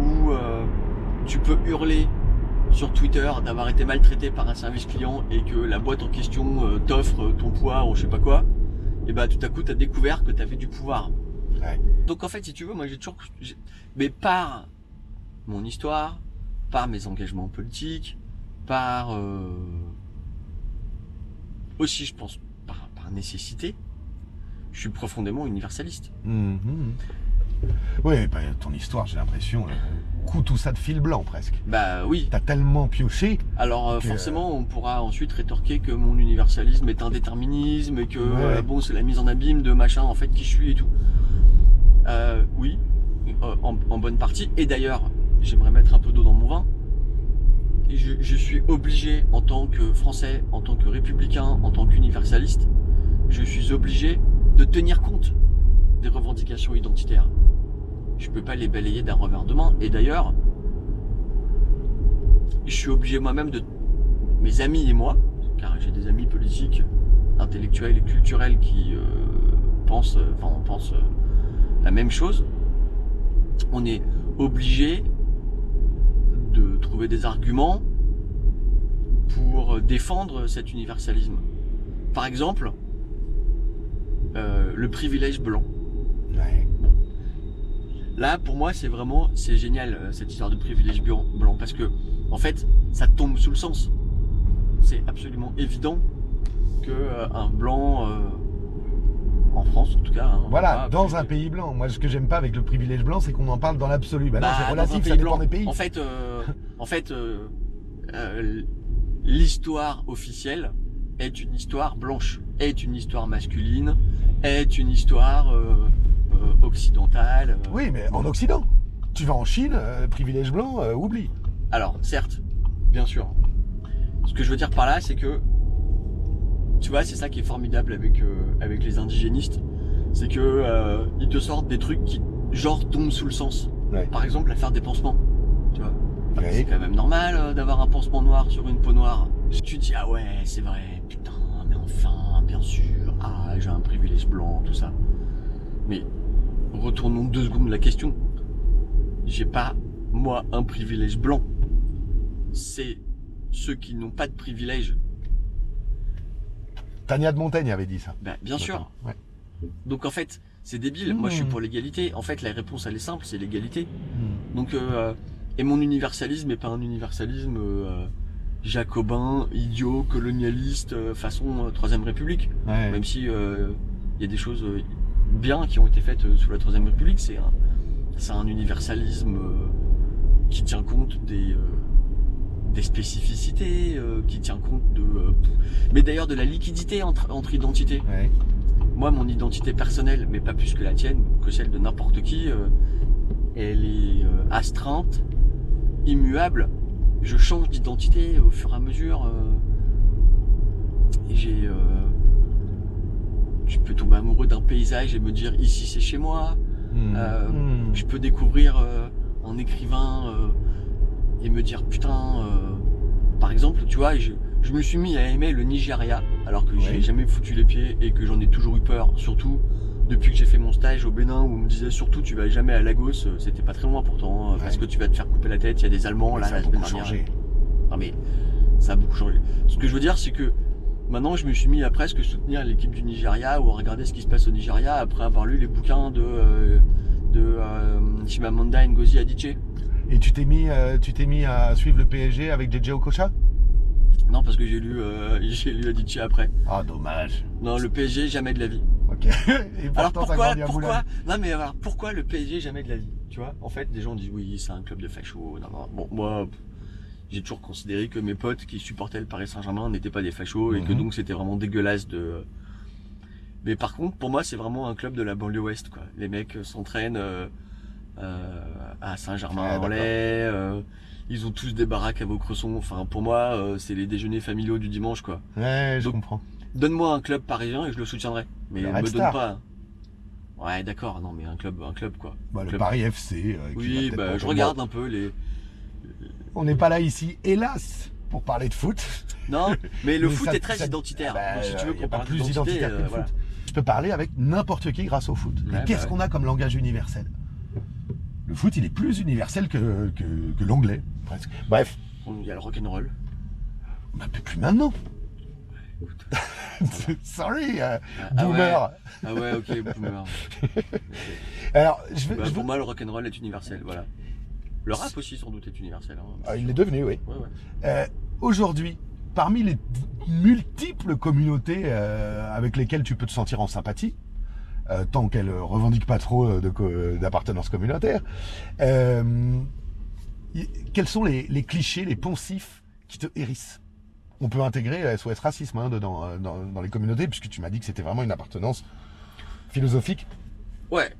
où 0.00 0.30
euh, 0.32 0.64
tu 1.26 1.38
peux 1.38 1.56
hurler 1.66 2.08
sur 2.70 2.92
Twitter 2.92 3.30
d'avoir 3.44 3.68
été 3.68 3.84
maltraité 3.84 4.30
par 4.30 4.48
un 4.48 4.54
service 4.54 4.86
client 4.86 5.22
et 5.30 5.42
que 5.42 5.56
la 5.58 5.78
boîte 5.78 6.02
en 6.02 6.08
question 6.08 6.64
euh, 6.64 6.78
t'offre 6.78 7.30
ton 7.38 7.50
poids 7.50 7.84
ou 7.88 7.94
je 7.94 8.02
sais 8.02 8.06
pas 8.08 8.18
quoi, 8.18 8.44
et 9.06 9.12
bah 9.12 9.28
tout 9.28 9.38
à 9.42 9.48
coup 9.48 9.62
tu 9.62 9.72
as 9.72 9.74
découvert 9.74 10.24
que 10.24 10.32
tu 10.32 10.42
avais 10.42 10.56
du 10.56 10.68
pouvoir. 10.68 11.10
Ouais. 11.60 11.80
Donc 12.06 12.22
en 12.24 12.28
fait, 12.28 12.44
si 12.44 12.52
tu 12.52 12.64
veux, 12.64 12.74
moi 12.74 12.86
j'ai 12.86 12.98
toujours 12.98 13.16
mais 13.96 14.10
par 14.10 14.68
mon 15.46 15.64
histoire, 15.64 16.20
par 16.70 16.88
mes 16.88 17.06
engagements 17.06 17.48
politiques, 17.48 18.18
par 18.66 19.14
euh, 19.14 19.54
aussi 21.78 22.04
je 22.04 22.14
pense 22.14 22.38
par, 22.66 22.88
par 22.90 23.10
nécessité, 23.10 23.74
je 24.72 24.80
suis 24.80 24.90
profondément 24.90 25.46
universaliste. 25.46 26.12
Mhm. 26.24 26.94
Oui, 28.04 28.26
bah, 28.26 28.40
ton 28.60 28.72
histoire, 28.72 29.06
j'ai 29.06 29.16
l'impression, 29.16 29.66
euh, 29.66 29.72
tout 30.44 30.56
ça 30.56 30.72
de 30.72 30.78
fil 30.78 31.00
blanc 31.00 31.22
presque. 31.24 31.54
Bah 31.66 32.04
oui. 32.06 32.28
T'as 32.30 32.40
tellement 32.40 32.88
pioché. 32.88 33.38
Alors 33.56 33.90
euh, 33.90 33.98
Que- 34.00 34.08
forcément, 34.08 34.54
on 34.56 34.64
pourra 34.64 35.02
ensuite 35.02 35.32
rétorquer 35.32 35.78
que 35.78 35.92
mon 35.92 36.18
universalisme 36.18 36.88
est 36.88 37.02
un 37.02 37.10
déterminisme 37.10 37.98
et 37.98 38.06
que 38.06 38.18
Ouais. 38.18 38.58
euh, 38.58 38.62
bon, 38.62 38.80
c'est 38.80 38.92
la 38.92 39.02
mise 39.02 39.18
en 39.18 39.26
abîme 39.26 39.62
de 39.62 39.72
machin 39.72 40.02
en 40.02 40.14
fait 40.14 40.28
qui 40.28 40.44
je 40.44 40.48
suis 40.48 40.70
et 40.72 40.74
tout. 40.74 40.86
Euh, 42.08 42.44
oui, 42.58 42.78
en, 43.42 43.76
en 43.90 43.98
bonne 43.98 44.16
partie. 44.16 44.50
Et 44.56 44.66
d'ailleurs, 44.66 45.02
j'aimerais 45.40 45.70
mettre 45.70 45.94
un 45.94 45.98
peu 45.98 46.12
d'eau 46.12 46.22
dans 46.22 46.32
mon 46.34 46.46
vin. 46.48 46.64
Et 47.88 47.96
je, 47.96 48.12
je 48.20 48.36
suis 48.36 48.62
obligé 48.68 49.24
en 49.32 49.40
tant 49.40 49.66
que 49.66 49.92
Français, 49.92 50.42
en 50.52 50.60
tant 50.60 50.76
que 50.76 50.88
républicain, 50.88 51.58
en 51.62 51.70
tant 51.70 51.86
qu'universaliste, 51.86 52.68
je 53.28 53.42
suis 53.42 53.72
obligé 53.72 54.18
de 54.56 54.64
tenir 54.64 55.00
compte 55.02 55.32
des 56.02 56.08
revendications 56.08 56.74
identitaires. 56.74 57.28
Je 58.18 58.30
peux 58.30 58.42
pas 58.42 58.54
les 58.54 58.68
balayer 58.68 59.02
d'un 59.02 59.14
revers 59.14 59.44
de 59.44 59.54
main. 59.54 59.74
Et 59.80 59.90
d'ailleurs, 59.90 60.32
je 62.66 62.74
suis 62.74 62.90
obligé 62.90 63.18
moi-même 63.18 63.50
de, 63.50 63.62
mes 64.40 64.60
amis 64.60 64.88
et 64.88 64.92
moi, 64.92 65.16
car 65.58 65.78
j'ai 65.80 65.90
des 65.90 66.06
amis 66.06 66.26
politiques, 66.26 66.82
intellectuels 67.38 67.98
et 67.98 68.02
culturels 68.02 68.58
qui 68.58 68.94
euh, 68.94 69.00
pensent, 69.86 70.16
euh, 70.16 70.32
enfin 70.36 70.54
on 70.56 70.62
pense 70.62 70.92
euh, 70.92 71.00
la 71.82 71.90
même 71.90 72.10
chose. 72.10 72.44
On 73.72 73.84
est 73.84 74.02
obligé 74.38 75.02
de 76.52 76.76
trouver 76.76 77.08
des 77.08 77.24
arguments 77.24 77.82
pour 79.28 79.80
défendre 79.80 80.46
cet 80.46 80.72
universalisme. 80.72 81.36
Par 82.14 82.26
exemple, 82.26 82.72
euh, 84.36 84.72
le 84.74 84.88
privilège 84.90 85.40
blanc. 85.40 85.62
Ouais. 86.32 86.66
Là, 88.16 88.38
pour 88.38 88.56
moi, 88.56 88.72
c'est 88.72 88.88
vraiment, 88.88 89.30
c'est 89.34 89.56
génial 89.56 89.94
euh, 89.94 90.12
cette 90.12 90.30
histoire 90.32 90.50
de 90.50 90.56
privilège 90.56 91.02
blanc, 91.02 91.24
parce 91.58 91.72
que, 91.72 91.90
en 92.30 92.38
fait, 92.38 92.66
ça 92.92 93.06
tombe 93.06 93.36
sous 93.36 93.50
le 93.50 93.56
sens. 93.56 93.90
C'est 94.80 95.02
absolument 95.06 95.52
évident 95.58 95.98
que 96.82 96.90
euh, 96.90 97.28
un 97.34 97.48
blanc, 97.50 98.08
euh, 98.08 98.18
en 99.54 99.64
France 99.64 99.96
en 99.98 100.02
tout 100.02 100.12
cas, 100.12 100.26
hein, 100.26 100.46
Voilà, 100.48 100.88
dans 100.90 101.14
un 101.16 101.24
pays 101.24 101.50
blanc. 101.50 101.74
Moi, 101.74 101.88
ce 101.88 101.98
que 101.98 102.08
j'aime 102.08 102.28
pas 102.28 102.36
avec 102.38 102.54
le 102.56 102.62
privilège 102.62 103.04
blanc, 103.04 103.20
c'est 103.20 103.32
qu'on 103.32 103.48
en 103.48 103.58
parle 103.58 103.76
dans 103.78 103.88
l'absolu. 103.88 104.30
Bah, 104.30 104.40
Bah, 104.40 104.54
c'est 104.58 104.70
relatif, 104.70 105.04
ça 105.04 105.16
dépend 105.16 105.22
blanc. 105.22 105.38
des 105.38 105.48
pays. 105.48 105.66
En 105.66 105.72
fait, 105.72 105.98
en 106.78 106.86
fait, 106.86 107.12
l'histoire 109.24 110.04
officielle 110.06 110.72
est 111.18 111.40
une 111.40 111.54
histoire 111.54 111.96
blanche, 111.96 112.40
est 112.60 112.82
une 112.82 112.94
histoire 112.94 113.26
masculine, 113.26 113.96
est 114.42 114.78
une 114.78 114.90
histoire 114.90 115.52
euh, 115.54 115.88
occidentale. 116.62 117.50
euh. 117.50 117.70
Oui, 117.72 117.90
mais 117.92 118.08
en 118.12 118.24
Occident. 118.24 118.64
Tu 119.14 119.24
vas 119.24 119.34
en 119.34 119.44
Chine, 119.44 119.72
euh, 119.74 120.06
privilège 120.08 120.52
blanc, 120.52 120.80
euh, 120.80 120.94
oublie. 120.94 121.30
Alors, 121.72 121.96
certes, 122.02 122.40
bien 122.90 123.06
sûr. 123.06 123.28
Ce 124.26 124.34
que 124.34 124.42
je 124.44 124.50
veux 124.50 124.56
dire 124.56 124.70
par 124.70 124.86
là, 124.86 125.00
c'est 125.00 125.14
que, 125.14 125.40
tu 126.80 126.90
vois, 126.90 127.02
c'est 127.04 127.16
ça 127.16 127.28
qui 127.28 127.40
est 127.40 127.44
formidable 127.44 127.92
avec, 127.92 128.20
euh, 128.20 128.54
avec 128.60 128.84
les 128.84 128.98
indigénistes. 128.98 129.60
C'est 130.12 130.28
que 130.28 130.40
euh, 130.40 131.06
ils 131.20 131.28
te 131.28 131.38
sortent 131.38 131.68
des 131.68 131.78
trucs 131.78 132.04
qui, 132.04 132.20
genre, 132.52 132.88
tombent 132.90 133.10
sous 133.10 133.24
le 133.26 133.30
sens. 133.30 133.70
Ouais. 133.92 134.06
Par 134.06 134.24
exemple, 134.24 134.50
l'affaire 134.50 134.70
des 134.70 134.80
pansements. 134.80 135.16
Tu 135.72 135.80
vois. 135.80 135.92
Ouais. 136.36 136.52
C'est 136.52 136.64
quand 136.64 136.78
même 136.78 136.94
normal 136.94 137.34
euh, 137.38 137.54
d'avoir 137.54 137.80
un 137.80 137.86
pansement 137.86 138.20
noir 138.20 138.50
sur 138.50 138.68
une 138.68 138.76
peau 138.78 138.92
noire. 138.92 139.28
Tu 139.50 139.78
te 139.78 139.80
dis, 139.80 139.94
ah 139.96 140.08
ouais, 140.08 140.24
c'est 140.44 140.60
vrai, 140.60 141.02
putain, 141.08 141.32
mais 141.68 141.76
enfin, 141.76 142.42
bien 142.46 142.60
sûr, 142.60 143.14
ah, 143.20 143.58
j'ai 143.58 143.70
un 143.70 143.80
privilège 143.80 144.26
blanc, 144.26 144.60
tout 144.64 144.74
ça. 144.74 144.92
Mais 145.88 146.02
retournons 146.80 147.24
deux 147.24 147.44
secondes 147.44 147.68
la 147.68 147.78
question. 147.78 148.14
J'ai 149.26 149.44
pas, 149.44 149.74
moi, 150.12 150.44
un 150.52 150.62
privilège 150.62 151.18
blanc. 151.18 151.42
C'est 152.52 152.98
ceux 153.50 153.74
qui 153.74 153.94
n'ont 153.94 154.10
pas 154.10 154.28
de 154.28 154.32
privilège. 154.32 154.96
Tania 157.06 157.32
de 157.32 157.38
Montaigne 157.38 157.70
avait 157.70 157.86
dit 157.86 157.98
ça. 157.98 158.14
Ben, 158.22 158.36
bien 158.42 158.58
sûr. 158.58 158.90
Ouais. 159.04 159.16
Donc 159.86 160.04
en 160.04 160.10
fait, 160.10 160.40
c'est 160.62 160.78
débile. 160.78 161.14
Moi, 161.14 161.30
je 161.30 161.36
suis 161.36 161.44
Mmh. 161.44 161.48
pour 161.48 161.60
l'égalité. 161.60 162.14
En 162.14 162.22
fait, 162.22 162.42
la 162.42 162.52
réponse, 162.52 162.86
elle 162.86 162.96
est 162.96 162.98
simple, 162.98 163.24
c'est 163.24 163.38
l'égalité. 163.38 163.84
Hmm. 163.84 164.56
Donc, 164.56 164.74
euh, 164.74 165.14
et 165.58 165.62
mon 165.64 165.80
universalisme 165.80 166.48
n'est 166.48 166.56
pas 166.56 166.68
un 166.68 166.80
universalisme 166.80 167.56
euh, 167.56 168.06
jacobin, 168.62 169.48
idiot, 169.52 170.04
colonialiste, 170.08 170.92
euh, 170.92 171.14
façon 171.14 171.66
euh, 171.66 171.70
Troisième 171.70 172.02
République. 172.02 172.50
Ouais. 172.66 172.90
Même 172.90 173.04
si 173.04 173.22
il 173.22 174.20
y 174.20 174.24
a 174.24 174.26
des 174.26 174.36
choses 174.36 174.64
bien 175.32 175.66
qui 175.66 175.78
ont 175.78 175.86
été 175.86 176.00
faites 176.00 176.24
euh, 176.24 176.36
sous 176.36 176.50
la 176.50 176.58
Troisième 176.58 176.86
République, 176.86 177.20
c'est 177.20 177.36
un, 177.36 178.34
un 178.34 178.46
universalisme 178.46 179.36
euh, 179.36 179.66
qui 180.50 180.62
tient 180.64 180.82
compte 180.82 181.18
des, 181.24 181.52
euh, 181.52 181.58
des 182.72 182.82
spécificités, 182.82 183.96
euh, 183.96 184.22
qui 184.26 184.40
tient 184.40 184.58
compte 184.58 184.92
de, 184.94 185.02
euh, 185.02 185.32
mais 185.92 186.02
d'ailleurs 186.02 186.26
de 186.26 186.34
la 186.34 186.44
liquidité 186.44 187.02
entre, 187.02 187.30
entre 187.30 187.54
identités. 187.54 188.02
Ouais. 188.08 188.30
Moi, 188.94 189.10
mon 189.10 189.28
identité 189.28 189.72
personnelle, 189.74 190.26
mais 190.30 190.40
pas 190.40 190.54
plus 190.54 190.72
que 190.74 190.82
la 190.82 190.94
tienne, 190.94 191.22
que 191.44 191.50
celle 191.50 191.70
de 191.70 191.78
n'importe 191.78 192.22
qui, 192.22 192.48
elle 193.54 193.84
est 193.84 194.24
astreinte, 194.50 195.22
immuable. 196.06 196.70
Je 197.20 197.36
change 197.36 197.68
d'identité 197.68 198.38
au 198.40 198.50
fur 198.50 198.72
et 198.72 198.76
à 198.76 198.78
mesure. 198.78 199.26
euh, 199.26 199.52
et 201.30 201.34
j'ai. 201.34 201.68
Je 203.66 203.78
peux 203.78 203.94
tomber 203.94 204.16
amoureux 204.16 204.46
d'un 204.46 204.60
paysage 204.60 205.14
et 205.14 205.18
me 205.20 205.32
dire 205.32 205.54
ici 205.58 205.86
c'est 205.86 206.00
chez 206.00 206.18
moi. 206.18 206.56
Hmm. 206.92 207.14
Euh, 207.16 207.48
Hmm. 207.48 207.94
Je 207.94 208.04
peux 208.04 208.18
découvrir 208.18 208.76
euh, 208.78 209.08
un 209.44 209.58
écrivain 209.58 210.24
euh, 210.28 210.48
et 211.44 211.50
me 211.50 211.62
dire 211.62 211.82
putain. 211.84 212.40
euh, 212.40 212.72
par 213.40 213.50
exemple, 213.52 213.82
tu 213.86 213.98
vois, 213.98 214.16
je, 214.16 214.32
je 214.62 214.72
me 214.72 214.80
suis 214.80 214.96
mis 214.98 215.16
à 215.18 215.28
aimer 215.28 215.52
le 215.52 215.62
Nigeria 215.62 216.22
alors 216.46 216.64
que 216.64 216.78
j'y 216.78 216.88
ai 216.88 216.90
Ouais. 216.92 217.00
jamais 217.02 217.26
foutu 217.26 217.52
les 217.54 217.64
pieds 217.64 217.96
et 218.00 218.12
que 218.12 218.24
j'en 218.24 218.40
ai 218.40 218.46
toujours 218.46 218.76
eu 218.76 218.80
peur. 218.80 219.12
Surtout 219.16 219.60
depuis 220.08 220.30
que 220.30 220.36
j'ai 220.38 220.46
fait 220.46 220.56
mon 220.58 220.72
stage 220.72 221.04
au 221.04 221.10
Bénin 221.10 221.42
où 221.42 221.46
on 221.52 221.58
me 221.58 221.68
disait 221.68 221.90
surtout 221.90 222.22
tu 222.22 222.34
vas 222.34 222.48
jamais 222.48 222.72
à 222.72 222.80
Lagos. 222.82 223.12
C'était 223.38 223.62
pas 223.62 223.72
très 223.74 223.86
loin 223.88 224.02
pourtant 224.02 224.56
parce 224.58 224.74
Ouais. 224.76 224.80
que 224.80 224.84
tu 224.86 224.98
vas 224.98 225.08
te 225.08 225.16
faire 225.16 225.28
couper 225.28 225.48
la 225.50 225.58
tête. 225.58 225.80
Il 225.80 225.84
y 225.84 225.86
a 225.86 225.90
des 225.90 226.06
Allemands 226.06 226.34
Mais 226.36 226.40
là 226.42 226.46
ça 226.46 226.54
a 226.56 226.60
la 226.60 226.66
beaucoup 226.68 226.84
changé. 226.84 227.24
Non 227.90 227.96
mais 227.98 228.14
ça 228.78 228.92
a 228.92 228.96
beaucoup 228.96 229.16
changé. 229.16 229.38
Ce 229.66 229.76
que 229.76 229.86
je 229.86 229.92
veux 229.94 230.00
dire, 230.00 230.16
c'est 230.16 230.30
que 230.30 230.52
maintenant, 231.10 231.36
je 231.36 231.46
me 231.46 231.52
suis 231.52 231.68
mis 231.68 231.82
à 231.82 231.90
presque 231.90 232.22
soutenir 232.24 232.64
l'équipe 232.64 232.90
du 232.90 233.02
Nigeria 233.02 233.60
ou 233.60 233.70
à 233.70 233.74
regarder 233.74 234.04
ce 234.04 234.12
qui 234.12 234.22
se 234.22 234.28
passe 234.28 234.48
au 234.48 234.50
Nigeria 234.50 234.94
après 234.96 235.24
avoir 235.24 235.46
lu 235.46 235.58
les 235.58 235.66
bouquins 235.66 236.10
de 236.10 236.22
euh, 236.22 236.78
de 237.32 237.40
euh, 237.40 238.26
Chimamanda 238.26 238.86
Ngozi 238.86 239.18
Adichie. 239.18 239.56
Et 240.08 240.18
tu 240.18 240.32
t'es 240.32 240.44
mis, 240.44 240.68
euh, 240.68 240.98
tu 240.98 241.12
t'es 241.12 241.26
mis 241.26 241.44
à 241.44 241.74
suivre 241.74 241.98
le 241.98 242.04
PSG 242.04 242.50
avec 242.50 242.72
JJ 242.72 242.90
Okocha? 242.90 243.30
Non, 244.30 244.42
parce 244.42 244.56
que 244.56 244.66
j'ai 244.66 244.80
lu 244.80 245.00
euh, 245.00 245.38
j'ai 245.50 245.72
lu 245.72 245.88
Adichie 245.88 246.20
après. 246.20 246.50
Ah, 246.66 246.82
dommage. 246.82 247.44
Non, 247.60 247.78
le 247.78 247.88
PSG 247.88 248.28
jamais 248.28 248.54
de 248.54 248.60
la 248.60 248.68
vie. 248.68 248.82
Ok. 249.10 249.26
Et 249.82 249.88
Alors 249.94 250.06
ça 250.06 250.10
pourquoi 250.12 250.46
à. 250.46 251.04
Non 251.26 251.36
mais 251.40 251.52
alors 251.52 251.74
pourquoi 251.80 252.12
le 252.12 252.24
PSG 252.24 252.60
jamais 252.60 252.82
de 252.82 252.88
la 252.88 252.96
vie? 252.96 253.10
Tu 253.30 253.40
vois 253.40 253.54
En 253.60 253.68
fait, 253.68 253.90
des 253.90 254.00
gens 254.00 254.14
disent 254.14 254.30
oui, 254.32 254.58
c'est 254.58 254.72
un 254.72 254.82
club 254.82 255.00
de 255.02 255.08
fachos. 255.08 255.58
Non, 255.60 255.68
non. 255.70 255.88
Bon, 255.92 256.08
moi, 256.10 256.48
j'ai 257.30 257.42
toujours 257.42 257.60
considéré 257.60 258.08
que 258.08 258.18
mes 258.18 258.34
potes 258.34 258.66
qui 258.66 258.78
supportaient 258.78 259.20
le 259.20 259.26
Paris 259.26 259.48
Saint-Germain 259.48 259.90
n'étaient 259.90 260.10
pas 260.10 260.22
des 260.22 260.30
fachos 260.32 260.74
et 260.74 260.82
que 260.82 260.92
Mhm. 260.92 260.98
donc 260.98 261.14
c'était 261.14 261.32
vraiment 261.32 261.56
dégueulasse 261.56 262.06
de. 262.08 262.44
Mais 263.64 263.74
par 263.76 263.94
contre, 263.94 264.16
pour 264.16 264.30
moi, 264.30 264.44
c'est 264.44 264.56
vraiment 264.56 264.88
un 264.88 264.94
club 264.94 265.14
de 265.14 265.22
la 265.22 265.34
banlieue 265.34 265.60
ouest. 265.60 265.88
Quoi. 265.88 266.02
Les 266.16 266.28
mecs 266.28 266.54
euh, 266.56 266.62
s'entraînent 266.62 267.16
euh, 267.16 267.48
euh, 268.18 268.64
à 269.00 269.12
Ah, 269.12 269.16
Saint-Germain-en-Laye. 269.16 269.98
euh, 270.00 270.80
ils 271.28 271.44
ont 271.46 271.50
tous 271.50 271.74
des 271.74 271.86
baraques 271.86 272.22
à 272.22 272.24
Vaucresson. 272.26 272.74
Enfin, 272.76 273.04
pour 273.06 273.22
moi, 273.22 273.54
euh, 273.56 273.78
c'est 273.78 273.94
les 273.96 274.06
déjeuners 274.06 274.38
familiaux 274.40 274.78
du 274.78 274.88
dimanche, 274.88 275.20
quoi. 275.22 275.40
Ouais, 275.56 275.96
je 275.98 276.04
Donc, 276.04 276.14
comprends. 276.14 276.40
Donne-moi 276.76 277.12
un 277.12 277.20
club 277.20 277.42
parisien 277.42 277.86
et 277.86 277.92
je 277.92 277.98
le 277.98 278.04
soutiendrai. 278.04 278.46
Mais 278.70 278.82
Le 278.82 278.92
me 278.92 279.02
donne 279.02 279.32
pas. 279.32 279.58
Ouais, 280.58 280.82
d'accord. 280.84 281.20
Non, 281.20 281.32
mais 281.32 281.44
un 281.44 281.56
club, 281.56 281.82
un 281.82 281.92
club, 281.92 282.16
quoi. 282.16 282.36
Bah, 282.52 282.62
le 282.62 282.68
club. 282.68 282.78
Paris 282.78 283.00
FC. 283.02 283.56
euh, 283.58 283.72
Oui, 283.74 284.12
bah, 284.16 284.38
je 284.38 284.46
regarde 284.46 284.78
un 284.78 284.86
peu 284.86 285.06
les. 285.06 285.32
On 286.58 286.64
n'est 286.64 286.74
pas 286.74 286.88
là 286.88 287.00
ici, 287.00 287.38
hélas, 287.44 288.10
pour 288.30 288.42
parler 288.42 288.68
de 288.70 288.74
foot. 288.74 289.04
Non, 289.50 289.76
mais 290.04 290.16
le 290.18 290.28
Mais 290.28 290.34
foot 290.34 290.46
ça- 290.48 290.54
est 290.56 290.60
très 290.60 290.76
ça- 290.76 290.86
identitaire. 290.86 291.34
Bah, 291.34 291.54
Donc, 291.56 291.64
si 291.64 291.76
tu 291.76 291.86
veux 291.86 291.92
qu'on 291.92 292.08
parle 292.08 292.24
plus 292.26 292.48
identitaire 292.48 292.88
que 292.88 292.94
euh, 292.94 293.02
le 293.02 293.08
voilà. 293.08 293.26
foot. 293.26 293.34
Je 293.68 293.72
peux 293.74 293.82
parler 293.82 294.10
avec 294.10 294.30
n'importe 294.38 294.90
qui 294.92 295.04
grâce 295.04 295.28
au 295.28 295.34
foot. 295.34 295.54
Ouais, 295.60 295.68
Et 295.68 295.72
bah 295.72 295.80
qu'est-ce 295.86 296.04
ouais. 296.04 296.08
qu'on 296.08 296.18
a 296.20 296.28
comme 296.28 296.46
langage 296.46 296.74
universel? 296.74 297.30
Le 298.46 298.54
foot, 298.54 298.74
il 298.76 298.84
est 298.86 298.90
plus 298.90 299.18
universel 299.20 299.68
que, 299.68 300.08
que, 300.16 300.24
que 300.58 300.64
l'anglais, 300.64 301.02
presque. 301.26 301.50
Bref, 301.68 301.98
Il 302.26 302.46
y 302.46 302.50
a 302.50 302.54
le 302.54 302.60
rock'n'roll. 302.60 303.10
bah, 304.14 304.24
plus- 304.32 304.42
plus 304.42 304.58
maintenant. 304.58 304.92
Sorry, 307.22 307.80
euh, 307.80 307.98
Ah 308.36 308.44
boomer. 308.44 308.82
ouais, 308.82 308.88
ah 309.26 309.34
ouais, 309.34 309.52
ok, 309.54 309.94
boomer. 309.94 310.24
Alors, 311.74 312.00
je 312.14 312.28
vais, 312.28 312.34
Bah, 312.36 312.44
je 312.46 312.50
pour 312.50 312.62
veux- 312.62 312.66
moi, 312.66 312.76
le 312.76 312.82
rock'n'roll 312.82 313.26
est 313.26 313.36
universel, 313.38 313.80
voilà. 313.84 314.04
Le 314.86 314.94
rap 314.94 315.16
aussi, 315.16 315.36
sans 315.36 315.50
doute, 315.50 315.66
est 315.66 315.78
universel. 315.78 316.18
hein. 316.18 316.26
Ah, 316.46 316.56
il 316.56 316.70
est 316.70 316.74
devenu, 316.74 317.02
oui. 317.04 317.18
Ouais, 317.26 317.34
ouais. 317.34 317.48
Euh, 317.84 318.06
Aujourd'hui, 318.40 318.96
parmi 319.34 319.62
les 319.62 319.76
multiples 320.28 321.16
communautés 321.16 321.82
euh, 321.86 322.54
avec 322.56 322.76
lesquelles 322.76 323.02
tu 323.02 323.16
peux 323.16 323.26
te 323.26 323.32
sentir 323.32 323.60
en 323.60 323.66
sympathie, 323.66 324.14
euh, 324.90 325.04
tant 325.04 325.28
qu'elles 325.28 325.48
euh, 325.48 325.62
revendiquent 325.62 326.06
pas 326.06 326.18
trop 326.18 326.60
co- 326.70 327.16
d'appartenance 327.20 327.68
communautaire, 327.68 328.20
y- 330.54 330.68
quels 330.92 331.08
sont 331.08 331.24
les, 331.24 331.46
les 331.48 331.62
clichés, 331.62 332.04
les 332.04 332.16
poncifs 332.16 332.82
qui 333.08 333.18
te 333.18 333.26
hérissent? 333.36 333.80
On 334.40 334.48
peut 334.48 334.60
intégrer 334.62 335.16
SOS 335.16 335.38
Racisme 335.40 335.78
hein, 335.78 335.88
dedans, 335.88 336.36
dans, 336.38 336.64
dans 336.64 336.80
les 336.82 336.90
communautés, 336.90 337.26
puisque 337.26 337.48
tu 337.48 337.60
m'as 337.60 337.70
dit 337.70 337.80
que 337.80 337.86
c'était 337.86 338.02
vraiment 338.02 338.22
une 338.22 338.32
appartenance 338.32 338.84
philosophique, 339.70 340.26
Ouais, 340.90 341.12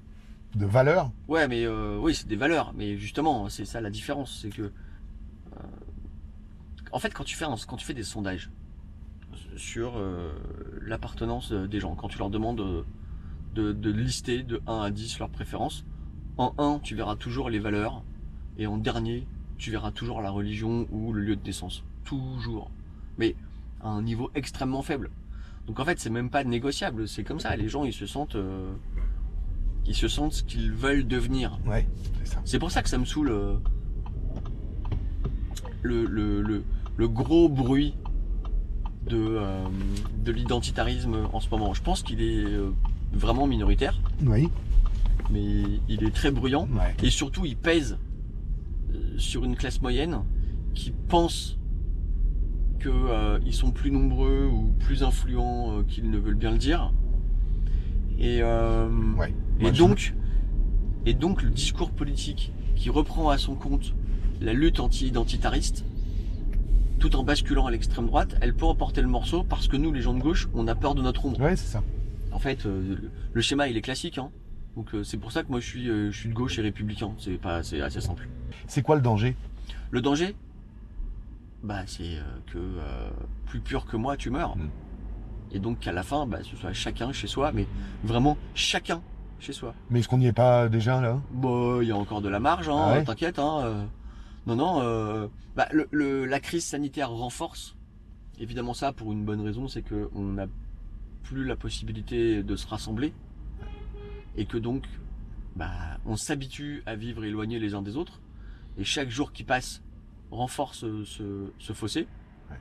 de 0.57 0.67
valeur. 0.67 1.11
ouais, 1.29 1.47
mais 1.49 1.65
euh, 1.65 1.99
oui, 2.01 2.15
c'est 2.15 2.27
des 2.27 2.37
valeurs. 2.37 2.73
Mais 2.75 2.97
justement, 2.97 3.49
c'est 3.49 3.65
ça 3.65 3.81
la 3.81 3.91
différence, 3.91 4.41
c'est 4.41 4.49
que, 4.49 4.63
euh, 4.63 4.71
en 6.93 6.99
fait, 6.99 7.13
quand 7.13 7.25
tu 7.25 7.37
fais 7.37 7.45
quand 7.67 7.77
tu 7.77 7.85
fais 7.85 7.95
des 7.95 8.03
sondages 8.03 8.51
sur 9.57 9.95
euh, 9.97 10.33
l'appartenance 10.83 11.53
des 11.53 11.79
gens, 11.79 11.95
quand 11.95 12.09
tu 12.09 12.19
leur 12.19 12.31
demandes 12.31 12.85
de, 13.55 13.73
de 13.73 13.91
lister 13.91 14.43
de 14.43 14.61
1 14.67 14.81
à 14.81 14.91
10 14.91 15.19
leurs 15.19 15.31
préférences. 15.31 15.85
En 16.39 16.55
1, 16.59 16.81
tu 16.81 16.95
verras 16.95 17.17
toujours 17.17 17.49
les 17.49 17.59
valeurs. 17.59 18.03
Et 18.59 18.67
en 18.67 18.77
dernier, 18.77 19.27
tu 19.57 19.71
verras 19.71 19.91
toujours 19.91 20.21
la 20.21 20.31
religion 20.31 20.87
ou 20.91 21.13
le 21.13 21.23
lieu 21.23 21.37
de 21.37 21.45
naissance. 21.45 21.83
Toujours. 22.05 22.71
Mais 23.19 23.35
à 23.83 23.89
un 23.89 24.03
niveau 24.03 24.31
extrêmement 24.35 24.83
faible. 24.83 25.11
Donc 25.67 25.81
en 25.81 25.85
fait, 25.85 25.99
c'est 25.99 26.11
même 26.11 26.31
pas 26.31 26.45
négociable. 26.45 27.09
C'est 27.09 27.25
comme 27.25 27.41
ça. 27.41 27.57
Les 27.57 27.69
gens, 27.69 27.85
ils 27.85 27.95
se 27.95 28.07
sentent, 28.07 28.37
ils 29.89 29.95
se 29.95 30.09
sentent 30.09 30.33
ce 30.33 30.43
qu'ils 30.43 30.73
veulent 30.73 31.07
devenir. 31.07 31.59
Ouais, 31.67 31.87
c'est 32.25 32.33
ça. 32.35 32.41
C'est 32.45 32.59
pour 32.59 32.71
ça 32.71 32.83
que 32.83 32.89
ça 32.89 32.99
me 32.99 33.05
saoule 33.05 33.31
euh, 33.31 33.57
le, 35.83 36.05
le, 36.05 36.43
le, 36.43 36.65
le 36.97 37.09
gros 37.09 37.49
bruit 37.49 37.95
de, 39.09 39.17
euh, 39.17 39.65
de 40.25 40.33
l'identitarisme 40.33 41.29
en 41.33 41.41
ce 41.41 41.49
moment. 41.51 41.73
Je 41.75 41.83
pense 41.83 42.03
qu'il 42.03 42.21
est 42.21 42.45
euh, 42.45 42.71
vraiment 43.13 43.47
minoritaire, 43.47 44.01
Oui, 44.25 44.49
mais 45.31 45.63
il 45.89 46.05
est 46.05 46.15
très 46.15 46.31
bruyant. 46.31 46.69
ouais. 46.73 46.95
Et 47.03 47.11
surtout, 47.11 47.45
il 47.45 47.57
pèse 47.57 47.99
sur 49.19 49.45
une 49.45 49.57
classe 49.57 49.81
moyenne 49.81 50.21
qui 50.75 50.93
pense 51.09 51.59
que 52.81 52.89
euh, 52.91 53.39
ils 53.47 53.55
sont 53.55 53.71
plus 53.71 53.91
nombreux 53.91 54.47
ou 54.53 54.73
plus 54.81 55.03
influents 55.03 55.79
euh, 55.79 55.83
qu'ils 55.85 56.11
ne 56.11 56.19
veulent 56.19 56.35
bien 56.35 56.51
le 56.51 56.59
dire. 56.59 56.93
Et, 58.19 58.41
euh, 58.43 58.89
Ouais. 59.17 59.35
Et 59.61 59.71
donc, 59.73 60.15
et 61.07 61.15
donc 61.15 61.43
le 61.43 61.51
discours 61.51 61.91
politique 61.91 62.53
qui 62.75 62.91
reprend 62.91 63.31
à 63.31 63.39
son 63.39 63.55
compte 63.55 63.95
la 64.41 64.53
lutte 64.53 64.81
anti-identitariste, 64.81 65.85
tout 66.99 67.17
en 67.17 67.25
basculant 67.25 67.67
à 67.67 67.71
l'extrême 67.71 68.07
droite, 68.07 68.37
elle 68.41 68.55
peut 68.55 68.67
emporter 68.67 69.03
le 69.03 69.09
morceau 69.09 69.43
parce 69.45 69.69
que 69.69 69.77
nous, 69.77 69.93
les 69.93 70.03
gens 70.03 70.15
de 70.15 70.21
gauche, 70.21 70.49
on 70.55 70.67
a 70.69 70.75
peur 70.75 70.95
de 70.95 71.03
notre 71.03 71.25
ombre. 71.27 71.41
Ouais, 71.41 71.57
c'est 71.57 71.67
ça. 71.73 71.83
En 72.33 72.39
fait, 72.39 72.67
euh, 72.67 72.97
le- 73.33 73.41
schéma, 73.41 73.69
il 73.69 73.77
est 73.77 73.83
classique. 73.83 74.19
Hein. 74.19 74.31
Donc 74.77 74.95
euh, 74.95 75.05
c'est 75.05 75.17
pour 75.17 75.33
ça 75.33 75.43
que 75.43 75.51
moi, 75.51 75.61
je 75.61 75.67
suis, 75.67 75.89
euh, 75.89 76.11
je 76.11 76.19
suis 76.19 76.29
de 76.29 76.35
gauche 76.35 76.59
et 76.59 76.63
républicain. 76.63 77.13
C'est 77.19 77.39
pas, 77.39 77.63
c'est 77.63 77.81
assez 77.81 78.01
simple. 78.01 78.29
C'est 78.67 78.83
quoi 78.83 78.97
le 78.97 79.03
danger? 79.03 79.37
Le 79.91 80.01
danger, 80.03 80.35
bah, 81.63 81.83
c'est 81.87 82.17
euh, 82.17 82.23
que 82.53 82.59
euh, 82.59 83.09
plus 83.47 83.61
pur 83.61 83.87
que 83.87 83.97
moi, 83.97 84.17
tu 84.17 84.29
meurs. 84.31 84.57
Mm. 84.57 84.69
Et 85.53 85.59
donc 85.61 85.79
qu'à 85.81 85.93
la 85.93 86.03
fin, 86.03 86.27
bah, 86.27 86.39
ce 86.43 86.57
soit 86.57 86.73
chacun 86.73 87.13
chez 87.13 87.27
soi, 87.27 87.53
mais 87.53 87.67
vraiment 88.05 88.37
chacun 88.55 89.01
chez 89.39 89.53
soi. 89.53 89.75
Mais 89.91 90.01
est-ce 90.01 90.09
qu'on 90.09 90.19
n'y 90.19 90.27
est 90.27 90.33
pas 90.33 90.69
déjà 90.69 91.01
là? 91.01 91.21
Bon, 91.31 91.81
il 91.81 91.89
y 91.89 91.93
a 91.93 91.97
encore 91.97 92.23
de 92.23 92.29
la 92.29 92.41
marge, 92.41 92.69
hein, 92.69 92.77
Ah 92.79 92.93
ouais? 92.95 93.05
t'inquiète. 93.05 93.39
Hein, 93.39 93.61
euh. 93.65 93.85
Non, 94.47 94.57
non, 94.57 94.81
euh, 94.81 95.29
bah, 95.57 95.69
le, 95.73 95.89
le- 95.91 96.25
la 96.25 96.41
crise 96.41 96.65
sanitaire 96.65 97.11
renforce 97.11 97.77
évidemment 98.39 98.75
ça 98.75 98.93
pour 98.93 99.13
une 99.13 99.25
bonne 99.25 99.41
raison, 99.41 99.67
c'est 99.67 99.83
que 99.83 100.09
on 100.15 100.23
n'a 100.25 100.47
plus 101.23 101.45
la 101.45 101.57
possibilité 101.57 102.43
de 102.43 102.55
se 102.57 102.67
rassembler 102.67 103.13
et 104.37 104.45
que 104.47 104.59
donc, 104.59 104.85
bah, 105.57 105.71
on 106.05 106.17
s'habitue 106.17 106.83
à 106.87 106.95
vivre 106.95 107.25
éloignés 107.25 107.59
les 107.59 107.75
uns 107.75 107.83
des 107.83 107.97
autres. 107.97 108.21
Et 108.79 108.85
chaque 108.85 109.09
jour 109.09 109.33
qui 109.33 109.43
passe 109.43 109.83
renforce 110.31 110.79
ce, 110.81 111.05
ce- 111.05 111.51
ce 111.59 111.73
fossé 111.73 112.07
Ouais. 112.51 112.57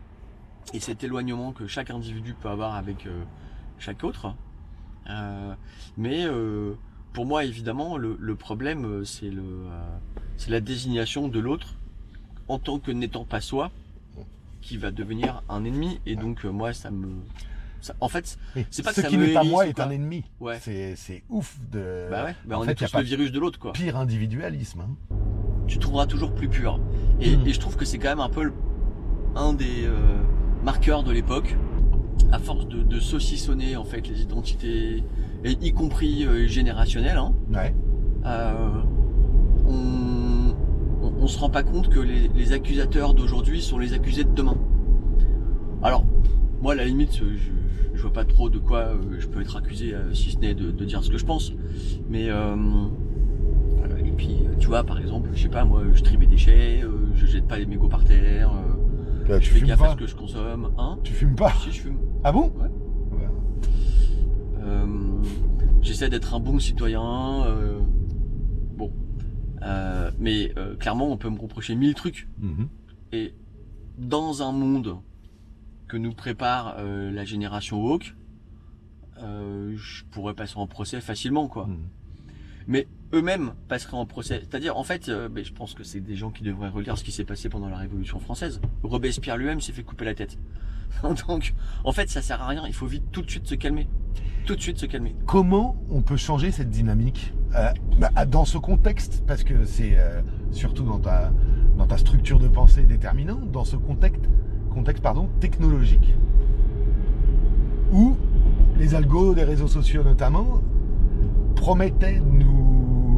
et 0.73 0.79
cet 0.79 1.03
éloignement 1.03 1.51
que 1.51 1.67
chaque 1.67 1.89
individu 1.91 2.33
peut 2.33 2.47
avoir 2.49 2.75
avec 2.75 3.05
euh, 3.05 3.23
chaque 3.77 4.03
autre. 4.03 4.33
Euh, 5.09 5.53
mais 5.97 6.25
euh, 6.25 6.73
pour 7.13 7.25
moi, 7.25 7.45
évidemment, 7.45 7.97
le, 7.97 8.17
le 8.19 8.35
problème, 8.35 8.85
euh, 8.85 9.03
c'est 9.05 9.29
le, 9.29 9.41
euh, 9.41 9.97
c'est 10.37 10.49
la 10.51 10.59
désignation 10.61 11.27
de 11.27 11.39
l'autre 11.39 11.75
en 12.47 12.59
tant 12.59 12.79
que 12.79 12.91
n'étant 12.91 13.23
pas 13.25 13.41
soi, 13.41 13.71
qui 14.61 14.77
va 14.77 14.91
devenir 14.91 15.41
un 15.49 15.63
ennemi. 15.63 15.99
Et 16.05 16.15
donc, 16.15 16.43
moi, 16.43 16.73
ça 16.73 16.91
me, 16.91 17.07
ça- 17.81 17.95
en 18.01 18.09
fait, 18.09 18.37
C'est 18.71 18.83
pas 18.83 18.89
que 18.89 18.95
Ce 18.97 19.01
ça 19.03 19.07
qui 19.09 19.17
me 19.17 19.27
n'est 19.27 19.33
pas 19.33 19.43
moi 19.43 19.67
est 19.67 19.79
un 19.79 19.89
ennemi. 19.91 20.23
ouais, 20.39 20.59
C'est 20.59 20.95
c'est 20.95 21.23
ouf 21.29 21.57
de. 21.71 22.07
bah 22.09 22.25
ouais, 22.25 22.35
bah 22.45 22.57
en 22.57 22.61
on 22.61 22.65
fait, 22.65 22.71
est 22.71 22.75
tous 22.87 22.95
le 22.97 23.03
virus 23.03 23.31
de 23.31 23.39
l'autre, 23.39 23.59
quoi. 23.59 23.73
Pire 23.73 23.97
individualisme. 23.97 24.81
hein. 24.81 24.89
Tu 25.67 25.79
trouveras 25.79 26.05
toujours 26.05 26.33
plus 26.33 26.47
pur. 26.49 26.79
Et, 27.19 27.35
Mm. 27.37 27.47
et 27.47 27.53
je 27.53 27.59
trouve 27.59 27.75
que 27.75 27.85
c'est 27.85 27.97
quand 27.97 28.09
même 28.09 28.19
un 28.19 28.29
peu 28.29 28.43
le- 28.43 28.53
un 29.35 29.53
des 29.53 29.85
euh, 29.85 29.93
marqueurs 30.63 31.01
de 31.03 31.11
l'époque. 31.11 31.55
À 32.31 32.39
force 32.39 32.67
de, 32.67 32.81
de 32.83 32.99
saucissonner 32.99 33.75
en 33.77 33.83
fait 33.85 34.07
les 34.09 34.21
identités, 34.21 35.03
et 35.43 35.51
y 35.61 35.71
compris 35.71 36.25
euh, 36.25 36.47
générationnelles, 36.47 37.17
hein, 37.17 37.33
Ouais. 37.53 37.73
euh, 38.25 38.81
on, 39.67 40.53
on, 41.05 41.13
on 41.21 41.27
se 41.27 41.39
rend 41.39 41.49
pas 41.49 41.63
compte 41.63 41.89
que 41.89 41.99
les, 41.99 42.29
les 42.35 42.51
accusateurs 42.53 43.13
d'aujourd'hui 43.13 43.61
sont 43.61 43.77
les 43.77 43.93
accusés 43.93 44.23
de 44.23 44.31
demain. 44.33 44.57
Alors, 45.83 46.03
moi, 46.61 46.73
à 46.73 46.75
la 46.75 46.85
limite, 46.85 47.13
je, 47.15 47.25
je 47.93 48.01
vois 48.01 48.11
pas 48.11 48.25
trop 48.25 48.49
de 48.49 48.57
quoi 48.59 48.79
euh, 48.79 48.97
je 49.19 49.27
peux 49.27 49.41
être 49.41 49.55
accusé, 49.55 49.93
euh, 49.93 50.13
si 50.13 50.31
ce 50.31 50.39
n'est 50.39 50.55
de, 50.55 50.71
de 50.71 50.85
dire 50.85 51.03
ce 51.03 51.09
que 51.09 51.17
je 51.17 51.25
pense. 51.25 51.53
Mais 52.09 52.29
euh, 52.29 52.55
et 54.03 54.11
puis, 54.11 54.39
tu 54.59 54.67
vois, 54.67 54.83
par 54.83 54.99
exemple, 54.99 55.29
je 55.33 55.43
sais 55.43 55.49
pas, 55.49 55.63
moi, 55.63 55.83
je 55.93 56.01
trie 56.01 56.17
mes 56.17 56.27
déchets, 56.27 56.81
euh, 56.83 56.89
je 57.15 57.25
jette 57.27 57.47
pas 57.47 57.57
les 57.59 57.65
mégots 57.65 57.87
par 57.87 58.03
terre, 58.03 58.51
Bah, 59.27 59.39
je 59.39 59.49
fais 59.49 59.61
gaffe 59.61 59.81
à 59.83 59.91
ce 59.91 59.95
que 59.95 60.07
je 60.07 60.15
consomme, 60.15 60.71
hein. 60.77 60.97
Tu 61.03 61.13
fumes 61.13 61.35
pas. 61.35 61.53
Si 61.63 61.71
je 61.71 61.81
fume. 61.81 61.97
Ah 62.27 62.31
bon? 62.31 62.51
Ouais. 62.59 63.29
Euh, 64.63 65.21
J'essaie 65.81 66.09
d'être 66.09 66.33
un 66.33 66.39
bon 66.39 66.57
citoyen. 66.57 67.45
euh, 67.45 67.79
bon. 68.75 68.91
Euh, 69.61 70.09
mais 70.17 70.51
euh, 70.57 70.75
clairement, 70.75 71.11
on 71.11 71.17
peut 71.17 71.29
me 71.29 71.39
reprocher 71.39 71.75
mille 71.75 71.93
trucs. 71.93 72.27
Mhm. 72.39 72.67
Et 73.11 73.35
dans 73.99 74.41
un 74.41 74.51
monde 74.51 74.97
que 75.87 75.97
nous 75.97 76.13
prépare 76.13 76.77
euh, 76.79 77.11
la 77.11 77.25
génération 77.25 77.79
woke, 77.79 78.15
euh, 79.21 79.75
je 79.77 80.03
pourrais 80.05 80.33
passer 80.33 80.57
en 80.57 80.65
procès 80.65 81.01
facilement, 81.01 81.47
quoi. 81.47 81.67
Mhm. 81.67 81.77
Mais 82.67 82.87
eux-mêmes 83.13 83.53
passeraient 83.67 83.97
en 83.97 84.05
procès. 84.05 84.41
C'est-à-dire, 84.41 84.77
en 84.77 84.83
fait, 84.83 85.09
euh, 85.09 85.29
je 85.35 85.53
pense 85.53 85.73
que 85.73 85.83
c'est 85.83 85.99
des 85.99 86.15
gens 86.15 86.31
qui 86.31 86.43
devraient 86.43 86.69
relire 86.69 86.97
ce 86.97 87.03
qui 87.03 87.11
s'est 87.11 87.23
passé 87.23 87.49
pendant 87.49 87.69
la 87.69 87.77
Révolution 87.77 88.19
française. 88.19 88.59
Robespierre 88.83 89.37
lui-même 89.37 89.61
s'est 89.61 89.71
fait 89.71 89.83
couper 89.83 90.05
la 90.05 90.15
tête. 90.15 90.37
Donc, 91.27 91.53
en 91.83 91.91
fait, 91.91 92.09
ça 92.09 92.21
sert 92.21 92.41
à 92.41 92.47
rien. 92.47 92.63
Il 92.67 92.73
faut 92.73 92.87
vite 92.87 93.05
tout 93.11 93.21
de 93.21 93.29
suite 93.29 93.47
se 93.47 93.55
calmer. 93.55 93.87
Tout 94.45 94.55
de 94.55 94.61
suite 94.61 94.77
se 94.77 94.85
calmer. 94.85 95.15
Comment 95.25 95.75
on 95.89 96.01
peut 96.01 96.17
changer 96.17 96.51
cette 96.51 96.69
dynamique 96.69 97.33
euh, 97.55 97.71
bah, 97.99 98.25
dans 98.25 98.45
ce 98.45 98.57
contexte? 98.57 99.23
Parce 99.25 99.43
que 99.43 99.65
c'est 99.65 99.97
euh, 99.97 100.21
surtout 100.51 100.83
dans 100.83 100.99
ta, 100.99 101.31
dans 101.77 101.87
ta 101.87 101.97
structure 101.97 102.39
de 102.39 102.47
pensée 102.47 102.83
déterminante, 102.83 103.51
dans 103.51 103.65
ce 103.65 103.75
contexte, 103.75 104.23
contexte 104.71 105.01
pardon, 105.01 105.29
technologique. 105.39 106.13
Où 107.91 108.17
les 108.77 108.93
algos 108.93 109.33
des 109.33 109.43
réseaux 109.43 109.67
sociaux 109.67 110.03
notamment 110.03 110.61
promettaient 111.55 112.19
de 112.19 112.25
nous 112.25 112.54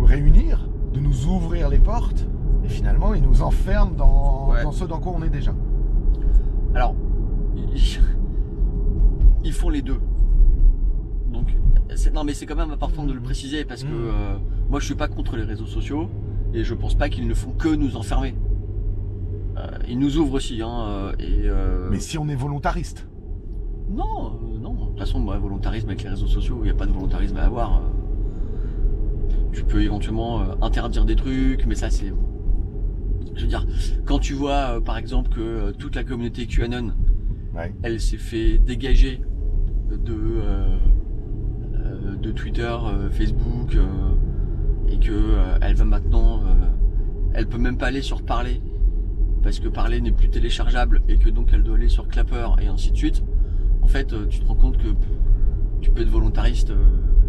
réunir, 0.07 0.67
de 0.93 0.99
nous 0.99 1.27
ouvrir 1.27 1.69
les 1.69 1.79
portes, 1.79 2.25
et 2.63 2.69
finalement 2.69 3.13
ils 3.13 3.21
nous 3.21 3.41
enferment 3.41 3.91
dans, 3.95 4.49
Ouais. 4.51 4.63
dans 4.63 4.71
ce 4.71 4.85
dans 4.85 4.99
quoi 4.99 5.13
on 5.15 5.23
est 5.23 5.29
déjà. 5.29 5.53
Alors, 6.73 6.95
ils, 9.43 9.53
font 9.53 9.69
les 9.69 9.81
deux. 9.81 9.99
Donc, 11.31 11.55
non, 12.13 12.23
mais 12.23 12.33
c'est 12.33 12.45
quand 12.45 12.55
même 12.55 12.71
important 12.71 13.03
de 13.05 13.13
le 13.13 13.19
préciser 13.19 13.65
parce 13.65 13.83
que 13.83 13.87
Mhm. 13.89 13.93
euh, 14.13 14.37
moi, 14.69 14.79
je 14.79 14.85
suis 14.85 14.95
pas 14.95 15.07
contre 15.07 15.35
les 15.37 15.43
réseaux 15.43 15.65
sociaux 15.65 16.09
et 16.53 16.63
je 16.63 16.73
pense 16.73 16.95
pas 16.95 17.09
qu'ils 17.09 17.27
ne 17.27 17.33
font 17.33 17.51
que 17.51 17.69
nous 17.69 17.95
enfermer. 17.95 18.35
Euh, 19.57 19.67
ils 19.87 19.97
nous 19.97 20.17
ouvrent 20.17 20.35
aussi, 20.35 20.61
hein. 20.61 20.81
euh, 20.87 21.11
Et 21.19 21.41
euh, 21.45 21.87
Mais 21.89 21.99
si 21.99 22.17
on 22.17 22.27
est 22.29 22.35
volontariste, 22.35 23.07
non, 23.89 24.33
non. 24.61 24.73
De 24.73 24.79
toute 24.89 24.99
façon, 24.99 25.19
moi, 25.19 25.37
volontarisme 25.37 25.87
avec 25.87 26.03
les 26.03 26.09
réseaux 26.09 26.27
sociaux, 26.27 26.57
il 26.61 26.65
n'y 26.65 26.69
a 26.69 26.73
pas 26.75 26.85
de 26.85 26.91
volontarisme 26.91 27.37
à 27.37 27.43
avoir. 27.43 27.81
Tu 29.51 29.63
peux 29.63 29.81
éventuellement 29.81 30.41
euh, 30.41 30.53
interdire 30.61 31.05
des 31.05 31.15
trucs, 31.15 31.65
mais 31.65 31.75
ça, 31.75 31.89
c'est. 31.89 32.13
Je 33.35 33.41
veux 33.41 33.47
dire, 33.47 33.65
quand 34.05 34.19
tu 34.19 34.33
vois, 34.33 34.77
euh, 34.77 34.81
par 34.81 34.97
exemple, 34.97 35.29
que 35.29 35.39
euh, 35.39 35.71
toute 35.71 35.95
la 35.95 36.03
communauté 36.03 36.47
QAnon 36.47 36.93
ouais. 37.55 37.73
elle 37.83 37.99
s'est 37.99 38.17
fait 38.17 38.57
dégager 38.57 39.21
de 39.91 40.41
de 42.21 42.31
Twitter, 42.31 42.75
Facebook, 43.11 43.77
et 44.89 44.99
que 44.99 45.35
elle 45.61 45.75
va 45.75 45.85
maintenant, 45.85 46.41
elle 47.33 47.47
peut 47.47 47.57
même 47.57 47.77
pas 47.77 47.87
aller 47.87 48.01
sur 48.01 48.23
Parler 48.23 48.61
parce 49.43 49.59
que 49.59 49.67
Parler 49.67 50.01
n'est 50.01 50.11
plus 50.11 50.29
téléchargeable 50.29 51.01
et 51.07 51.17
que 51.17 51.29
donc 51.29 51.49
elle 51.53 51.63
doit 51.63 51.75
aller 51.75 51.89
sur 51.89 52.07
Clapper 52.07 52.49
et 52.61 52.67
ainsi 52.67 52.91
de 52.91 52.97
suite. 52.97 53.23
En 53.81 53.87
fait, 53.87 54.13
tu 54.29 54.39
te 54.39 54.45
rends 54.45 54.55
compte 54.55 54.77
que 54.77 54.89
tu 55.81 55.91
peux 55.91 56.01
être 56.01 56.09
volontariste. 56.09 56.71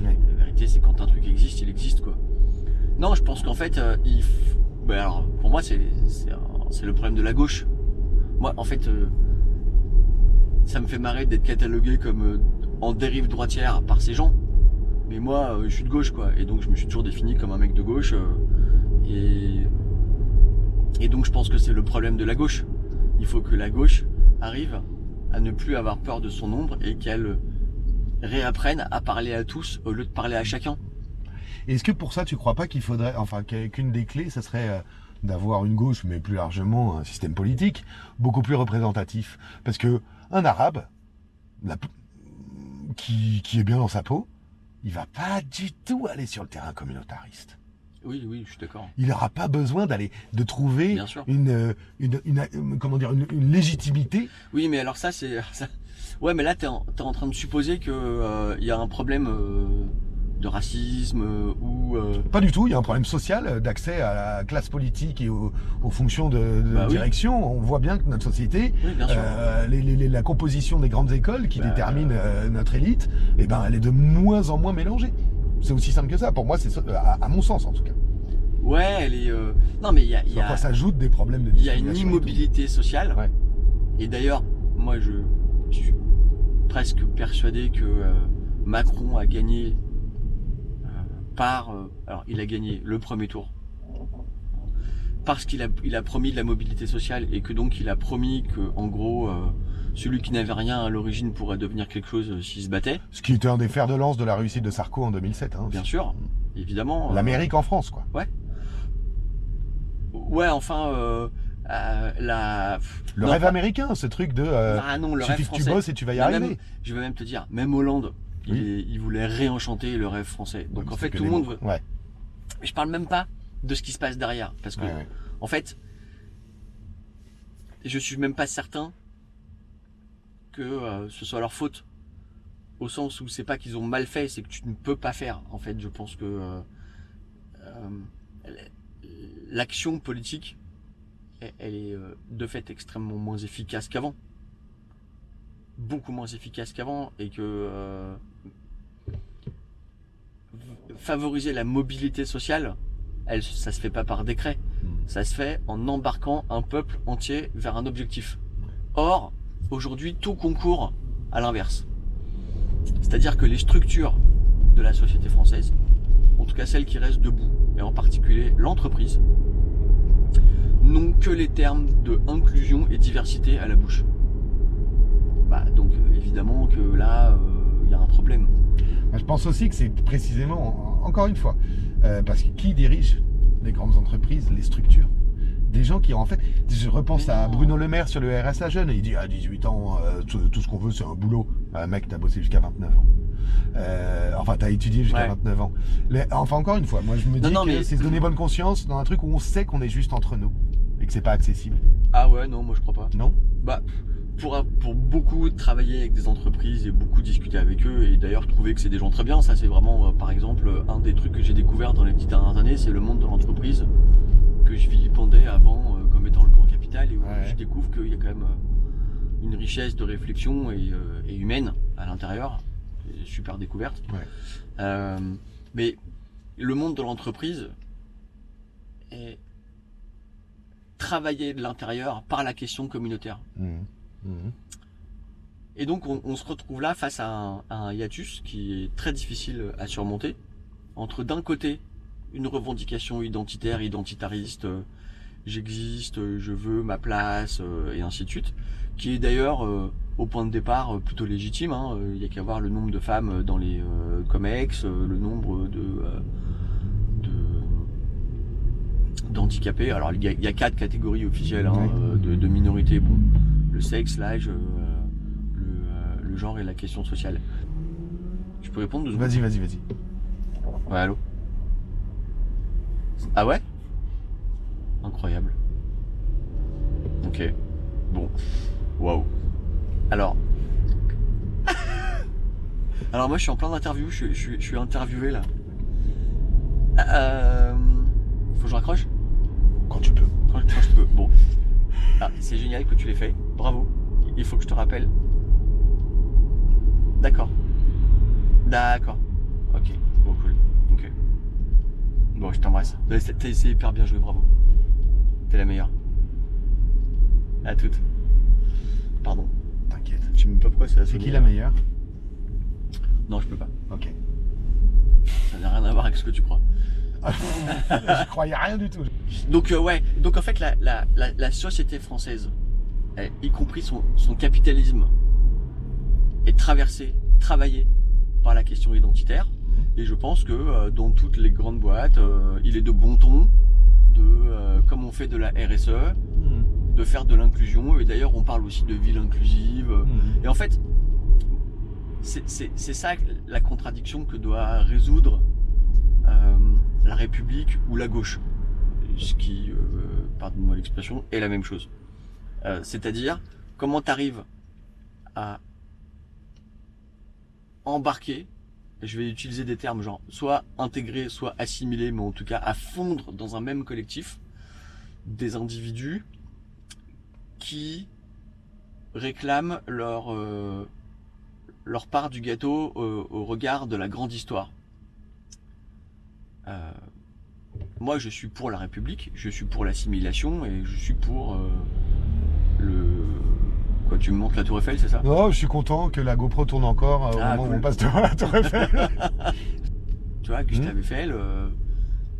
Ouais. 0.02 0.16
C'est 0.66 0.80
quand 0.80 1.00
un 1.00 1.06
truc 1.06 1.26
existe, 1.26 1.60
il 1.60 1.68
existe 1.68 2.00
quoi. 2.00 2.14
Non, 2.98 3.14
je 3.14 3.22
pense 3.22 3.42
qu'en 3.42 3.54
fait, 3.54 3.78
euh, 3.78 3.96
il. 4.04 4.24
alors, 4.92 5.24
pour 5.40 5.50
moi, 5.50 5.62
c'est 5.62 5.78
le 5.78 6.92
problème 6.92 7.14
de 7.14 7.22
la 7.22 7.32
gauche. 7.32 7.66
Moi, 8.40 8.52
en 8.56 8.64
fait. 8.64 8.88
euh, 8.88 9.06
ça 10.64 10.80
me 10.80 10.86
fait 10.86 10.98
marrer 10.98 11.24
d'être 11.24 11.44
catalogué 11.44 11.96
comme 11.96 12.22
euh, 12.22 12.38
en 12.80 12.92
dérive 12.92 13.28
droitière 13.28 13.82
par 13.82 14.02
ces 14.02 14.14
gens. 14.14 14.34
Mais 15.08 15.20
moi, 15.20 15.58
je 15.64 15.68
suis 15.68 15.84
de 15.84 15.88
gauche, 15.88 16.10
quoi. 16.10 16.30
Et 16.36 16.44
donc, 16.44 16.60
je 16.60 16.68
me 16.68 16.76
suis 16.76 16.86
toujours 16.86 17.04
défini 17.04 17.36
comme 17.36 17.52
un 17.52 17.58
mec 17.58 17.72
de 17.72 17.82
gauche. 17.82 18.14
et 21.00 21.08
donc, 21.08 21.24
je 21.24 21.30
pense 21.30 21.48
que 21.48 21.56
c'est 21.56 21.72
le 21.72 21.82
problème 21.82 22.16
de 22.16 22.24
la 22.24 22.34
gauche. 22.34 22.66
Il 23.20 23.26
faut 23.26 23.40
que 23.40 23.54
la 23.54 23.70
gauche 23.70 24.04
arrive 24.40 24.82
à 25.32 25.40
ne 25.40 25.50
plus 25.52 25.76
avoir 25.76 25.98
peur 25.98 26.20
de 26.20 26.28
son 26.28 26.52
ombre 26.52 26.76
et 26.82 26.96
qu'elle 26.96 27.38
réapprennent 28.22 28.86
à 28.90 29.00
parler 29.00 29.32
à 29.34 29.44
tous 29.44 29.80
au 29.84 29.92
lieu 29.92 30.04
de 30.04 30.10
parler 30.10 30.36
à 30.36 30.44
chacun. 30.44 30.76
Est-ce 31.66 31.84
que 31.84 31.92
pour 31.92 32.12
ça, 32.12 32.24
tu 32.24 32.36
crois 32.36 32.54
pas 32.54 32.66
qu'il 32.66 32.80
faudrait, 32.82 33.14
enfin, 33.16 33.42
qu'une 33.42 33.92
des 33.92 34.06
clés, 34.06 34.30
ça 34.30 34.40
serait 34.42 34.68
euh, 34.68 34.80
d'avoir 35.22 35.64
une 35.64 35.74
gauche, 35.74 36.04
mais 36.04 36.18
plus 36.18 36.34
largement 36.34 36.98
un 36.98 37.04
système 37.04 37.34
politique 37.34 37.84
beaucoup 38.18 38.42
plus 38.42 38.54
représentatif? 38.54 39.38
Parce 39.64 39.78
que 39.78 40.00
un 40.30 40.44
arabe, 40.44 40.86
la- 41.62 41.76
qui, 42.96 43.42
qui 43.44 43.60
est 43.60 43.64
bien 43.64 43.76
dans 43.78 43.88
sa 43.88 44.02
peau, 44.02 44.28
il 44.84 44.92
va 44.92 45.06
pas 45.06 45.40
du 45.42 45.72
tout 45.72 46.06
aller 46.10 46.26
sur 46.26 46.42
le 46.42 46.48
terrain 46.48 46.72
communautariste. 46.72 47.58
Oui, 48.04 48.24
oui, 48.26 48.44
je 48.46 48.50
suis 48.52 48.60
d'accord. 48.60 48.88
Il 48.96 49.08
n'aura 49.08 49.28
pas 49.28 49.48
besoin 49.48 49.86
d'aller, 49.86 50.10
de 50.32 50.42
trouver 50.44 50.98
une, 51.26 51.48
euh, 51.50 51.74
une, 51.98 52.20
une, 52.24 52.78
comment 52.78 52.96
dire, 52.96 53.12
une, 53.12 53.26
une 53.32 53.50
légitimité. 53.52 54.28
Oui, 54.54 54.68
mais 54.68 54.78
alors 54.78 54.96
ça, 54.96 55.12
c'est. 55.12 55.40
ça- 55.52 55.68
Ouais, 56.20 56.34
mais 56.34 56.42
là, 56.42 56.54
t'es 56.54 56.66
en, 56.66 56.84
t'es 56.96 57.02
en 57.02 57.12
train 57.12 57.26
de 57.28 57.34
supposer 57.34 57.78
que 57.78 57.90
euh, 57.92 58.56
y 58.60 58.70
a 58.70 58.78
un 58.78 58.88
problème 58.88 59.28
euh, 59.28 59.66
de 60.40 60.48
racisme 60.48 61.22
euh, 61.22 61.52
ou. 61.60 61.96
euh, 61.96 62.14
Pas 62.32 62.40
du 62.40 62.50
tout. 62.50 62.66
Il 62.66 62.70
y 62.70 62.74
a 62.74 62.78
un 62.78 62.82
problème 62.82 63.04
social 63.04 63.60
d'accès 63.60 64.00
à 64.00 64.14
la 64.38 64.44
classe 64.44 64.68
politique 64.68 65.20
et 65.20 65.28
aux, 65.28 65.52
aux 65.82 65.90
fonctions 65.90 66.28
de, 66.28 66.38
de 66.38 66.74
Bah 66.74 66.80
oui. 66.86 66.94
direction. 66.94 67.52
On 67.56 67.60
voit 67.60 67.78
bien 67.78 67.98
que 67.98 68.08
notre 68.08 68.24
société, 68.24 68.72
Oui, 68.84 68.90
les- 69.68 69.80
les- 69.82 69.96
les- 69.96 70.08
la 70.08 70.22
composition 70.22 70.80
des 70.80 70.88
grandes 70.88 71.12
écoles 71.12 71.46
qui 71.48 71.60
Bah, 71.60 71.68
détermine 71.68 72.12
notre 72.50 72.74
élite, 72.74 73.08
eh 73.38 73.46
ben, 73.46 73.62
elle 73.66 73.76
est 73.76 73.80
de 73.80 73.90
moins 73.90 74.50
en 74.50 74.58
moins 74.58 74.72
mélangée. 74.72 75.12
C'est 75.62 75.72
aussi 75.72 75.92
simple 75.92 76.08
que 76.08 76.16
ça. 76.16 76.30
Pour 76.32 76.44
moi, 76.44 76.58
c'est 76.58 76.70
ça, 76.70 76.82
à, 76.94 77.24
à 77.24 77.28
mon 77.28 77.42
sens 77.42 77.64
en 77.66 77.72
tout 77.72 77.82
cas. 77.84 77.92
Ouais, 78.62 78.84
elle 79.00 79.14
est. 79.14 79.30
euh, 79.30 79.52
Non, 79.82 79.92
mais 79.92 80.02
il 80.04 80.10
y 80.10 80.14
a, 80.16 80.24
y 80.24 80.30
Sur 80.32 80.42
a, 80.42 80.46
quoi 80.48 80.56
s'ajoutent 80.56 80.98
des 80.98 81.08
problèmes 81.08 81.44
de 81.44 81.50
il 81.54 81.62
y 81.62 81.70
a 81.70 81.74
une 81.76 81.96
immobilité 81.96 82.66
sociale. 82.66 83.14
Ouais. 83.16 83.30
Et 83.98 84.08
d'ailleurs, 84.08 84.42
moi, 84.76 84.98
je, 84.98 85.12
je 85.70 85.76
suis 85.78 85.92
presque 86.68 87.04
persuadé 87.16 87.70
que 87.70 87.84
euh, 87.84 88.12
Macron 88.64 89.16
a 89.16 89.26
gagné 89.26 89.76
euh, 90.84 90.88
par. 91.36 91.70
euh, 91.70 91.90
alors, 92.06 92.24
il 92.28 92.40
a 92.40 92.46
gagné 92.46 92.80
le 92.84 92.98
premier 92.98 93.28
tour. 93.28 93.52
Parce 95.24 95.44
qu'il 95.44 95.62
a, 95.62 95.68
il 95.84 95.94
a 95.94 96.02
promis 96.02 96.30
de 96.30 96.36
la 96.36 96.44
mobilité 96.44 96.86
sociale 96.86 97.26
et 97.32 97.42
que 97.42 97.52
donc 97.52 97.80
il 97.80 97.88
a 97.90 97.96
promis 97.96 98.44
que, 98.44 98.70
en 98.76 98.86
gros, 98.86 99.28
euh, 99.28 99.46
celui 99.94 100.22
qui 100.22 100.32
n'avait 100.32 100.52
rien 100.52 100.78
à 100.80 100.88
l'origine 100.88 101.32
pourrait 101.34 101.58
devenir 101.58 101.86
quelque 101.88 102.08
chose 102.08 102.30
euh, 102.30 102.40
s'il 102.40 102.62
se 102.62 102.68
battait. 102.70 103.00
Ce 103.10 103.20
qui 103.20 103.34
était 103.34 103.48
un 103.48 103.58
des 103.58 103.68
fers 103.68 103.86
de 103.86 103.94
lance 103.94 104.16
de 104.16 104.24
la 104.24 104.36
réussite 104.36 104.62
de 104.64 104.70
Sarko 104.70 105.04
en 105.04 105.10
2007. 105.10 105.56
hein, 105.56 105.68
Bien 105.70 105.84
sûr, 105.84 106.14
évidemment. 106.56 107.10
euh, 107.10 107.14
L'Amérique 107.14 107.52
en 107.54 107.62
France, 107.62 107.90
quoi. 107.90 108.06
Ouais, 110.12 110.48
enfin, 110.48 110.90
euh, 111.70 112.12
la. 112.20 112.78
Le 113.14 113.22
Non, 113.26 113.30
rêve 113.32 113.42
pas- 113.42 113.48
américain, 113.48 113.94
ce 113.94 114.06
truc 114.06 114.32
de 114.32 114.42
euh, 114.44 114.80
Ah 114.82 114.98
non, 114.98 115.14
le 115.14 115.22
suffit 115.22 115.42
rêve 115.42 115.50
que 115.50 115.56
tu 115.56 115.64
bosses 115.64 115.88
et 115.88 115.94
tu 115.94 116.04
vas 116.04 116.14
y 116.14 116.20
arriver. 116.20 116.38
même- 116.40 116.56
je 116.82 116.94
vais 116.94 117.00
même 117.00 117.14
te 117.14 117.24
dire, 117.24 117.46
même 117.50 117.74
Hollande, 117.74 118.14
il, 118.46 118.52
Oui. 118.52 118.58
est- 118.60 118.80
il 118.88 119.00
voulait 119.00 119.26
réenchanter 119.26 119.96
le 119.96 120.06
rêve 120.08 120.24
français. 120.26 120.66
Donc 120.70 120.90
en 120.92 120.96
fait, 120.96 121.10
tout 121.10 121.24
le 121.24 121.30
monde 121.30 121.46
veut. 121.46 121.58
Ouais, 121.62 121.82
je 122.62 122.72
parle 122.72 122.90
même 122.90 123.06
pas 123.06 123.26
de 123.64 123.74
ce 123.74 123.82
qui 123.82 123.92
se 123.92 123.98
passe 123.98 124.16
derrière. 124.18 124.54
Parce 124.62 124.76
que, 124.76 124.82
ouais, 124.82 124.92
ouais. 124.94 125.06
en 125.40 125.46
fait, 125.46 125.76
je 127.84 127.98
suis 127.98 128.16
même 128.16 128.34
pas 128.34 128.46
certain 128.46 128.92
que 130.52 130.62
euh, 130.62 131.08
ce 131.10 131.24
soit 131.24 131.40
leur 131.40 131.52
faute. 131.52 131.84
Au 132.80 132.88
sens 132.88 133.20
où 133.20 133.26
c'est 133.26 133.42
pas 133.44 133.58
qu'ils 133.58 133.76
ont 133.76 133.84
mal 133.84 134.06
fait, 134.06 134.28
c'est 134.28 134.42
que 134.42 134.48
tu 134.48 134.62
ne 134.66 134.72
peux 134.74 134.94
pas 134.96 135.12
faire. 135.12 135.42
En 135.50 135.58
fait, 135.58 135.78
je 135.80 135.88
pense 135.88 136.14
que 136.14 136.24
euh, 136.24 136.60
l'action 139.50 139.98
politique, 139.98 140.57
elle, 141.40 141.74
est 141.74 141.92
euh, 141.92 142.14
de 142.30 142.46
fait 142.46 142.70
extrêmement 142.70 143.16
moins 143.16 143.38
efficace 143.38 143.88
qu'avant. 143.88 144.14
Beaucoup 145.76 146.12
moins 146.12 146.26
efficace 146.26 146.72
qu'avant 146.72 147.12
et 147.18 147.30
que 147.30 147.40
euh, 147.40 148.14
favoriser 150.96 151.52
la 151.52 151.64
mobilité 151.64 152.24
sociale, 152.24 152.74
elle, 153.26 153.42
ça 153.42 153.72
se 153.72 153.80
fait 153.80 153.90
pas 153.90 154.04
par 154.04 154.24
décret. 154.24 154.58
Mm. 154.82 154.88
Ça 155.06 155.24
se 155.24 155.34
fait 155.34 155.60
en 155.68 155.86
embarquant 155.88 156.44
un 156.50 156.62
peuple 156.62 156.98
entier 157.06 157.50
vers 157.54 157.76
un 157.76 157.86
objectif. 157.86 158.38
Or, 158.94 159.32
aujourd'hui, 159.70 160.14
tout 160.14 160.34
concourt 160.34 160.92
à 161.30 161.40
l'inverse. 161.40 161.86
C'est-à-dire 163.02 163.36
que 163.36 163.46
les 163.46 163.58
structures 163.58 164.18
de 164.74 164.82
la 164.82 164.92
société 164.92 165.28
française, 165.28 165.72
en 166.38 166.44
tout 166.44 166.54
cas 166.54 166.66
celles 166.66 166.84
qui 166.84 166.98
restent 166.98 167.20
debout, 167.20 167.50
et 167.76 167.82
en 167.82 167.92
particulier 167.92 168.52
l'entreprise, 168.56 169.20
n'ont 170.88 171.12
que 171.12 171.30
les 171.30 171.48
termes 171.48 171.86
de 172.04 172.20
inclusion 172.28 172.86
et 172.90 172.98
diversité 172.98 173.58
à 173.58 173.68
la 173.68 173.76
bouche. 173.76 174.04
Bah, 175.50 175.64
donc 175.74 175.92
euh, 175.92 176.16
évidemment 176.16 176.66
que 176.66 176.80
là, 176.96 177.32
euh, 177.32 177.36
il 177.84 177.90
y 177.90 177.94
a 177.94 177.98
un 178.00 178.06
problème. 178.06 178.48
Je 179.14 179.24
pense 179.24 179.46
aussi 179.46 179.68
que 179.68 179.74
c'est 179.74 179.88
précisément, 180.04 181.00
encore 181.04 181.26
une 181.26 181.36
fois, 181.36 181.56
euh, 182.04 182.22
parce 182.22 182.42
que 182.42 182.48
qui 182.48 182.74
dirige 182.74 183.22
les 183.64 183.72
grandes 183.72 183.96
entreprises, 183.96 184.50
les 184.54 184.62
structures? 184.62 185.08
Des 185.72 185.84
gens 185.84 186.00
qui, 186.00 186.14
en 186.14 186.24
fait, 186.24 186.40
je 186.68 186.88
repense 186.88 187.28
à. 187.28 187.46
Bruno 187.48 187.76
Le 187.76 187.88
Maire 187.88 188.08
sur 188.08 188.20
le 188.20 188.38
RSA 188.40 188.70
jeune, 188.70 188.88
et 188.90 188.94
il 188.94 189.02
dit 189.02 189.14
à 189.16 189.28
18 189.28 189.66
ans, 189.66 189.98
euh, 190.02 190.22
tout, 190.22 190.48
tout 190.48 190.60
ce 190.62 190.68
qu'on 190.68 190.78
veut, 190.78 190.90
c'est 190.90 191.04
un 191.04 191.14
boulot. 191.14 191.46
Un 191.74 191.86
mec, 191.86 192.08
t'as 192.08 192.16
bossé 192.18 192.40
jusqu'à 192.40 192.60
29 192.60 192.96
ans. 192.98 193.04
Euh, 193.76 194.32
enfin, 194.38 194.56
t'as 194.58 194.70
étudié 194.70 195.04
jusqu'à 195.04 195.22
Ouais. 195.22 195.28
29 195.28 195.60
ans. 195.60 195.72
Les- 196.08 196.24
enfin, 196.32 196.56
encore 196.56 196.76
une 196.78 196.86
fois, 196.86 197.00
moi, 197.04 197.16
je 197.16 197.28
me 197.28 197.38
Non, 197.38 197.48
dis 197.48 197.54
non, 197.54 197.64
que 197.64 197.66
mais- 197.68 197.82
c'est 197.82 197.98
se 197.98 198.02
donner 198.02 198.18
bonne 198.20 198.34
conscience 198.34 198.86
dans 198.86 198.98
un 198.98 199.04
truc 199.04 199.22
où 199.22 199.28
on 199.28 199.38
sait 199.38 199.66
qu'on 199.66 199.82
est 199.82 199.88
juste 199.90 200.12
entre 200.14 200.36
nous 200.36 200.52
que 201.08 201.12
c'est 201.12 201.20
pas 201.20 201.32
accessible. 201.32 201.76
Ah 202.12 202.28
ouais, 202.28 202.46
non, 202.46 202.62
moi 202.62 202.76
je 202.76 202.80
crois 202.80 202.94
pas. 202.94 203.10
Non? 203.16 203.34
Bah, 203.64 203.82
pour, 204.38 204.64
pour 204.78 204.94
beaucoup 204.94 205.50
travailler 205.50 205.98
avec 205.98 206.12
des 206.12 206.28
entreprises 206.28 206.86
et 206.86 206.92
beaucoup 206.92 207.22
discuter 207.22 207.58
avec 207.58 207.84
eux 207.84 208.04
et 208.04 208.16
d'ailleurs 208.16 208.46
trouver 208.46 208.72
que 208.74 208.80
c'est 208.80 208.88
des 208.88 208.98
gens 208.98 209.10
très 209.10 209.24
bien, 209.24 209.42
ça 209.42 209.56
c'est 209.56 209.66
vraiment 209.66 210.06
euh, 210.08 210.12
par 210.12 210.30
exemple 210.30 210.70
un 210.86 211.00
des 211.00 211.12
trucs 211.14 211.32
que 211.32 211.42
j'ai 211.42 211.54
découvert 211.54 211.92
dans 211.92 212.04
les 212.04 212.12
dix 212.12 212.26
dernières 212.28 212.56
années, 212.56 212.76
c'est 212.76 212.92
le 212.92 213.00
monde 213.00 213.18
de 213.18 213.26
l'entreprise 213.26 213.84
que 214.64 214.76
je 214.76 214.88
vilipendais 214.88 215.46
avant 215.46 215.96
euh, 215.98 216.04
comme 216.12 216.26
étant 216.28 216.44
le 216.44 216.50
grand 216.50 216.66
capital 216.66 217.12
et 217.12 217.16
où 217.16 217.22
Ouais. 217.22 217.46
je 217.50 217.54
découvre 217.56 217.90
qu'il 217.90 218.06
y 218.08 218.14
a 218.14 218.16
quand 218.16 218.28
même 218.28 218.44
euh, 218.44 219.42
une 219.44 219.56
richesse 219.56 219.96
de 219.96 220.04
réflexion 220.04 220.70
et, 220.70 220.92
et 221.26 221.34
humaine 221.36 221.72
à 221.96 222.06
l'intérieur. 222.06 222.58
Super 223.24 223.56
découverte. 223.58 224.02
Ouais. 224.12 225.16
Mais 225.74 225.96
le 226.58 226.74
monde 226.74 226.96
de 226.96 227.02
l'entreprise 227.02 227.70
est 229.10 229.38
travaillé 230.98 231.54
de 231.54 231.62
l'intérieur 231.62 232.22
par 232.24 232.44
la 232.44 232.52
question 232.52 232.88
communautaire. 232.88 233.38
Mhm. 233.56 233.84
Mhm. 234.24 234.52
Et 235.76 235.86
donc 235.86 236.06
on, 236.06 236.20
on 236.24 236.34
se 236.36 236.44
retrouve 236.44 236.80
là 236.80 236.94
face 236.94 237.20
à 237.20 237.28
un, 237.28 237.62
à 237.70 237.76
un 237.76 237.92
hiatus 237.92 238.42
qui 238.44 238.84
est 238.84 238.96
très 238.96 239.12
difficile 239.12 239.72
à 239.78 239.86
surmonter 239.86 240.34
entre 240.96 241.22
d'un 241.22 241.40
côté 241.40 241.80
une 242.34 242.48
revendication 242.48 243.22
identitaire, 243.22 243.80
identitariste, 243.80 244.64
euh, 244.64 244.80
j'existe, 245.46 246.18
euh, 246.18 246.38
je 246.40 246.52
veux 246.52 246.82
ma 246.82 246.98
place 246.98 247.60
euh, 247.62 247.94
et 247.94 248.00
ainsi 248.02 248.24
de 248.24 248.28
suite, 248.30 248.52
qui 248.96 249.12
est 249.14 249.18
d'ailleurs 249.20 249.60
au 250.18 250.26
point 250.26 250.44
de 250.44 250.50
départ 250.50 250.98
plutôt 251.00 251.24
légitime. 251.24 251.72
hein. 251.72 251.96
Il 252.12 252.20
y 252.20 252.24
a 252.24 252.28
qu'à 252.28 252.42
voir 252.42 252.60
le 252.60 252.68
nombre 252.68 252.90
de 252.90 252.98
femmes 252.98 253.44
dans 253.44 253.56
les 253.56 253.78
euh, 253.78 254.22
comex, 254.28 254.84
le 254.84 255.16
nombre 255.16 255.68
de, 255.68 255.78
euh, 255.78 256.18
de 256.18 256.24
d'handicapés. 259.42 259.90
Alors 259.92 260.12
il 260.12 260.22
y, 260.22 260.28
a, 260.28 260.32
il 260.32 260.42
y 260.42 260.46
a 260.48 260.52
quatre 260.52 260.74
catégories 260.74 261.24
officielles 261.24 261.66
hein, 261.66 261.72
Ouais. 261.72 261.88
euh, 261.94 262.16
de, 262.16 262.34
de 262.34 262.48
minorités. 262.48 262.98
Bon, 263.00 263.16
le 263.72 263.80
sexe, 263.80 264.18
l'âge, 264.18 264.48
euh, 264.48 264.52
le, 265.54 265.62
euh, 265.64 266.14
le 266.22 266.36
genre 266.36 266.58
et 266.58 266.64
la 266.64 266.74
question 266.74 267.04
sociale. 267.04 267.40
Je 268.62 268.70
peux 268.70 268.80
répondre 268.80 269.08
Vas-y, 269.16 269.38
vas-y, 269.40 269.58
vas-y. 269.60 269.78
Ouais, 270.90 270.98
allô 270.98 271.16
Ah 273.36 273.46
ouais? 273.46 273.60
Incroyable. 275.04 275.52
Ok. 277.26 277.52
Bon. 278.12 278.28
Waouh. 278.98 279.24
Alors. 280.10 280.36
Alors 283.12 283.28
moi 283.28 283.38
je 283.38 283.42
suis 283.42 283.50
en 283.52 283.56
plein 283.56 283.70
d'interview, 283.70 284.10
je, 284.10 284.16
suis- 284.16 284.34
je, 284.34 284.40
suis- 284.40 284.56
je 284.60 284.66
suis 284.66 284.76
interviewé 284.76 285.30
là. 285.30 285.42
Euh... 287.14 287.74
Faut 288.56 288.62
que 288.64 288.68
je 288.68 288.74
raccroche? 288.74 289.06
Quand 289.88 290.00
tu 290.00 290.12
peux. 290.12 290.26
quand, 290.52 290.60
quand 290.60 290.80
je 290.82 290.94
peux. 290.94 291.04
Bon. 291.04 291.30
Ah, 292.20 292.30
c'est 292.40 292.56
génial 292.56 292.84
que 292.84 292.94
tu 292.94 293.06
l'aies 293.06 293.14
fait. 293.14 293.34
Bravo. 293.56 293.88
Il 294.36 294.44
faut 294.44 294.56
que 294.56 294.62
je 294.62 294.68
te 294.68 294.74
rappelle. 294.74 295.08
D'accord. 297.20 297.48
D'accord. 298.66 299.18
Ok. 299.74 299.92
Bon, 300.24 300.34
cool. 300.34 300.54
Ok. 300.92 301.10
Bon, 302.36 302.52
je 302.52 302.60
t'embrasse. 302.60 302.96
C'est 303.18 303.54
c'est 303.54 303.68
hyper 303.68 303.92
bien 303.92 304.04
joué, 304.04 304.18
bravo. 304.18 304.44
T'es 305.48 305.58
la 305.58 305.64
meilleure. 305.64 305.90
À 307.64 307.74
toutes. 307.74 308.00
Pardon. 309.22 309.46
T'inquiète. 309.88 310.22
Je 310.34 310.42
sais 310.42 310.48
même 310.48 310.58
pas 310.58 310.68
pourquoi 310.68 310.88
ça 310.88 311.00
a 311.00 311.06
C'est 311.06 311.18
qui 311.18 311.30
la 311.30 311.40
meilleure? 311.40 311.72
Non, 313.28 313.40
je 313.40 313.46
peux 313.46 313.56
pas. 313.56 313.68
Ok. 313.90 314.08
Ça 315.50 315.58
n'a 315.58 315.70
rien 315.70 315.84
à 315.84 315.92
voir 315.92 316.06
avec 316.06 316.16
ce 316.16 316.24
que 316.24 316.30
tu 316.30 316.42
crois. 316.42 316.60
je 317.90 318.26
croyais 318.28 318.54
rien 318.54 318.78
du 318.78 318.88
tout. 318.90 319.04
Donc 319.50 319.72
euh, 319.72 319.78
ouais, 319.78 320.02
donc 320.18 320.36
en 320.36 320.42
fait 320.42 320.60
la, 320.60 320.74
la, 320.80 321.04
la, 321.16 321.32
la 321.36 321.50
société 321.50 321.98
française, 321.98 322.50
y 323.42 323.50
compris 323.50 323.82
son, 323.82 324.02
son 324.16 324.34
capitalisme, 324.34 325.06
est 326.46 326.56
traversée, 326.56 327.14
travaillée 327.40 327.86
par 328.42 328.54
la 328.54 328.62
question 328.64 328.94
identitaire. 328.94 329.48
Et 329.96 330.04
je 330.04 330.14
pense 330.14 330.44
que 330.44 330.52
euh, 330.52 330.90
dans 330.90 331.10
toutes 331.10 331.36
les 331.36 331.50
grandes 331.50 331.80
boîtes, 331.80 332.18
euh, 332.18 332.58
il 332.64 332.76
est 332.76 332.82
de 332.82 332.92
bon 332.92 333.16
ton 333.16 333.48
de, 334.14 334.80
comme 334.86 335.04
on 335.04 335.12
fait 335.12 335.26
de 335.28 335.36
la 335.36 335.48
RSE, 335.50 335.90
Mhm. 335.90 336.94
de 336.94 337.04
faire 337.04 337.24
de 337.24 337.34
l'inclusion. 337.34 337.98
Et 337.98 338.04
d'ailleurs, 338.04 338.34
on 338.36 338.42
parle 338.44 338.64
aussi 338.64 338.84
de 338.84 338.94
ville 338.94 339.18
inclusive. 339.18 339.88
Mhm. 339.90 340.44
Et 340.44 340.48
en 340.48 340.54
fait, 340.54 340.80
c'est 342.22 342.92
ça 342.94 343.10
la 343.46 343.60
contradiction 343.60 344.24
que 344.24 344.36
doit 344.36 344.78
résoudre 344.82 345.40
euh, 346.28 346.56
la 347.04 347.14
République 347.14 347.78
ou 347.88 347.96
la 347.96 348.08
gauche. 348.08 348.40
Ce 349.16 349.34
qui, 349.34 349.70
euh, 349.70 349.76
pardonne-moi 350.38 350.76
l'expression, 350.76 351.24
est 351.32 351.40
la 351.40 351.48
même 351.48 351.64
chose. 351.64 351.88
Euh, 352.64 352.80
C'est-à-dire, 352.82 353.40
comment 353.76 354.02
tu 354.02 354.10
à 355.34 355.60
embarquer, 357.84 358.46
je 359.02 359.18
vais 359.18 359.30
utiliser 359.30 359.64
des 359.64 359.76
termes 359.76 360.02
genre 360.02 360.20
soit 360.28 360.64
intégrer, 360.78 361.28
soit 361.28 361.54
assimiler, 361.58 362.12
mais 362.12 362.22
en 362.22 362.32
tout 362.32 362.44
cas 362.44 362.58
à 362.58 362.74
fondre 362.74 363.32
dans 363.32 363.56
un 363.56 363.60
même 363.60 363.84
collectif 363.84 364.38
des 365.26 365.56
individus 365.56 366.24
qui 367.58 368.08
réclament 369.14 369.80
leur, 369.86 370.32
euh, 370.32 370.88
leur 371.84 372.06
part 372.06 372.30
du 372.30 372.40
gâteau 372.40 372.92
euh, 372.96 373.24
au 373.30 373.44
regard 373.44 373.86
de 373.86 373.96
la 373.96 374.08
grande 374.08 374.32
histoire. 374.32 374.70
Euh, 376.68 376.90
moi, 378.00 378.18
je 378.18 378.28
suis 378.28 378.48
pour 378.48 378.70
la 378.70 378.78
République, 378.78 379.30
je 379.34 379.48
suis 379.48 379.64
pour 379.64 379.84
l'assimilation 379.84 380.64
et 380.64 380.82
je 380.84 380.96
suis 380.96 381.14
pour 381.14 381.54
euh, 381.54 381.68
le. 382.80 383.24
Quoi, 384.08 384.18
tu 384.18 384.30
me 384.32 384.36
montres 384.38 384.56
la 384.56 384.64
Tour 384.64 384.78
Eiffel, 384.78 384.98
c'est 384.98 385.08
ça? 385.08 385.20
Oh, 385.24 385.48
je 385.50 385.56
suis 385.56 385.66
content 385.66 386.08
que 386.10 386.20
la 386.20 386.34
GoPro 386.36 386.64
tourne 386.64 386.84
encore 386.84 387.26
euh, 387.28 387.36
au 387.36 387.40
Ah, 387.42 387.56
moment 387.56 387.70
où 387.70 387.74
on 387.76 387.80
passe 387.80 387.96
devant 387.96 388.20
la 388.20 388.34
Tour 388.34 388.54
Eiffel. 388.54 388.88
Tu 390.42 390.50
vois, 390.52 390.64
Gustave 390.64 390.94
Mhm. 390.94 390.98
Eiffel, 391.00 391.34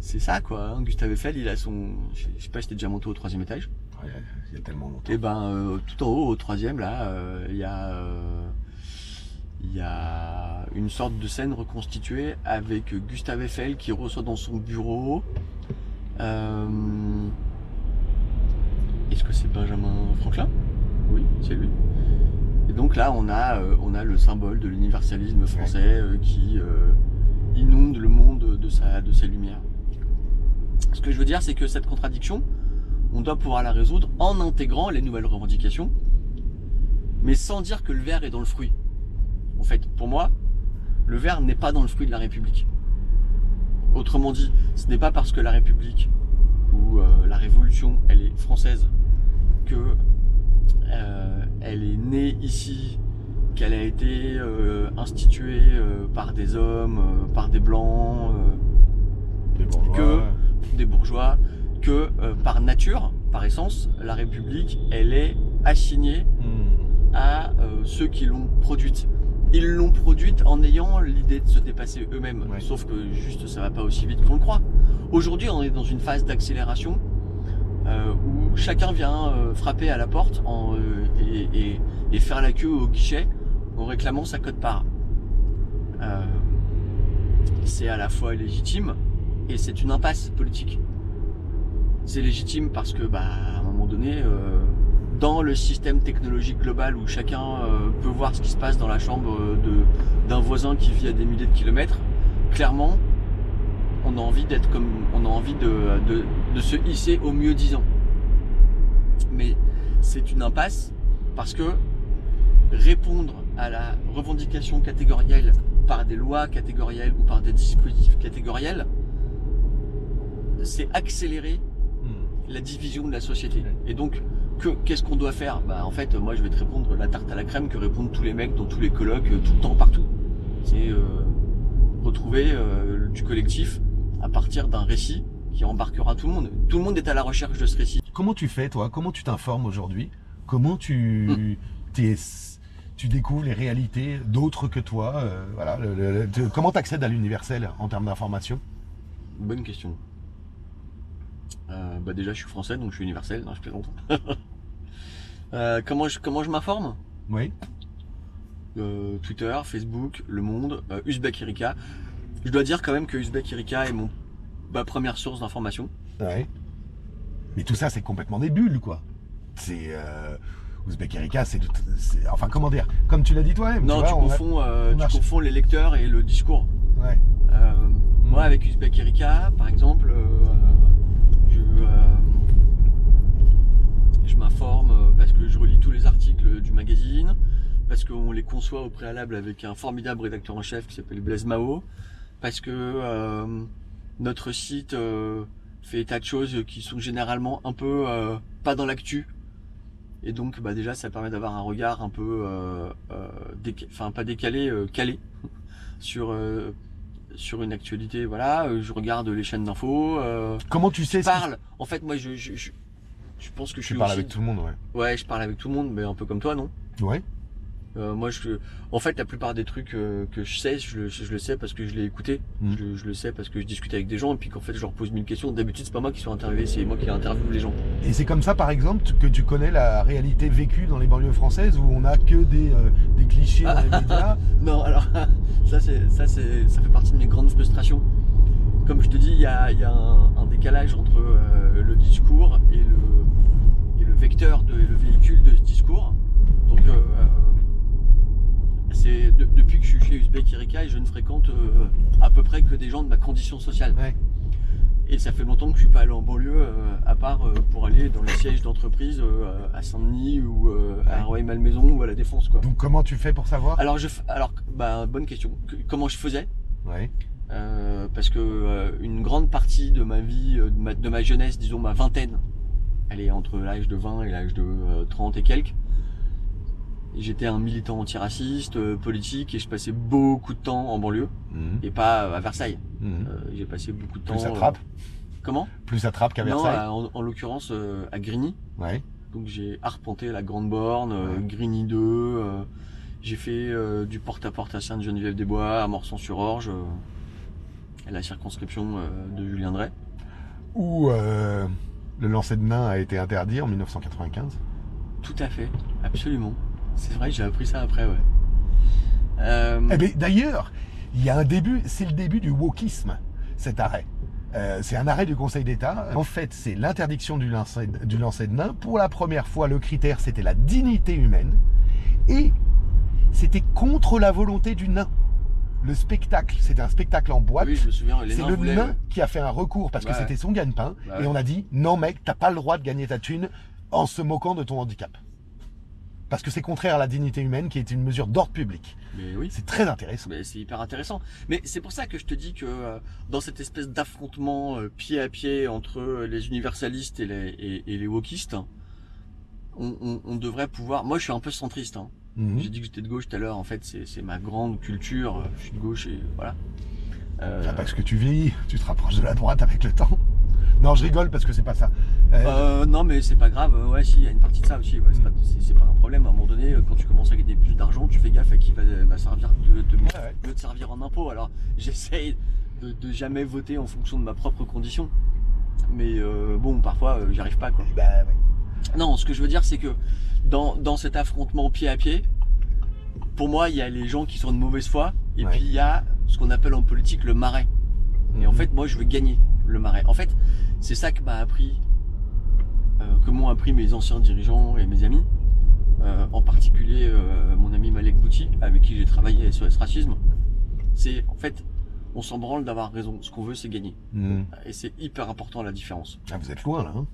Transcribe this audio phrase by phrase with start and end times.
[0.01, 0.69] c'est ça quoi.
[0.71, 0.83] hein.
[0.83, 1.91] Gustave Eiffel, il a son.
[2.15, 3.69] Je sais pas si t'es déjà monté au troisième étage.
[4.03, 4.09] Ouais,
[4.51, 5.13] il y a tellement longtemps.
[5.13, 7.13] Et ben, euh, tout en haut, au troisième, là,
[7.51, 7.93] il y a.
[9.63, 14.57] il y a une sorte de scène reconstituée avec Gustave Eiffel qui reçoit dans son
[14.57, 15.23] bureau.
[16.21, 17.27] euh,
[19.11, 20.49] Est-ce que c'est Benjamin Franklin?
[21.11, 21.69] Oui, c'est lui.
[22.69, 26.59] Et donc là, on a, euh, on a le symbole de l'universalisme français euh, qui
[26.59, 26.93] euh,
[27.57, 29.61] inonde le monde de sa, de sa lumière.
[30.93, 32.43] Ce que je veux dire, c'est que cette contradiction,
[33.13, 35.91] on doit pouvoir la résoudre en intégrant les nouvelles revendications,
[37.23, 38.73] mais sans dire que le verre est dans le fruit.
[39.59, 40.31] En fait, pour moi,
[41.07, 42.67] le verre n'est pas dans le fruit de la République.
[43.95, 46.09] Autrement dit, ce n'est pas parce que la République
[46.73, 48.89] ou euh, la Révolution, elle est française,
[49.67, 49.75] que
[50.91, 52.99] euh, elle est née ici,
[53.55, 55.61] qu'elle a été euh, instituée
[56.15, 58.33] par des hommes, par des blancs,
[59.57, 59.97] Des bourgeois.
[59.97, 61.39] que- des bourgeois,
[61.81, 62.11] que
[62.45, 67.15] par nature, par essence, la République, elle est assignée Mhm.
[67.15, 67.51] à
[67.85, 69.09] ceux qui l'ont produite.
[69.55, 72.45] Ils l'ont produite en ayant l'idée de se dépasser eux-mêmes.
[72.51, 72.61] Ouais.
[72.61, 74.61] Sauf que juste ça va pas aussi vite qu'on le croit.
[75.11, 76.99] Aujourd'hui, on est dans une phase d'accélération
[77.87, 81.81] euh, où chacun vient euh, frapper à la porte en, euh, et, et-
[82.13, 83.27] et faire la queue au guichet
[83.79, 84.85] en réclamant sa cote-part.
[86.03, 86.21] Euh,
[87.65, 88.95] c'est à la fois légitime
[89.49, 90.79] et c'est une impasse politique.
[92.05, 94.61] C'est légitime parce que, bah, à un moment donné, euh,
[95.21, 98.87] dans le système technologique global où chacun euh, peut voir ce qui se passe dans
[98.87, 99.57] la chambre euh,
[100.29, 101.99] d'un voisin qui vit à des milliers de kilomètres,
[102.53, 102.97] clairement,
[104.05, 107.55] on a envie d'être comme, on a envie de, de, de se hisser au mieux
[107.55, 107.83] disant.
[109.33, 109.57] Mais
[110.01, 110.93] c'est une impasse
[111.35, 111.65] parce que
[112.71, 115.53] répondre à la revendication catégorielle
[115.87, 118.87] par des lois catégorielles ou par des dispositifs catégoriels,
[120.63, 121.61] c'est accélérer
[122.03, 122.55] Mhm.
[122.55, 123.65] la division de la société.
[123.87, 124.23] Et donc,
[124.59, 127.31] que, qu'est-ce qu'on doit faire Bah en fait, moi je vais te répondre la tarte
[127.31, 129.61] à la crème que répondent tous les mecs dans tous les colloques, euh, tout le
[129.61, 130.05] temps, partout.
[130.65, 131.03] C'est euh,
[132.03, 133.81] retrouver euh, du collectif
[134.23, 136.51] à partir d'un récit qui embarquera tout le monde.
[136.69, 138.01] Tout le monde est à la recherche de ce récit.
[138.13, 138.91] Comment tu fais, toi?
[138.91, 140.11] Comment tu t'informes aujourd'hui?
[140.47, 141.57] Comment tu,
[141.95, 142.15] Hmm.
[142.97, 146.79] tu découvres les réalités d'autres que toi euh, voilà, le- le- le- tu- Comment tu
[146.79, 148.61] accèdes à l'universel en termes d'information?
[149.39, 149.97] Bonne question.
[151.71, 153.43] Euh, bah déjà, je suis français, donc je suis universel.
[153.45, 153.89] Non, je plaisante.
[155.55, 156.95] Euh, comment je comment je m'informe?
[157.31, 157.51] Oui.
[158.77, 161.75] Euh, Twitter, Facebook, Le Monde, Uzbek Erika.
[162.45, 164.11] Je dois dire quand même que Uzbek Erika est mon
[164.75, 165.89] ma première source d'information.
[166.21, 166.47] Ouais.
[167.57, 169.01] Mais tout ça, c'est complètement des bulles, quoi.
[169.55, 169.87] C'est.
[169.89, 170.37] Euh,
[170.87, 171.61] Ouzbek Erika, c'est,
[172.31, 172.87] Enfin, comment dire?
[173.07, 173.87] Comme tu l'as dit toi-même.
[173.87, 176.67] Non, tu, vois, confonds, on tu confonds les lecteurs et le discours.
[176.99, 177.19] Ouais.
[178.25, 178.45] Moi, Mm.
[178.47, 180.45] avec Uzbek Erika, par exemple, euh,
[181.49, 181.87] je, euh,
[184.29, 187.35] je m'informe euh, parce que je relis tous les articles du magazine,
[187.89, 191.47] parce qu'on les conçoit au préalable avec un formidable rédacteur en chef qui s'appelle Blaise
[191.47, 191.83] Mao,
[192.41, 193.63] parce que euh,
[194.21, 195.45] notre site euh,
[195.83, 199.27] fait état de choses qui sont généralement un peu euh, pas dans l'actu.
[200.23, 203.29] Et donc, bah déjà, ça permet d'avoir un regard un peu, euh, euh,
[203.91, 205.19] enfin pas décalé, euh, calé
[206.01, 206.73] sur euh,
[207.37, 208.27] sur une actualité.
[208.27, 210.19] Voilà, euh, je regarde les chaînes d'infos.
[210.19, 211.57] Euh, Comment tu sais je parle.
[211.79, 212.73] En fait, moi, je, je, je,
[213.39, 214.73] je pense que je Tu suis parles aussi- avec tout le monde, ouais.
[215.01, 216.69] Ouais, je parle avec tout le monde, mais un peu comme toi, non?
[217.01, 217.23] Ouais.
[217.97, 218.59] Euh, moi, je,
[218.93, 221.57] en fait, la plupart des trucs euh, que je sais, je, le- je le sais
[221.57, 222.41] parce que je l'ai écouté.
[222.61, 222.75] Mm.
[222.79, 224.75] Je, je le sais parce que je discute avec des gens et puis qu'en fait,
[224.75, 225.51] je leur pose mille questions.
[225.51, 227.73] D'habitude, c'est pas moi qui suis interviewé, c'est moi qui interviewe les gens.
[228.05, 231.33] Et c'est comme ça, par exemple, que tu connais la réalité vécue dans les banlieues
[231.33, 234.37] françaises où on a que des, euh, des clichés dans les médias?
[234.61, 235.07] Non, alors
[235.67, 238.01] ça, c'est, ça, c'est, ça fait partie de mes grandes frustrations.
[238.89, 241.83] Comme je te dis, il y a, il y a un, un décalage entre euh,
[241.83, 246.15] le discours et le, et le vecteur, de, et le véhicule de ce discours.
[246.69, 247.25] Donc, euh, euh,
[248.93, 251.85] c'est de- depuis que je suis chez Uzbek Erika je ne fréquente euh,
[252.23, 253.95] à peu près que des gens de ma condition sociale.
[253.99, 254.17] Ouais.
[255.11, 256.67] Et ça fait longtemps que je suis pas allé en banlieue,
[257.07, 259.23] à part pour aller dans les sièges d'entreprise
[259.73, 260.71] à Saint-Denis ou
[261.11, 262.61] à Rueil-Malmaison ou à la Défense, quoi.
[262.61, 263.81] Donc comment tu fais pour savoir?
[263.81, 265.53] Alors, je, alors, bah, bonne question.
[265.67, 266.47] Que- comment je faisais?
[266.85, 267.11] Ouais.
[267.51, 271.23] Euh, Parce que euh, une grande partie de ma vie, euh, de ma, de ma
[271.23, 272.39] jeunesse, disons ma vingtaine,
[273.11, 275.75] elle est entre l'âge de 20 et l'âge de euh, 30 et quelques.
[277.17, 281.79] J'étais un militant antiraciste, politique, et je passais beaucoup de temps en banlieue, Mhm.
[281.83, 282.79] et pas à Versailles.
[283.01, 283.27] Mhm.
[283.55, 284.35] J'ai passé beaucoup de temps.
[284.35, 284.79] Plus à Trappes
[285.43, 285.67] comment?
[285.87, 287.73] Plus à Trappes qu'à Versailles en, en l'occurrence
[288.13, 288.55] à Grigny.
[288.79, 289.03] Ouais.
[289.33, 291.43] Donc j'ai arpenté la Grande Borne, Ouais.
[291.47, 292.63] Grigny 2, euh,
[293.23, 293.73] j'ai fait
[294.07, 297.18] du porte-à-porte à Sainte-Geneviève-des-Bois, à Morsan-sur-Orge, euh, à
[298.11, 299.91] la circonscription euh, de Julien Drey.
[300.75, 301.67] Où euh,
[302.21, 304.59] le lancer de nain a été interdit en 1995.
[305.23, 305.69] Tout à fait,
[306.05, 306.53] absolument.
[306.97, 308.19] C'est vrai, j'ai appris ça après, ouais.
[309.41, 310.73] Euh, Eh bien, d'ailleurs,
[311.15, 313.19] il y a un début, c'est le début du wokisme,
[313.57, 314.07] cet arrêt.
[314.55, 316.09] Euh, c'est un arrêt du Conseil d'État.
[316.15, 318.75] En fait, c'est l'interdiction du lancer, du lancer de nain.
[318.81, 321.59] Pour la première fois, le critère, c'était la dignité humaine.
[322.29, 322.53] Et
[323.33, 325.09] c'était contre la volonté du nain.
[325.83, 327.67] Le spectacle, c'était un spectacle en boîte.
[327.69, 328.97] oui, je me souviens, les c'est nains le voulaient, nain ouais.
[329.11, 330.17] qui a fait un recours parce que Ouais.
[330.19, 330.97] c'était son gagne-pain.
[331.21, 333.49] Et on a dit, non mec, t'as pas le droit de gagner ta thune
[333.91, 335.17] en se moquant de ton handicap.
[336.29, 338.97] Parce que c'est contraire à la dignité humaine qui est une mesure d'ordre public.
[339.17, 340.29] Mais oui, C'est très intéressant.
[340.29, 341.21] Mais c'est hyper intéressant.
[341.49, 342.99] Mais c'est pour ça que je te dis que euh,
[343.31, 347.95] dans cette espèce d'affrontement euh, pied à pied entre euh, les universalistes et les, et,
[347.95, 348.57] et les wokistes,
[349.79, 351.03] on, on- on devrait pouvoir.
[351.05, 351.97] Moi, je suis un peu centriste.
[351.97, 352.11] hein.
[352.39, 352.59] Mhm.
[352.61, 353.57] J'ai dit que j'étais de gauche tout à l'heure.
[353.57, 355.43] En fait, c'est ma grande culture.
[355.59, 356.55] Je suis de gauche et voilà.
[357.43, 360.19] Euh, Enfin, parce que tu vieillis, tu te rapproches de la droite avec le temps.
[360.83, 361.91] Non, je rigole parce que c'est pas ça.
[362.33, 363.75] Euh, euh, non, mais c'est pas grave.
[363.91, 365.01] Ouais, si, il y a une partie de ça aussi.
[365.01, 366.25] Ouais, c'est pas, un problème.
[366.27, 368.57] À un moment donné, quand tu commences à gagner plus d'argent, tu fais gaffe à
[368.57, 370.35] qui va, va servir de, de ouais, ouais.
[370.47, 371.31] mieux de servir en impôt.
[371.31, 372.37] Alors j'essaye
[372.81, 375.11] de, de jamais voter en fonction de ma propre condition.
[375.93, 377.85] Mais euh, bon, parfois euh, j'y arrive pas quoi.
[377.97, 378.05] Bah.
[378.97, 379.95] Non, ce que je veux dire c'est que
[380.45, 382.23] dans, dans cet affrontement pied à pied,
[383.37, 385.51] pour moi il y a les gens qui sont de mauvaise foi et Ouais.
[385.53, 387.67] puis il y a ce qu'on appelle en politique le marais.
[388.41, 388.57] Et en Mhm.
[388.57, 390.05] fait moi je veux gagner le marais.
[390.07, 390.35] En fait
[390.81, 391.79] c'est ça que m'a appris,
[393.01, 395.23] euh, que m'ont appris mes anciens dirigeants et mes amis.
[396.01, 400.15] Euh, en particulier euh, mon ami Malek Bouti avec qui j'ai travaillé à SOS Racisme.
[400.95, 401.65] C'est en fait
[402.15, 403.19] on s'en branle d'avoir raison.
[403.21, 403.95] Ce qu'on veut c'est gagner.
[404.13, 404.47] Mhm.
[404.65, 406.21] Et c'est hyper important la différence.
[406.31, 406.93] Ah, vous êtes loin là.
[406.97, 407.07] hein.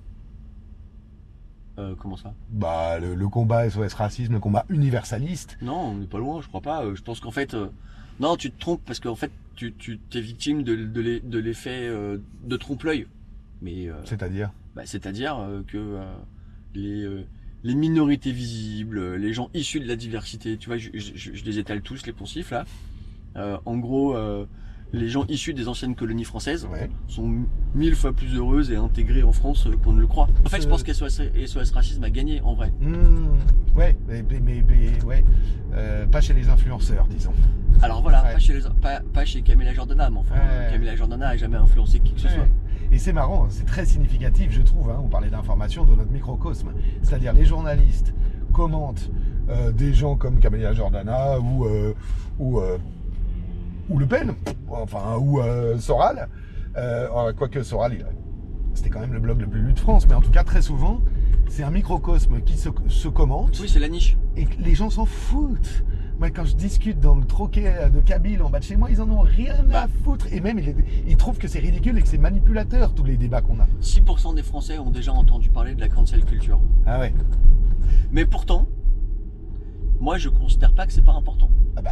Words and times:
Euh, 1.78 1.94
comment 1.98 2.16
ça? 2.16 2.32
Bah, 2.50 2.98
le, 3.00 3.14
le 3.14 3.28
combat 3.28 3.68
SOS 3.68 3.94
racisme, 3.94 4.34
le 4.34 4.40
combat 4.40 4.64
universaliste. 4.68 5.58
Non, 5.60 5.88
on 5.88 5.94
n'est 5.96 6.06
pas 6.06 6.18
loin, 6.18 6.40
je 6.40 6.46
crois 6.48 6.60
pas. 6.60 6.84
Euh, 6.84 6.94
Je 6.94 7.02
pense 7.02 7.18
qu'en 7.20 7.32
fait, 7.32 7.54
euh, 7.54 7.66
non, 8.20 8.36
tu 8.36 8.50
te 8.52 8.60
trompes 8.60 8.82
parce 8.86 9.00
qu'en 9.00 9.16
fait, 9.16 9.32
tu, 9.56 9.72
tu 9.74 9.98
t'es 9.98 10.20
victime 10.20 10.62
de, 10.62 10.76
de 10.76 11.00
l'e- 11.00 11.20
de 11.20 11.38
l'effet 11.38 11.88
euh, 11.88 12.18
de 12.44 12.56
trompe-l'œil. 12.56 13.06
Mais 13.62 13.88
C'est-à-dire? 14.04 14.50
bah, 14.76 14.82
c'est-à-dire 14.84 15.36
que 15.68 15.98
les 16.74 17.24
les 17.62 17.74
minorités 17.74 18.30
visibles, 18.30 19.14
les 19.16 19.32
gens 19.32 19.48
issus 19.54 19.80
de 19.80 19.88
la 19.88 19.96
diversité, 19.96 20.58
tu 20.58 20.66
vois, 20.68 20.76
je, 20.76 20.90
je- 20.94 21.44
les 21.44 21.58
étale 21.58 21.80
tous 21.80 22.04
les 22.06 22.12
poncifs 22.12 22.50
là. 22.50 22.66
En 23.64 23.78
gros, 23.78 24.16
les 24.92 25.08
gens 25.08 25.24
issus 25.28 25.54
des 25.54 25.66
anciennes 25.68 25.94
colonies 25.96 26.24
françaises 26.24 26.68
Ouais. 26.70 26.88
sont 27.08 27.32
mille 27.74 27.96
fois 27.96 28.12
plus 28.12 28.36
heureuses 28.36 28.70
et 28.70 28.76
intégrées 28.76 29.22
en 29.24 29.32
France 29.32 29.66
euh, 29.66 29.76
qu'on 29.76 29.92
ne 29.92 30.00
le 30.00 30.06
croit. 30.06 30.28
En 30.44 30.48
fait, 30.48 30.60
je 30.60 30.66
Euh. 30.66 30.70
pense 30.70 30.82
qu'SOS 30.84 31.20
SOS 31.46 31.70
Racisme 31.72 32.04
a 32.04 32.10
gagné 32.10 32.40
en 32.42 32.54
vrai. 32.54 32.72
Mhm. 32.80 33.28
Ouais, 33.76 33.96
mais, 34.08 34.22
mais- 34.30 34.40
mais- 34.68 35.04
ouais. 35.04 35.24
Euh, 35.74 36.06
pas 36.06 36.20
chez 36.20 36.32
les 36.34 36.48
influenceurs, 36.48 37.06
disons. 37.08 37.32
Alors 37.82 38.02
voilà, 38.02 38.22
Ouais. 38.22 38.32
pas, 38.34 38.38
chez 38.38 38.52
les, 38.52 38.60
pas, 38.80 39.00
pas 39.12 39.24
chez 39.24 39.42
Camilla 39.42 39.72
Jordana, 39.74 40.08
mais 40.10 40.18
enfin, 40.18 40.36
Ouais. 40.36 40.70
Camilla 40.72 40.94
Jordana 40.94 41.30
a 41.30 41.36
jamais 41.36 41.56
influencé 41.56 41.98
qui 41.98 42.12
que 42.14 42.20
ce 42.20 42.28
soit. 42.28 42.46
Et 42.92 42.98
c'est 42.98 43.12
marrant, 43.12 43.46
c'est 43.48 43.64
très 43.64 43.84
significatif, 43.86 44.52
je 44.52 44.62
trouve. 44.62 44.90
hein, 44.90 45.00
on 45.02 45.08
parlait 45.08 45.30
d'information 45.30 45.84
de 45.84 45.96
notre 45.96 46.12
microcosme. 46.12 46.68
C'est-à-dire 47.02 47.32
les 47.32 47.44
journalistes 47.44 48.14
commentent 48.52 49.10
euh, 49.50 49.72
des 49.72 49.92
gens 49.92 50.14
comme 50.16 50.38
Camélia 50.38 50.72
Jordana 50.72 51.38
ou, 51.40 51.64
euh, 51.66 51.92
ou, 52.38 52.60
euh, 52.60 52.78
ou 53.88 53.98
Le 53.98 54.06
Pen, 54.06 54.34
enfin, 54.70 55.16
ou 55.20 55.40
euh, 55.40 55.78
Soral. 55.78 56.28
Euh, 56.76 57.08
oh, 57.14 57.30
quoique 57.36 57.62
Soral, 57.62 58.04
c'était 58.74 58.90
quand 58.90 59.00
même 59.00 59.12
le 59.12 59.20
blog 59.20 59.40
le 59.40 59.46
plus 59.46 59.60
lu 59.62 59.72
de 59.72 59.78
France, 59.78 60.06
mais 60.08 60.14
en 60.14 60.20
tout 60.20 60.30
cas, 60.30 60.42
très 60.44 60.62
souvent, 60.62 61.00
c'est 61.48 61.62
un 61.62 61.70
microcosme 61.70 62.40
qui 62.40 62.56
se, 62.56 62.68
se 62.88 63.08
commente 63.08 63.58
Oui, 63.60 63.68
c'est 63.68 63.78
la 63.78 63.88
niche. 63.88 64.16
et 64.36 64.46
les 64.58 64.74
gens 64.74 64.90
s'en 64.90 65.04
foutent. 65.06 65.84
Moi, 66.18 66.30
quand 66.30 66.44
je 66.44 66.54
discute 66.54 67.00
dans 67.00 67.16
le 67.16 67.24
troquet 67.24 67.74
de 67.92 68.00
Kabyle 68.00 68.40
en 68.42 68.48
bas 68.48 68.60
de 68.60 68.64
chez 68.64 68.76
moi, 68.76 68.88
ils 68.90 69.00
en 69.02 69.10
ont 69.10 69.20
rien 69.20 69.54
à 69.58 69.62
Bah. 69.62 69.86
foutre. 70.04 70.26
Et 70.32 70.40
même, 70.40 70.58
ils, 70.60 70.74
ils 71.08 71.16
trouvent 71.16 71.38
que 71.38 71.48
c'est 71.48 71.58
ridicule 71.58 71.98
et 71.98 72.02
que 72.02 72.08
c'est 72.08 72.18
manipulateur, 72.18 72.94
tous 72.94 73.02
les 73.04 73.16
débats 73.16 73.40
qu'on 73.42 73.58
a. 73.60 73.66
6% 73.82 74.34
des 74.36 74.44
Français 74.44 74.78
ont 74.78 74.90
déjà 74.90 75.12
entendu 75.12 75.50
parler 75.50 75.74
de 75.74 75.80
la 75.80 75.88
cancel 75.88 76.24
culture. 76.24 76.60
Ah 76.86 77.00
ouais. 77.00 77.12
Mais 78.12 78.24
pourtant, 78.24 78.66
moi 80.00 80.16
je 80.18 80.28
considère 80.28 80.72
pas 80.72 80.86
que 80.86 80.92
c'est 80.92 81.04
pas 81.04 81.14
important. 81.14 81.50
Ah 81.76 81.82
bah, 81.82 81.90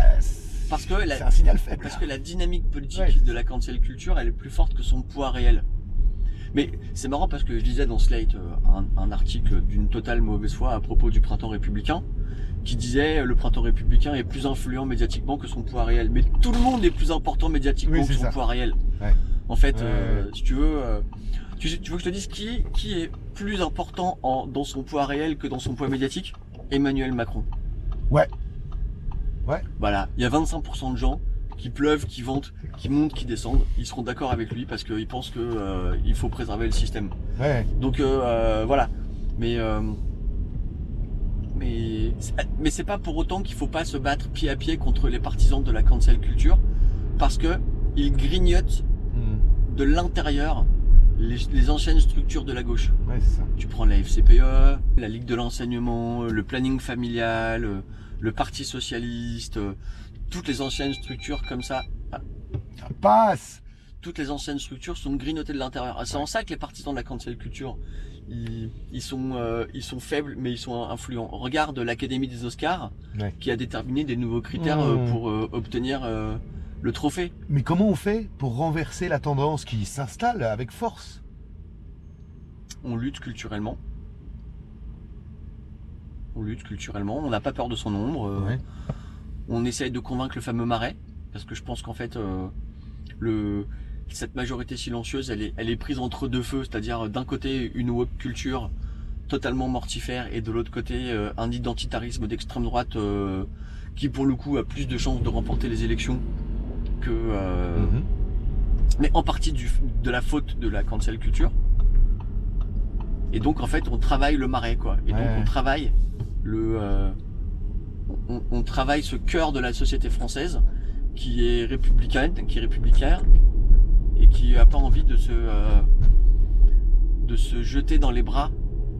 Parce 0.72 0.86
que 0.86 0.94
la, 1.06 1.26
un 1.26 1.30
signal 1.30 1.58
faible. 1.58 1.82
parce 1.82 1.96
que 1.96 2.04
la 2.04 2.18
dynamique 2.18 2.70
politique 2.70 3.00
Ouais. 3.00 3.12
de 3.12 3.32
la 3.32 3.44
cancel 3.44 3.78
culture, 3.80 4.18
elle 4.18 4.28
est 4.28 4.32
plus 4.32 4.50
forte 4.50 4.74
que 4.74 4.82
son 4.82 5.02
poids 5.02 5.30
réel. 5.30 5.64
Mais 6.54 6.70
c'est 6.94 7.08
marrant 7.08 7.28
parce 7.28 7.44
que 7.44 7.58
je 7.58 7.64
lisais 7.64 7.86
dans 7.86 7.98
Slate 7.98 8.34
euh, 8.34 8.40
un, 8.66 8.86
un 9.00 9.12
article 9.12 9.60
d'une 9.62 9.88
totale 9.88 10.20
mauvaise 10.22 10.52
foi 10.54 10.72
à 10.74 10.80
propos 10.80 11.10
du 11.10 11.20
printemps 11.20 11.48
républicain 11.48 12.02
qui 12.64 12.76
disait 12.76 13.18
euh, 13.18 13.24
le 13.24 13.34
printemps 13.34 13.62
républicain 13.62 14.14
est 14.14 14.24
plus 14.24 14.46
influent 14.46 14.84
médiatiquement 14.86 15.36
que 15.38 15.46
son 15.46 15.62
poids 15.62 15.84
réel. 15.84 16.10
Mais 16.10 16.22
tout 16.40 16.52
le 16.52 16.58
monde 16.58 16.84
est 16.84 16.90
plus 16.90 17.10
important 17.10 17.48
médiatiquement 17.48 18.00
Oui, 18.00 18.06
que 18.06 18.14
son 18.14 18.22
ça. 18.22 18.28
poids 18.30 18.46
réel. 18.46 18.74
Ouais. 19.00 19.14
En 19.48 19.56
fait, 19.56 19.76
Ouais, 19.76 19.82
euh, 19.84 20.24
si 20.32 20.42
tu 20.42 20.54
veux, 20.54 20.76
euh, 20.82 21.00
tu, 21.58 21.78
tu 21.80 21.90
veux 21.90 21.96
que 21.98 22.02
je 22.04 22.08
te 22.08 22.14
dise 22.14 22.26
qui, 22.28 22.64
qui 22.74 23.00
est 23.00 23.10
plus 23.34 23.60
important 23.62 24.18
en, 24.22 24.46
dans 24.46 24.64
son 24.64 24.82
poids 24.82 25.04
réel 25.06 25.36
que 25.36 25.46
dans 25.46 25.58
son 25.58 25.74
poids 25.74 25.88
médiatique? 25.88 26.32
Emmanuel 26.70 27.12
Macron. 27.12 27.44
Ouais. 28.10 28.28
Ouais. 29.46 29.62
Voilà, 29.80 30.08
il 30.16 30.22
y 30.22 30.26
a 30.26 30.30
25% 30.30 30.92
de 30.92 30.96
gens 30.96 31.20
qui 31.58 31.70
pleuvent, 31.70 32.06
qui 32.06 32.22
ventent, 32.22 32.52
qui 32.78 32.88
montent, 32.88 33.12
qui 33.12 33.24
descendent, 33.24 33.60
ils 33.78 33.86
seront 33.86 34.02
d'accord 34.02 34.32
avec 34.32 34.50
lui 34.52 34.64
parce 34.66 34.84
qu'ils 34.84 35.06
pensent 35.06 35.30
que 35.30 35.38
euh, 35.40 35.96
il 36.04 36.14
faut 36.14 36.28
préserver 36.28 36.66
le 36.66 36.72
système. 36.72 37.10
Ouais. 37.40 37.66
Donc 37.80 38.00
euh, 38.00 38.20
euh, 38.22 38.64
voilà. 38.66 38.88
Mais 39.38 39.58
euh, 39.58 39.80
mais 41.56 42.12
mais 42.58 42.70
c'est 42.70 42.84
pas 42.84 42.98
pour 42.98 43.16
autant 43.16 43.42
qu'il 43.42 43.54
faut 43.54 43.66
pas 43.66 43.84
se 43.84 43.96
battre 43.96 44.28
pied 44.30 44.50
à 44.50 44.56
pied 44.56 44.76
contre 44.76 45.08
les 45.08 45.18
partisans 45.18 45.62
de 45.62 45.70
la 45.70 45.82
cancel 45.82 46.18
culture 46.18 46.58
parce 47.18 47.38
que 47.38 47.58
ils 47.96 48.12
grignotent 48.12 48.84
Hmm. 49.14 49.76
de 49.76 49.84
l'intérieur 49.84 50.64
les, 51.18 51.36
les 51.52 51.68
anciennes 51.68 52.00
structures 52.00 52.46
de 52.46 52.52
la 52.54 52.62
gauche. 52.62 52.90
Ouais, 53.06 53.20
ça. 53.20 53.42
Tu 53.58 53.66
prends 53.66 53.84
la 53.84 53.96
FCPE, 53.98 54.78
la 54.96 55.08
Ligue 55.08 55.26
de 55.26 55.34
l'enseignement, 55.34 56.22
le 56.24 56.42
planning 56.42 56.80
familial, 56.80 57.64
euh, 57.66 57.80
le 58.22 58.30
Parti 58.32 58.64
socialiste, 58.64 59.56
euh, 59.56 59.74
toutes 60.30 60.46
les 60.48 60.60
anciennes 60.62 60.94
structures 60.94 61.42
comme 61.48 61.62
ça, 61.62 61.82
Ça 62.78 62.88
passe. 63.00 63.62
toutes 64.00 64.18
les 64.18 64.30
anciennes 64.30 64.60
structures 64.60 64.96
sont 64.96 65.16
grignotées 65.16 65.52
de 65.52 65.58
l'intérieur. 65.58 66.00
C'est 66.06 66.16
en 66.16 66.26
ça 66.26 66.44
que 66.44 66.50
les 66.50 66.56
partisans 66.56 66.92
de 66.94 66.98
la 66.98 67.02
cancel 67.02 67.36
culture, 67.36 67.76
ils, 68.28 68.70
ils 68.92 69.02
sont, 69.02 69.32
euh, 69.34 69.66
ils 69.74 69.82
sont 69.82 69.98
faibles, 69.98 70.36
mais 70.38 70.52
ils 70.52 70.58
sont 70.58 70.84
influents. 70.84 71.26
Regarde 71.26 71.78
l'Académie 71.80 72.28
des 72.28 72.44
Oscars, 72.44 72.92
Ouais. 73.18 73.34
qui 73.40 73.50
a 73.50 73.56
déterminé 73.56 74.04
des 74.04 74.16
nouveaux 74.16 74.40
critères 74.40 74.78
Mmh. 74.78 75.06
euh, 75.06 75.10
pour 75.10 75.28
euh, 75.28 75.48
obtenir 75.52 76.02
euh, 76.04 76.36
le 76.80 76.92
trophée. 76.92 77.32
Mais 77.48 77.62
comment 77.62 77.88
on 77.88 77.96
fait 77.96 78.30
pour 78.38 78.54
renverser 78.56 79.08
la 79.08 79.18
tendance 79.18 79.64
qui 79.64 79.84
s'installe 79.84 80.44
avec 80.44 80.70
force? 80.70 81.22
On 82.84 82.96
lutte 82.96 83.18
culturellement. 83.20 83.76
On 86.36 86.42
lutte 86.42 86.62
culturellement. 86.62 87.18
On 87.24 87.30
n'a 87.30 87.40
pas 87.40 87.52
peur 87.52 87.68
de 87.68 87.76
son 87.76 87.94
ombre. 87.94 88.26
euh, 88.28 88.40
Ouais. 88.46 88.58
On 89.48 89.64
essaye 89.64 89.90
de 89.90 89.98
convaincre 89.98 90.36
le 90.36 90.40
fameux 90.40 90.64
marais, 90.64 90.96
parce 91.32 91.44
que 91.44 91.54
je 91.54 91.62
pense 91.62 91.82
qu'en 91.82 91.94
fait, 91.94 92.16
euh, 92.16 92.46
le, 93.18 93.66
cette 94.08 94.34
majorité 94.34 94.76
silencieuse, 94.76 95.30
elle 95.30 95.42
est, 95.42 95.52
elle 95.56 95.68
est 95.68 95.76
prise 95.76 95.98
entre 95.98 96.28
deux 96.28 96.42
feux, 96.42 96.62
c'est-à-dire 96.64 97.06
euh, 97.06 97.08
d'un 97.08 97.24
côté 97.24 97.70
une 97.74 97.90
woke 97.90 98.16
culture 98.18 98.70
totalement 99.28 99.68
mortifère 99.68 100.32
et 100.34 100.40
de 100.42 100.52
l'autre 100.52 100.70
côté 100.70 101.10
un 101.38 101.50
identitarisme 101.50 102.26
d'extrême 102.26 102.64
droite 102.64 102.96
euh, 102.96 103.44
qui 103.96 104.10
pour 104.10 104.26
le 104.26 104.34
coup 104.34 104.58
a 104.58 104.64
plus 104.64 104.86
de 104.86 104.98
chances 104.98 105.22
de 105.22 105.28
remporter 105.28 105.68
les 105.70 105.84
élections 105.84 106.20
que 107.00 107.10
euh, 107.10 107.78
Mhm. 107.78 108.02
mais 109.00 109.10
en 109.14 109.22
partie 109.22 109.52
du, 109.52 109.70
de 110.02 110.10
la 110.10 110.20
faute 110.20 110.58
de 110.58 110.68
la 110.68 110.82
cancel 110.82 111.18
culture. 111.18 111.50
Et 113.32 113.40
donc 113.40 113.60
en 113.60 113.66
fait 113.66 113.88
on 113.90 113.98
travaille 113.98 114.36
le 114.36 114.46
marais 114.46 114.76
quoi. 114.76 114.96
Et 115.06 115.12
donc 115.12 115.26
on 115.40 115.44
travaille 115.44 115.92
le, 116.42 116.76
euh, 116.80 117.10
on, 118.28 118.42
on 118.50 118.62
travaille 118.62 119.02
ce 119.02 119.16
cœur 119.16 119.52
de 119.52 119.60
la 119.60 119.72
société 119.72 120.10
française 120.10 120.60
qui 121.14 121.46
est 121.46 121.64
républicaine, 121.66 122.32
qui 122.46 122.58
est 122.58 122.62
républicain 122.62 123.20
et 124.18 124.28
qui 124.28 124.56
a 124.56 124.66
pas 124.66 124.78
envie 124.78 125.04
de 125.04 125.16
se, 125.16 125.30
euh, 125.32 125.80
de 127.26 127.36
se 127.36 127.62
jeter 127.62 127.98
dans 127.98 128.10
les 128.10 128.22
bras 128.22 128.50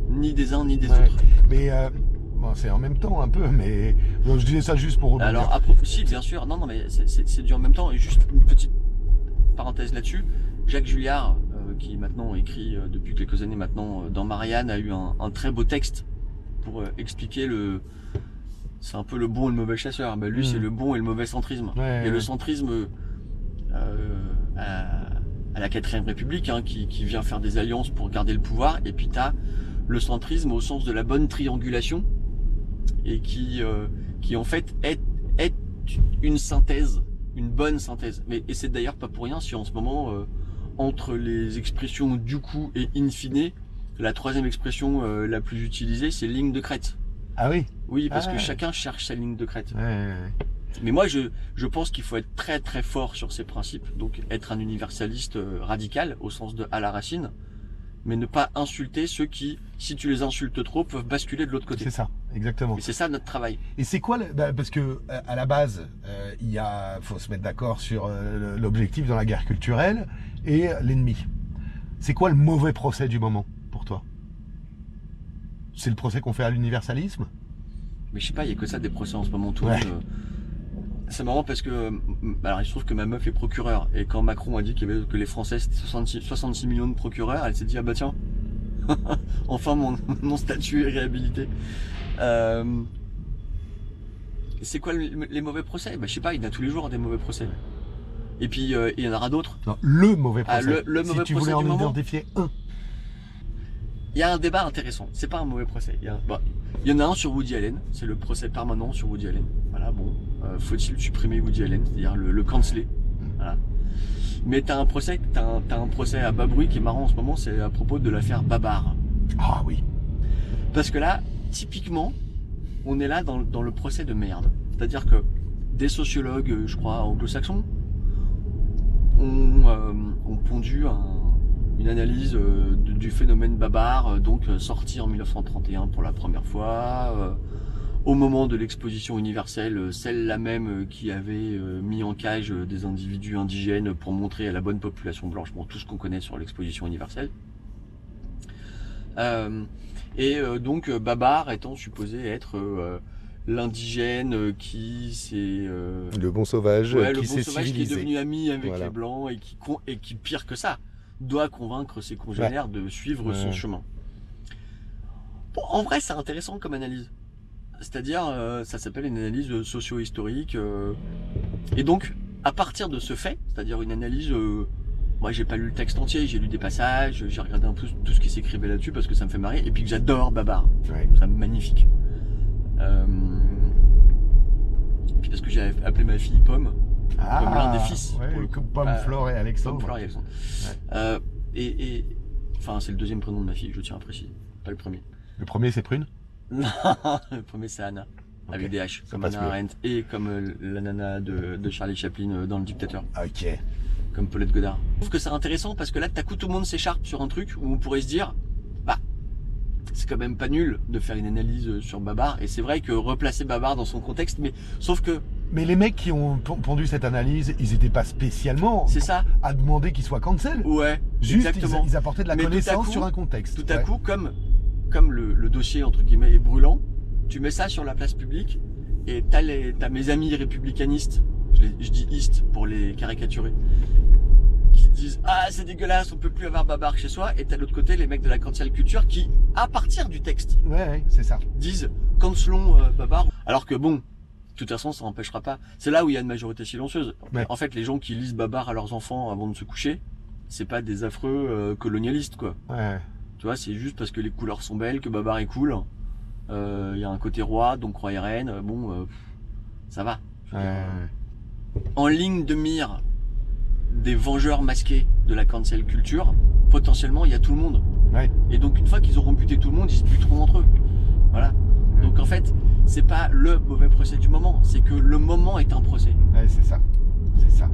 ni 0.08 0.34
des 0.34 0.52
uns 0.54 0.64
ni 0.64 0.76
des 0.78 0.88
Ouais. 0.88 0.98
autres. 1.04 1.16
Mais 1.48 1.70
euh, 1.70 1.90
bon, 2.36 2.54
c'est 2.54 2.70
en 2.70 2.78
même 2.78 2.98
temps 2.98 3.20
un 3.22 3.28
peu, 3.28 3.46
mais 3.48 3.94
donc, 4.26 4.38
je 4.40 4.46
disais 4.46 4.60
ça 4.62 4.76
juste 4.76 4.98
pour 4.98 5.10
rebondir. 5.12 5.26
Alors, 5.28 5.52
à 5.52 5.60
propos, 5.60 5.84
si, 5.84 6.04
bien 6.04 6.20
sûr, 6.20 6.46
non, 6.46 6.56
non, 6.58 6.66
mais 6.66 6.84
c'est- 6.88 7.42
du 7.42 7.52
en 7.54 7.58
même 7.58 7.72
temps. 7.74 7.90
Et 7.90 7.98
juste 7.98 8.26
une 8.32 8.44
petite 8.44 8.70
parenthèse 9.56 9.92
là-dessus. 9.94 10.24
Jacques 10.66 10.86
Julliard, 10.86 11.36
qui 11.78 11.96
maintenant 11.96 12.34
écrit 12.34 12.76
euh, 12.76 12.88
depuis 12.88 13.14
quelques 13.14 13.42
années 13.42 13.56
maintenant 13.56 14.04
euh, 14.04 14.08
dans 14.08 14.24
Marianne, 14.24 14.70
a 14.70 14.78
eu 14.78 14.90
un, 14.92 15.14
un 15.20 15.30
très 15.30 15.50
beau 15.50 15.64
texte 15.64 16.04
pour 16.62 16.80
euh, 16.80 16.86
expliquer 16.98 17.46
le. 17.46 17.80
C'est 18.80 18.96
un 18.96 19.04
peu 19.04 19.16
le 19.16 19.28
bon 19.28 19.48
et 19.48 19.52
le 19.52 19.56
mauvais 19.56 19.76
chasseur. 19.76 20.16
Ben, 20.16 20.28
lui, 20.28 20.44
c'est 20.46 20.58
le 20.58 20.70
bon 20.70 20.94
et 20.94 20.98
le 20.98 21.04
mauvais 21.04 21.26
centrisme. 21.26 21.72
Ouais, 21.76 22.06
Et 22.06 22.10
le 22.10 22.18
centrisme 22.20 22.88
à, 24.56 25.06
à 25.54 25.60
la 25.60 25.68
quatrième 25.68 26.04
République, 26.04 26.48
hein, 26.48 26.62
qui, 26.62 26.88
qui 26.88 27.04
vient 27.04 27.22
faire 27.22 27.40
des 27.40 27.58
alliances 27.58 27.90
pour 27.90 28.10
garder 28.10 28.32
le 28.32 28.40
pouvoir, 28.40 28.80
et 28.84 28.92
puis 28.92 29.08
t'as 29.08 29.32
le 29.86 30.00
centrisme 30.00 30.52
au 30.52 30.60
sens 30.60 30.84
de 30.84 30.92
la 30.92 31.02
bonne 31.04 31.28
triangulation, 31.28 32.04
et 33.04 33.20
qui, 33.20 33.62
euh, 33.62 33.86
qui 34.20 34.36
en 34.36 34.44
fait 34.44 34.74
est, 34.82 35.00
est 35.38 35.54
une 36.22 36.38
synthèse, 36.38 37.02
une 37.36 37.50
bonne 37.50 37.78
synthèse. 37.78 38.24
Mais 38.28 38.42
et 38.48 38.54
c'est 38.54 38.68
d'ailleurs 38.68 38.96
pas 38.96 39.08
pour 39.08 39.24
rien 39.24 39.40
si 39.40 39.54
en 39.54 39.64
ce 39.64 39.72
moment 39.72 40.12
euh, 40.12 40.26
entre 40.78 41.14
les 41.14 41.58
expressions 41.58 42.16
du 42.16 42.38
coup 42.38 42.70
et 42.74 42.88
in 42.96 43.08
fine, 43.10 43.50
la 43.98 44.12
troisième 44.12 44.46
expression 44.46 45.02
euh, 45.04 45.26
la 45.26 45.40
plus 45.40 45.62
utilisée, 45.64 46.10
c'est 46.10 46.26
ligne 46.26 46.52
de 46.52 46.60
crête. 46.60 46.96
Ah 47.36 47.50
oui? 47.50 47.66
Oui, 47.88 48.08
parce 48.08 48.26
Ah. 48.28 48.32
que 48.32 48.38
chacun 48.38 48.72
cherche 48.72 49.06
sa 49.06 49.14
ligne 49.14 49.36
de 49.36 49.44
crête. 49.44 49.72
Ouais, 49.74 49.80
ouais, 49.80 50.06
ouais. 50.08 50.46
Mais 50.82 50.90
moi, 50.90 51.06
je, 51.06 51.30
je 51.54 51.66
pense 51.66 51.90
qu'il 51.90 52.02
faut 52.04 52.16
être 52.16 52.34
très 52.34 52.58
très 52.58 52.82
fort 52.82 53.14
sur 53.16 53.30
ces 53.32 53.44
principes. 53.44 53.96
Donc 53.96 54.22
être 54.30 54.52
un 54.52 54.58
universaliste 54.58 55.36
euh, 55.36 55.58
radical 55.60 56.16
au 56.20 56.30
sens 56.30 56.54
de 56.54 56.66
à 56.72 56.80
la 56.80 56.90
racine, 56.90 57.30
mais 58.04 58.16
ne 58.16 58.26
pas 58.26 58.50
insulter 58.54 59.06
ceux 59.06 59.26
qui, 59.26 59.58
si 59.78 59.94
tu 59.96 60.08
les 60.10 60.22
insultes 60.22 60.62
trop, 60.64 60.84
peuvent 60.84 61.04
basculer 61.04 61.46
de 61.46 61.50
l'autre 61.52 61.66
côté. 61.66 61.84
C'est 61.84 61.90
ça, 61.90 62.08
exactement. 62.34 62.76
Et 62.76 62.80
c'est 62.80 62.92
ça 62.92 63.08
notre 63.08 63.24
travail. 63.24 63.58
Et 63.78 63.84
c'est 63.84 64.00
quoi 64.00 64.18
le- 64.18 64.32
bah, 64.32 64.52
Parce 64.52 64.70
que 64.70 64.80
euh, 64.80 64.98
à 65.26 65.36
la 65.36 65.46
base, 65.46 65.88
euh, 66.06 66.34
il 66.40 66.50
y 66.50 66.58
a, 66.58 66.98
faut 67.00 67.18
se 67.18 67.30
mettre 67.30 67.42
d'accord 67.44 67.80
sur 67.80 68.06
euh, 68.06 68.58
l'objectif 68.58 69.06
dans 69.06 69.16
la 69.16 69.24
guerre 69.24 69.44
culturelle 69.44 70.06
et 70.44 70.70
l'ennemi. 70.82 71.16
C'est 72.00 72.14
quoi 72.14 72.28
le 72.30 72.34
mauvais 72.36 72.72
procès 72.72 73.06
du 73.08 73.18
moment 73.20 73.46
pour 73.70 73.84
toi? 73.84 74.02
C'est 75.76 75.90
le 75.90 75.96
procès 75.96 76.20
qu'on 76.20 76.32
fait 76.32 76.44
à 76.44 76.50
l'universalisme? 76.50 77.26
Mais 78.12 78.20
je 78.20 78.26
sais 78.26 78.32
pas, 78.32 78.44
il 78.44 78.50
y 78.50 78.52
a 78.52 78.56
que 78.56 78.66
ça 78.66 78.78
des 78.78 78.90
procès 78.90 79.14
en 79.14 79.24
ce 79.24 79.30
moment. 79.30 79.52
Tout 79.52 79.64
Ouais. 79.64 79.80
C'est 81.12 81.24
marrant 81.24 81.44
parce 81.44 81.60
que, 81.62 81.68
euh, 81.70 81.90
alors 82.42 82.60
il 82.62 82.64
se 82.64 82.70
trouve 82.70 82.84
que 82.86 82.94
ma 82.94 83.04
meuf 83.06 83.26
est 83.26 83.32
procureure 83.32 83.88
et 83.94 84.06
quand 84.06 84.22
Macron 84.22 84.56
a 84.56 84.62
dit 84.62 84.74
qu'il 84.74 84.88
y 84.88 84.92
avait 84.92 85.04
que 85.04 85.16
les 85.18 85.26
Français 85.26 85.58
c'était 85.58 85.76
66, 85.76 86.22
66 86.22 86.66
millions 86.66 86.88
de 86.88 86.94
procureurs, 86.94 87.44
elle 87.44 87.54
s'est 87.54 87.66
dit 87.66 87.76
ah 87.76 87.82
bah 87.82 87.92
tiens, 87.94 88.14
enfin 89.48 89.74
mon, 89.74 89.96
mon 90.22 90.36
statut 90.38 90.86
est 90.86 90.90
réhabilité. 90.90 91.48
Euh, 92.18 92.82
C'est 94.62 94.78
quoi 94.80 94.92
le- 94.94 95.26
les 95.30 95.40
mauvais 95.42 95.62
procès? 95.62 95.96
Bah 95.98 96.06
je 96.06 96.14
sais 96.14 96.20
pas, 96.20 96.34
il 96.34 96.42
y 96.42 96.44
en 96.44 96.48
a 96.48 96.50
tous 96.50 96.62
les 96.62 96.70
jours 96.70 96.88
des 96.88 96.98
mauvais 96.98 97.18
procès. 97.18 97.46
Et 98.40 98.48
puis 98.48 98.74
euh, 98.74 98.90
il 98.96 99.04
y 99.04 99.08
en 99.08 99.12
aura 99.12 99.28
d'autres. 99.28 99.58
Non, 99.66 99.76
le 99.82 100.16
mauvais 100.16 100.44
Ah, 100.46 100.60
procès. 100.60 100.70
le- 100.70 100.82
le 100.86 101.02
mauvais 101.02 101.18
si 101.20 101.24
tu 101.24 101.34
procès 101.34 101.52
voulais 101.52 101.68
en 101.70 101.74
identifier 101.76 102.24
un. 102.36 102.48
Il 104.14 104.18
y 104.18 104.22
a 104.22 104.32
un 104.34 104.38
débat 104.38 104.64
intéressant. 104.66 105.08
C'est 105.12 105.28
pas 105.28 105.38
un 105.40 105.44
mauvais 105.46 105.64
procès. 105.64 105.98
Il 106.02 106.04
y, 106.04 106.08
a, 106.08 106.18
il 106.84 106.90
y 106.90 106.94
en 106.94 106.98
a 107.00 107.06
un 107.06 107.14
sur 107.14 107.32
Woody 107.32 107.54
Allen. 107.56 107.80
C'est 107.92 108.04
le 108.06 108.14
procès 108.14 108.48
permanent 108.50 108.92
sur 108.92 109.08
Woody 109.08 109.28
Allen. 109.28 109.44
Voilà, 109.82 109.90
bon. 109.96 110.12
euh, 110.44 110.58
Faut-il 110.60 111.00
supprimer 111.00 111.40
Woody 111.40 111.64
Allen 111.64 111.82
C'est-à-dire 111.84 112.14
le, 112.14 112.30
le 112.30 112.44
canceler? 112.44 112.86
Voilà. 113.36 113.56
Mais 114.46 114.62
t'as 114.62 114.78
un 114.80 114.86
procès, 114.86 115.20
t'as 115.32 115.44
un, 115.44 115.60
t'as 115.60 115.80
un 115.80 115.88
procès 115.88 116.20
à 116.20 116.30
bas 116.30 116.46
bruit 116.46 116.68
qui 116.68 116.78
est 116.78 116.80
marrant 116.80 117.02
en 117.02 117.08
ce 117.08 117.14
moment. 117.16 117.34
C'est 117.36 117.58
à 117.60 117.68
propos 117.68 117.98
de 117.98 118.08
l'affaire 118.08 118.42
Babar. 118.44 118.94
Ah 119.38 119.62
oui. 119.66 119.82
Parce 120.72 120.90
que 120.90 120.98
là, 120.98 121.20
typiquement, 121.50 122.12
on 122.86 123.00
est 123.00 123.08
là 123.08 123.22
dans, 123.24 123.40
dans 123.40 123.62
le 123.62 123.72
procès 123.72 124.04
de 124.04 124.14
merde. 124.14 124.50
C'est-à-dire 124.76 125.04
que 125.04 125.24
des 125.74 125.88
sociologues, 125.88 126.54
je 126.66 126.76
crois, 126.76 127.00
anglo-saxons, 127.02 127.64
ont, 129.18 129.62
euh, 129.68 129.92
ont 130.28 130.36
pondu 130.36 130.86
un- 130.86 130.98
une 131.80 131.88
analyse 131.88 132.36
euh, 132.36 132.76
du 132.76 133.10
phénomène 133.10 133.56
Babar, 133.56 134.20
donc 134.20 134.42
sorti 134.58 135.00
en 135.00 135.06
1931 135.08 135.88
pour 135.88 136.02
la 136.02 136.12
première 136.12 136.44
fois, 136.44 137.36
au 138.04 138.14
moment 138.14 138.46
de 138.46 138.56
l'exposition 138.56 139.18
universelle, 139.18 139.76
euh, 139.78 139.92
celle-là 139.92 140.38
même 140.38 140.82
euh, 140.82 140.84
qui 140.86 141.10
avait 141.12 141.32
euh, 141.56 141.80
mis 141.80 142.02
en 142.02 142.14
cage 142.14 142.50
des 142.50 142.84
individus 142.84 143.36
indigènes 143.36 143.94
pour 143.94 144.12
montrer 144.12 144.48
à 144.48 144.52
la 144.52 144.60
bonne 144.60 144.80
population 144.80 145.28
blanche, 145.28 145.52
bon, 145.52 145.64
tout 145.64 145.78
ce 145.78 145.86
qu'on 145.86 145.96
connaît 145.96 146.20
sur 146.20 146.36
l'exposition 146.38 146.86
universelle. 146.86 147.30
Euh, 149.18 149.64
et 150.16 150.36
donc 150.58 150.90
Babar 150.90 151.50
étant 151.50 151.74
supposé 151.76 152.26
être 152.26 152.56
euh, 152.56 152.98
l'indigène 153.46 154.54
qui 154.56 155.14
s'est 155.14 155.36
euh, 155.36 156.10
Le 156.18 156.30
bon 156.30 156.44
sauvage 156.44 156.94
ouais, 156.94 157.12
le 157.12 157.20
qui 157.20 157.26
bon 157.28 157.34
s'est 157.34 157.42
sauvage 157.42 157.72
qui 157.72 157.82
est 157.82 157.90
devenu 157.90 158.16
ami 158.16 158.50
avec 158.50 158.66
Voilà. 158.66 158.86
les 158.86 158.90
blancs 158.90 159.30
et 159.30 159.36
qui 159.36 159.56
et 159.86 159.98
qui 159.98 160.14
pire 160.14 160.46
que 160.46 160.54
ça 160.54 160.78
doit 161.20 161.48
convaincre 161.48 162.00
ses 162.00 162.16
congénères 162.16 162.68
de 162.68 162.88
suivre 162.88 163.32
son 163.32 163.52
chemin. 163.52 163.82
Bon, 165.54 165.62
en 165.68 165.82
vrai, 165.82 166.00
c'est 166.00 166.14
intéressant 166.14 166.58
comme 166.58 166.74
analyse. 166.74 167.10
C'est-à-dire, 167.82 168.26
euh, 168.28 168.64
ça 168.64 168.78
s'appelle 168.78 169.04
une 169.06 169.18
analyse 169.18 169.62
socio-historique. 169.62 170.54
euh, 170.54 170.92
et 171.76 171.82
donc, 171.84 172.14
à 172.44 172.52
partir 172.52 172.88
de 172.88 172.98
ce 172.98 173.14
fait, 173.14 173.38
c'est-à-dire 173.48 173.82
une 173.82 173.92
analyse, 173.92 174.30
euh, 174.32 174.66
moi 175.20 175.30
j'ai 175.32 175.44
pas 175.44 175.56
lu 175.56 175.66
le 175.66 175.72
texte 175.72 175.98
entier, 175.98 176.26
j'ai 176.26 176.38
lu 176.38 176.48
des 176.48 176.58
passages, 176.58 177.24
j'ai 177.28 177.40
regardé 177.40 177.66
un 177.66 177.72
peu 177.74 177.86
tout 178.04 178.12
ce 178.12 178.20
qui 178.20 178.30
s'écrivait 178.30 178.68
là-dessus 178.68 178.92
parce 178.92 179.06
que 179.06 179.14
ça 179.14 179.24
me 179.24 179.30
fait 179.30 179.38
marrer 179.38 179.62
et 179.64 179.70
puis 179.70 179.82
que 179.84 179.88
j'adore 179.88 180.32
Babar. 180.32 180.66
Ouais. 180.92 181.08
C'est 181.18 181.26
magnifique. 181.26 181.86
Euh, 182.80 183.04
et 185.08 185.20
puis 185.20 185.30
parce 185.30 185.40
que 185.42 185.50
j'ai 185.50 185.72
appelé 185.84 186.04
ma 186.04 186.18
fille 186.18 186.40
Pomme, 186.44 186.72
Ah, 187.18 187.42
l'un 187.44 187.72
des 187.72 187.78
fils, 187.84 188.14
ouais, 188.20 188.30
pour 188.32 188.40
le 188.40 188.46
coup. 188.46 188.54
comme 188.54 188.66
Pomme, 188.66 188.94
Flore 189.04 189.30
et 189.30 189.34
Alexandre. 189.36 189.76
Pomme 189.78 189.84
Fleur 189.86 189.98
et 189.98 190.00
Alexandre. 190.02 190.26
Ouais. 190.94 191.18
Et, 191.54 191.96
et- 191.98 192.16
enfin, 192.58 192.80
c'est 192.80 192.92
le 192.92 192.98
deuxième 192.98 193.20
prénom 193.20 193.40
de 193.40 193.46
ma 193.46 193.54
fille, 193.54 193.70
je 193.74 193.80
tiens 193.80 193.96
à 193.96 193.98
préciser, 193.98 194.32
pas 194.64 194.70
le 194.70 194.76
premier. 194.76 195.02
Le 195.38 195.44
premier, 195.44 195.70
c'est 195.70 195.82
Prune? 195.82 196.06
le 197.32 197.42
premier 197.42 197.68
c'est 197.68 197.82
Anna. 197.82 198.06
avec 198.50 198.70
des 198.70 198.78
H, 198.78 199.02
comme 199.10 199.22
mieux. 199.22 199.36
Arendt 199.36 199.74
et 199.84 200.02
comme 200.10 200.28
euh, 200.28 200.54
la 200.60 200.80
nana 200.80 201.20
de, 201.20 201.56
de 201.56 201.70
Charlie 201.70 201.96
Chaplin 201.96 202.30
euh, 202.30 202.46
dans 202.46 202.58
Le 202.58 202.64
Dictateur, 202.64 203.04
Ok. 203.22 203.46
comme 204.14 204.26
Paulette 204.28 204.52
Godard. 204.52 204.78
Je 204.96 205.00
trouve 205.00 205.10
que 205.10 205.18
c'est 205.18 205.30
intéressant 205.30 205.74
parce 205.74 205.90
que 205.90 205.98
là, 205.98 206.08
d'un 206.08 206.22
coup, 206.22 206.36
tout 206.36 206.48
le 206.48 206.52
monde 206.52 206.66
s'écharpe 206.66 207.06
sur 207.06 207.22
un 207.22 207.28
truc 207.28 207.54
où 207.60 207.72
on 207.72 207.78
pourrait 207.78 208.02
se 208.02 208.08
dire, 208.08 208.34
bah, 208.84 208.98
c'est 209.94 210.06
quand 210.08 210.18
même 210.18 210.36
pas 210.36 210.48
nul 210.48 210.78
de 210.88 210.98
faire 210.98 211.16
une 211.16 211.26
analyse 211.26 211.68
euh, 211.68 211.80
sur 211.80 212.00
Babar. 212.00 212.36
Et 212.42 212.46
c'est 212.46 212.62
vrai 212.62 212.80
que 212.80 212.92
replacer 212.92 213.44
Babar 213.44 213.74
dans 213.76 213.84
son 213.86 214.00
contexte, 214.00 214.38
mais 214.38 214.52
sauf 214.80 215.00
que 215.00 215.20
Mais 215.52 215.64
les 215.64 215.76
mecs 215.76 215.96
qui 215.96 216.12
ont 216.12 216.36
pon- 216.38 216.56
pondu 216.56 216.86
cette 216.86 217.04
analyse, 217.06 217.54
ils 217.58 217.70
n'étaient 217.70 217.88
pas 217.90 218.04
spécialement 218.04 218.86
c'est 218.88 219.00
ça, 219.00 219.24
à 219.42 219.54
demander 219.54 219.92
qu'ils 219.92 220.04
soient 220.04 220.20
cancel. 220.20 220.60
ouais, 220.66 221.00
Juste, 221.22 221.46
exactement. 221.46 221.82
ils, 221.86 221.90
ils 221.92 221.96
apportaient 221.96 222.24
de 222.24 222.28
la 222.28 222.36
Mais 222.36 222.44
connaissance 222.44 222.86
coup- 222.86 222.92
sur 222.92 223.04
un 223.04 223.10
contexte. 223.12 223.56
Tout 223.56 223.72
à 223.72 223.76
Ouais. 223.78 223.82
coup, 223.84 223.98
comme, 223.98 224.32
comme 224.92 225.12
le, 225.12 225.32
le 225.32 225.48
dossier 225.48 225.82
entre 225.82 226.02
guillemets 226.02 226.32
est 226.34 226.38
brûlant, 226.38 226.80
tu 227.28 227.40
mets 227.40 227.50
ça 227.50 227.68
sur 227.68 227.84
la 227.84 227.94
place 227.94 228.14
publique 228.14 228.60
et 229.06 229.22
t'as, 229.28 229.40
les, 229.42 229.74
t'as 229.78 229.88
mes 229.88 230.10
amis 230.10 230.34
républicanistes, 230.34 231.22
je, 231.54 231.62
les- 231.62 231.74
je 231.80 231.90
dis 231.90 232.06
East 232.10 232.44
pour 232.52 232.66
les 232.66 232.94
caricaturer, 232.94 233.52
qui 234.72 234.88
disent 234.88 235.20
Ah, 235.24 235.46
c'est 235.50 235.64
dégueulasse, 235.64 236.12
on 236.12 236.16
peut 236.16 236.30
plus 236.30 236.46
avoir 236.46 236.64
Babar 236.64 236.96
chez 236.96 237.08
soi. 237.08 237.32
Et 237.38 237.44
t'as 237.44 237.56
de 237.56 237.60
l'autre 237.62 237.74
côté 237.74 237.96
les 237.96 238.06
mecs 238.06 238.22
de 238.22 238.28
la 238.28 238.38
cancel 238.38 238.70
culture 238.72 239.06
qui, 239.06 239.28
à 239.54 239.68
partir 239.68 240.08
du 240.08 240.20
texte, 240.20 240.58
Ouais, 240.64 240.76
ouais, 240.88 241.04
c'est 241.08 241.22
ça. 241.24 241.38
disent 241.56 241.90
Cancelons 242.20 242.78
euh, 242.80 242.90
Babar. 242.90 243.26
Alors 243.46 243.66
que 243.66 243.74
bon, 243.74 243.96
de 243.96 244.02
toute 244.56 244.68
façon, 244.68 244.92
ça 244.92 245.04
n'empêchera 245.04 245.40
pas. 245.40 245.58
C'est 245.78 245.90
là 245.90 246.04
où 246.04 246.10
il 246.10 246.14
y 246.14 246.16
a 246.16 246.20
une 246.20 246.26
majorité 246.26 246.64
silencieuse. 246.64 247.14
Ouais. 247.34 247.44
En 247.48 247.56
fait, 247.56 247.74
les 247.74 247.84
gens 247.84 247.98
qui 247.98 248.14
lisent 248.14 248.34
Babar 248.34 248.68
à 248.68 248.72
leurs 248.72 248.92
enfants 248.92 249.30
avant 249.30 249.48
de 249.48 249.56
se 249.56 249.64
coucher, 249.64 250.00
c'est 250.48 250.66
pas 250.66 250.82
des 250.82 251.04
affreux 251.04 251.46
euh, 251.50 251.74
colonialistes, 251.74 252.36
quoi. 252.36 252.54
Ouais. 252.68 252.98
Tu 253.42 253.48
vois, 253.48 253.56
c'est 253.56 253.74
juste 253.74 253.98
parce 253.98 254.12
que 254.12 254.20
les 254.20 254.30
couleurs 254.30 254.62
sont 254.62 254.76
belles, 254.76 255.00
que 255.00 255.08
Babar 255.08 255.38
est 255.38 255.46
cool. 255.46 255.76
Euh, 256.48 256.92
Il 256.94 257.00
y 257.00 257.04
a 257.04 257.10
un 257.10 257.18
côté 257.18 257.42
roi, 257.42 257.76
donc 257.76 257.96
roi 257.96 258.12
et 258.12 258.18
reine. 258.20 258.48
euh, 258.48 258.62
Bon, 258.62 258.92
euh, 258.92 259.04
ça 259.88 260.04
va. 260.04 260.20
En 261.96 262.06
ligne 262.06 262.44
de 262.44 262.54
mire 262.54 263.02
des 263.92 264.14
vengeurs 264.14 264.62
masqués 264.62 265.08
de 265.26 265.34
la 265.34 265.44
cancel 265.44 265.84
culture, 265.84 266.36
potentiellement, 266.70 267.24
il 267.24 267.32
y 267.32 267.34
a 267.34 267.40
tout 267.40 267.52
le 267.52 267.60
monde. 267.60 267.82
Ouais. 268.14 268.30
Et 268.52 268.58
donc, 268.58 268.78
une 268.78 268.86
fois 268.86 269.00
qu'ils 269.00 269.18
auront 269.18 269.32
buté 269.32 269.58
tout 269.58 269.72
le 269.72 269.76
monde, 269.76 269.90
ils 269.90 269.98
se 269.98 270.04
buteront 270.04 270.42
entre 270.42 270.60
eux. 270.60 270.66
Voilà. 271.32 271.52
Donc, 272.00 272.20
en 272.20 272.24
fait, 272.24 272.54
c'est 272.86 273.04
pas 273.04 273.26
le 273.32 273.58
mauvais 273.58 273.88
procès 273.88 274.18
du 274.18 274.28
moment, 274.28 274.60
c'est 274.62 274.82
que 274.82 274.94
le 274.94 275.18
moment 275.18 275.58
est 275.58 275.72
un 275.72 275.80
procès. 275.80 276.14
Ouais, 276.32 276.46
c'est 276.46 276.62
ça. 276.64 276.78
C'est 277.40 277.50
ça. 277.50 277.68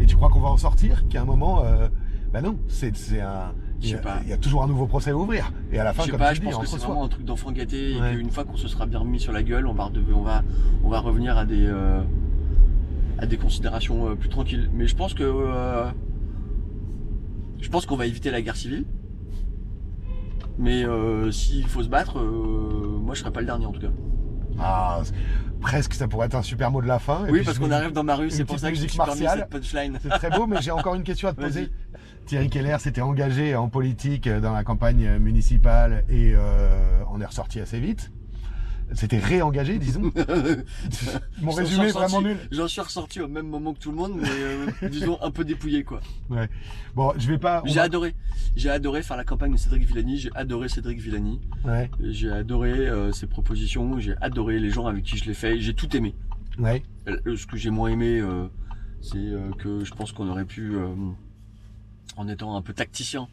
Et 0.00 0.06
tu 0.06 0.16
crois 0.16 0.30
qu'on 0.30 0.40
va 0.40 0.48
en 0.48 0.56
sortir 0.56 1.06
Qu'à 1.08 1.20
un 1.20 1.26
moment, 1.26 1.62
euh, 1.62 1.88
bah 2.32 2.40
non, 2.40 2.56
c'est 2.68 3.20
un. 3.20 3.52
Il 3.82 3.90
y, 3.90 3.94
a, 3.94 3.98
pas. 3.98 4.18
il 4.24 4.28
y 4.28 4.32
a 4.32 4.36
toujours 4.36 4.62
un 4.62 4.66
nouveau 4.66 4.86
procès 4.86 5.10
à 5.10 5.16
ouvrir. 5.16 5.52
Et 5.72 5.78
à 5.78 5.84
la 5.84 5.94
fin, 5.94 6.02
Je 6.02 6.06
sais 6.06 6.10
comme 6.10 6.20
pas, 6.20 6.34
je 6.34 6.40
dis, 6.40 6.46
pense 6.48 6.58
que 6.58 6.66
c'est 6.66 6.76
vraiment 6.86 7.04
un 7.04 7.08
truc 7.08 7.24
d'enfant 7.24 7.50
gâté 7.50 7.98
Ouais. 7.98 8.12
et 8.12 8.16
qu'une 8.18 8.30
fois 8.30 8.44
qu'on 8.44 8.56
se 8.56 8.68
sera 8.68 8.84
bien 8.84 8.98
remis 8.98 9.18
sur 9.20 9.32
la 9.32 9.42
gueule, 9.42 9.66
on 9.66 9.72
va, 9.72 9.90
on 10.14 10.20
va, 10.20 10.42
on 10.84 10.88
va 10.90 11.00
revenir 11.00 11.38
à 11.38 11.46
des, 11.46 11.66
euh, 11.66 12.02
à 13.18 13.24
des 13.26 13.38
considérations 13.38 14.10
euh, 14.10 14.14
plus 14.16 14.28
tranquilles. 14.28 14.68
Mais 14.74 14.86
je 14.86 14.94
pense 14.94 15.14
que, 15.14 15.22
euh, 15.22 15.86
je 17.60 17.68
pense 17.70 17.86
qu'on 17.86 17.96
va 17.96 18.06
éviter 18.06 18.30
la 18.30 18.42
guerre 18.42 18.56
civile. 18.56 18.84
Mais 20.58 20.84
s'il 21.32 21.66
faut 21.66 21.82
se 21.82 21.88
battre, 21.88 22.20
moi 22.20 23.14
je 23.14 23.20
serai 23.20 23.32
pas 23.32 23.40
le 23.40 23.46
dernier 23.46 23.64
en 23.64 23.72
tout 23.72 23.80
cas. 23.80 23.90
Ah, 24.58 25.00
presque, 25.60 25.94
ça 25.94 26.06
pourrait 26.06 26.26
être 26.26 26.34
un 26.34 26.42
super 26.42 26.70
mot 26.70 26.82
de 26.82 26.86
la 26.86 26.98
fin. 26.98 27.24
Et 27.26 27.30
oui, 27.30 27.38
puis 27.38 27.46
parce 27.46 27.58
qu'on 27.58 27.70
arrive 27.70 27.92
dans 27.92 28.04
ma 28.04 28.14
rue, 28.14 28.28
c'est 28.30 28.44
pour 28.44 28.58
ça 28.58 28.66
que 28.68 28.72
musique 28.74 28.94
martiale. 28.98 29.38
cette 29.38 29.48
punchline. 29.48 29.98
C'est 30.02 30.10
très 30.10 30.28
beau, 30.30 30.46
mais 30.46 30.60
j'ai 30.60 30.70
encore 30.70 30.94
une 30.96 31.02
question 31.02 31.28
à 31.28 31.32
te 31.32 31.40
poser. 31.40 31.70
Thierry 32.30 32.48
Keller 32.48 32.76
s'était 32.78 33.00
engagé 33.00 33.56
en 33.56 33.68
politique 33.68 34.28
dans 34.28 34.52
la 34.52 34.62
campagne 34.62 35.18
municipale 35.18 36.04
et 36.08 36.32
euh, 36.36 37.02
on 37.10 37.20
est 37.20 37.24
ressorti 37.26 37.58
assez 37.58 37.80
vite. 37.80 38.12
C'était 38.92 39.18
réengagé, 39.18 39.80
disons. 39.80 40.12
Mon 41.42 41.50
résumé 41.50 41.88
est 41.88 41.90
vraiment 41.90 42.22
nul. 42.22 42.36
J'en 42.52 42.68
suis 42.68 42.80
ressorti 42.82 43.20
au 43.20 43.26
même 43.26 43.48
moment 43.48 43.74
que 43.74 43.80
tout 43.80 43.90
le 43.90 43.96
monde, 43.96 44.12
mais 44.14 44.28
euh, 44.30 44.66
disons 44.92 45.18
un 45.20 45.32
peu 45.32 45.44
dépouillé 45.44 45.82
quoi. 45.82 45.98
Bon, 46.94 47.12
je 47.18 47.26
vais 47.26 47.38
pas. 47.38 47.64
J'ai 47.66 47.74
va- 47.74 47.82
adoré. 47.82 48.14
J'ai 48.54 48.70
adoré 48.70 49.02
faire 49.02 49.16
la 49.16 49.24
campagne 49.24 49.50
de 49.50 49.56
Cédric 49.56 49.82
Villani. 49.88 50.16
J'ai 50.18 50.30
adoré 50.36 50.68
Cédric 50.68 51.00
Villani. 51.00 51.40
Ouais, 51.64 51.90
J'ai 52.00 52.30
adoré 52.30 52.70
euh, 52.70 53.10
ses 53.10 53.26
propositions. 53.26 53.98
J'ai 53.98 54.14
adoré 54.20 54.60
les 54.60 54.70
gens 54.70 54.86
avec 54.86 55.02
qui 55.02 55.16
je 55.16 55.24
l'ai 55.24 55.34
fait. 55.34 55.58
J'ai 55.58 55.74
tout 55.74 55.96
aimé. 55.96 56.14
ouais. 56.60 56.84
Euh, 57.08 57.34
Ce 57.36 57.44
que 57.48 57.56
j'ai 57.56 57.70
moins 57.70 57.88
aimé, 57.90 58.20
euh, 58.20 58.46
c'est 59.00 59.16
euh, 59.18 59.50
que 59.58 59.84
je 59.84 59.92
pense 59.92 60.12
qu'on 60.12 60.28
aurait 60.28 60.44
pu, 60.44 60.76
euh, 60.76 60.86
en 62.16 62.28
étant 62.28 62.56
un 62.56 62.62
peu 62.62 62.72
tacticien, 62.72 63.28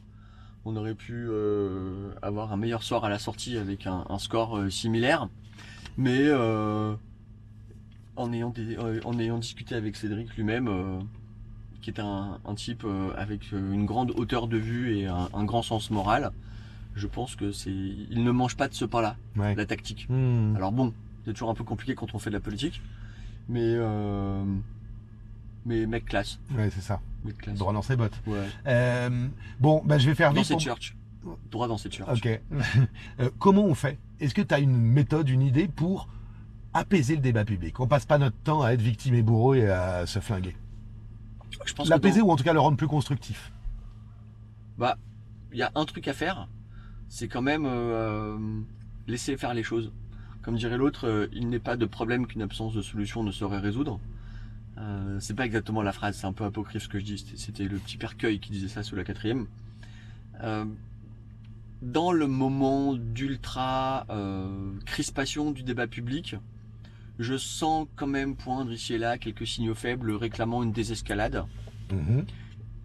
on 0.66 0.76
aurait 0.76 0.96
pu 0.96 1.14
euh, 1.30 2.12
avoir 2.22 2.52
un 2.52 2.58
meilleur 2.58 2.84
sort 2.84 3.06
à 3.06 3.10
la 3.10 3.20
sortie 3.20 3.58
avec 3.58 3.88
un, 3.88 4.06
un 4.10 4.20
score 4.20 4.58
euh, 4.58 4.70
similaire. 4.70 5.30
Mais 5.98 6.20
euh, 6.22 6.94
en, 8.16 8.32
ayant 8.34 8.50
des- 8.50 8.78
en 9.04 9.20
ayant 9.20 9.38
discuté 9.40 9.76
avec 9.76 9.96
Cédric 9.96 10.36
lui-même, 10.36 10.70
qui 11.82 11.90
est 11.90 12.00
un, 12.00 12.40
un 12.46 12.56
type 12.56 12.86
avec 13.16 13.52
une 13.52 13.86
grande 13.86 14.12
hauteur 14.12 14.48
de 14.48 14.58
vue 14.58 14.98
et 14.98 15.08
un, 15.08 15.30
un 15.34 15.44
grand 15.46 15.62
sens 15.62 15.90
moral, 15.90 16.32
je 16.96 17.08
pense 17.08 17.36
que 17.36 17.52
c'est, 17.52 17.72
il 17.72 18.24
ne 18.24 18.32
mange 18.32 18.58
pas 18.58 18.68
de 18.68 18.74
ce 18.74 18.84
pain-là, 18.86 19.16
ouais. 19.38 19.56
la 19.56 19.66
tactique. 19.66 20.08
Hmm. 20.10 20.56
Alors 20.56 20.72
bon, 20.72 20.94
c'est 21.26 21.34
toujours 21.34 21.50
un 21.50 21.54
peu 21.56 21.64
compliqué 21.64 21.96
quand 21.96 22.14
on 22.14 22.20
fait 22.20 22.30
de 22.32 22.36
la 22.36 22.42
politique, 22.42 22.82
mais 23.50 23.76
mais 25.68 25.86
mec 25.86 26.06
classe, 26.06 26.40
Ouais, 26.56 26.70
c'est 26.72 26.82
ça. 26.82 27.00
mec 27.24 27.38
classe. 27.38 27.58
Droit 27.60 27.74
dans 27.74 27.82
ses 27.84 27.96
bottes. 27.96 28.20
Ouais. 28.26 28.48
Euh, 28.66 29.28
bon, 29.60 29.82
bah, 29.86 29.98
je 30.00 30.08
vais 30.10 30.16
faire 30.16 30.30
Dans 30.34 30.38
vite. 30.42 30.46
cette 30.48 30.56
pour- 30.56 30.62
church. 30.64 30.96
Droit 31.52 31.68
dans 31.68 31.78
cette 31.78 31.94
church. 31.94 32.10
Ok. 32.18 32.42
Euh, 33.20 33.30
comment 33.38 33.66
on 33.66 33.76
fait? 33.76 33.98
Est-ce 34.20 34.34
que 34.34 34.42
tu 34.42 34.54
as 34.54 34.60
une 34.60 34.78
méthode, 34.78 35.28
une 35.30 35.42
idée 35.42 35.68
pour 35.68 36.08
apaiser 36.74 37.16
le 37.16 37.22
débat 37.22 37.44
public? 37.46 37.80
On 37.80 37.88
passe 37.88 38.06
pas 38.06 38.18
notre 38.18 38.38
temps 38.38 38.62
à 38.62 38.72
être 38.72 38.82
victime 38.82 39.14
et 39.16 39.22
bourreau 39.22 39.54
et 39.56 39.70
à 39.70 40.06
se 40.06 40.20
flinguer. 40.20 40.56
Je 41.66 41.74
pense 41.74 41.90
L'apaiser 41.90 42.20
dans- 42.22 42.28
ou 42.28 42.32
en 42.32 42.36
tout 42.38 42.44
cas 42.44 42.54
le 42.54 42.60
rendre 42.60 42.78
plus 42.78 42.88
constructif? 42.88 43.52
bah, 44.78 44.98
il 45.52 45.58
y 45.58 45.64
a 45.64 45.72
un 45.76 45.86
truc 45.86 46.08
à 46.08 46.14
faire, 46.14 46.48
c'est 47.10 47.28
quand 47.28 47.42
même 47.42 47.66
euh, 47.66 48.38
laisser 49.08 49.36
faire 49.38 49.54
les 49.54 49.64
choses. 49.64 49.92
Comme 50.44 50.56
dirait 50.56 50.78
l'autre, 50.78 51.28
il 51.34 51.50
n'est 51.50 51.60
pas 51.60 51.76
de 51.76 51.86
problème 51.86 52.26
qu'une 52.28 52.42
absence 52.44 52.74
de 52.74 52.82
solution 52.82 53.24
ne 53.24 53.32
saurait 53.32 53.60
résoudre. 53.60 54.00
Euh, 54.78 55.18
c'est 55.20 55.34
pas 55.34 55.46
exactement 55.46 55.82
la 55.82 55.92
phrase, 55.92 56.18
c'est 56.18 56.28
un 56.28 56.34
peu 56.34 56.44
apocryphe 56.46 56.84
ce 56.84 56.88
que 56.88 57.00
je 57.00 57.04
dis. 57.06 57.26
C'était- 57.36 57.66
le 57.68 57.78
petit 57.78 57.98
percueil 57.98 58.40
qui 58.40 58.52
disait 58.52 58.68
ça 58.68 58.84
sous 58.84 58.96
la 58.96 59.04
quatrième. 59.04 59.48
Euh, 60.44 60.66
dans 61.82 62.12
le 62.12 62.28
moment 62.28 62.94
d'ultra 62.94 64.06
euh, 64.10 64.72
crispation 64.86 65.52
du 65.52 65.64
débat 65.64 65.88
public, 65.88 66.36
je 67.20 67.38
sens 67.38 67.88
quand 67.96 68.08
même 68.08 68.36
poindre 68.36 68.72
ici 68.72 68.94
et 68.94 68.98
là 69.00 69.18
quelques 69.18 69.48
signaux 69.48 69.74
faibles 69.74 70.12
réclamant 70.12 70.62
une 70.62 70.72
désescalade 70.72 71.44
Mhm. 71.92 72.26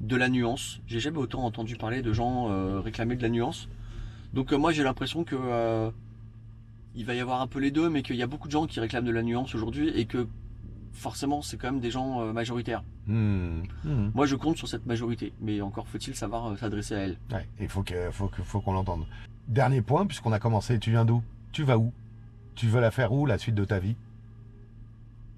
de 0.00 0.16
la 0.16 0.28
nuance. 0.30 0.80
J'ai 0.86 1.00
jamais 1.00 1.18
autant 1.18 1.44
entendu 1.44 1.76
parler 1.76 2.00
de 2.00 2.12
gens 2.14 2.80
réclamer 2.80 3.16
de 3.16 3.22
la 3.22 3.28
nuance. 3.28 3.68
Donc 4.32 4.52
moi 4.52 4.72
j'ai 4.72 4.82
l'impression 4.82 5.24
que 5.24 5.90
il 6.94 7.04
va 7.06 7.14
y 7.14 7.20
avoir 7.20 7.40
un 7.42 7.46
peu 7.46 7.58
les 7.58 7.70
deux, 7.70 7.88
mais 7.90 8.02
qu'il 8.02 8.16
y 8.16 8.22
a 8.22 8.26
beaucoup 8.26 8.48
de 8.48 8.52
gens 8.52 8.66
qui 8.66 8.78
réclament 8.80 9.04
de 9.06 9.10
la 9.10 9.22
nuance 9.22 9.54
aujourd'hui 9.54 9.88
et 9.90 10.04
que 10.06 10.26
forcément 10.92 11.42
c'est 11.42 11.56
quand 11.56 11.70
même 11.72 11.80
des 11.80 11.90
gens 11.90 12.20
euh, 12.22 12.32
majoritaires. 12.32 12.82
Hmm. 13.06 13.62
Hmm. 13.84 14.10
Moi 14.14 14.26
je 14.26 14.36
compte 14.36 14.56
sur 14.56 14.68
cette 14.68 14.86
majorité, 14.86 15.32
mais 15.40 15.60
encore 15.60 15.88
faut-il 15.88 16.14
savoir 16.14 16.46
euh, 16.52 16.56
s'adresser 16.56 16.94
à 16.94 16.98
elle. 16.98 17.18
Ouais, 17.32 17.48
il 17.60 17.68
faut 17.68 17.82
que, 17.82 18.10
faut 18.10 18.28
que, 18.28 18.42
faut 18.42 18.60
qu'on 18.60 18.72
l'entende. 18.72 19.06
Dernier 19.48 19.82
point, 19.82 20.06
puisqu'on 20.06 20.32
a 20.32 20.38
commencé. 20.38 20.78
Tu 20.78 20.90
viens 20.90 21.04
d'où? 21.04 21.22
Tu 21.50 21.64
vas 21.64 21.76
où? 21.78 21.92
Tu 22.54 22.66
veux 22.68 22.80
la 22.80 22.90
faire 22.90 23.12
où 23.12 23.26
la 23.26 23.38
suite 23.38 23.54
de 23.54 23.64
ta 23.64 23.78
vie? 23.78 23.96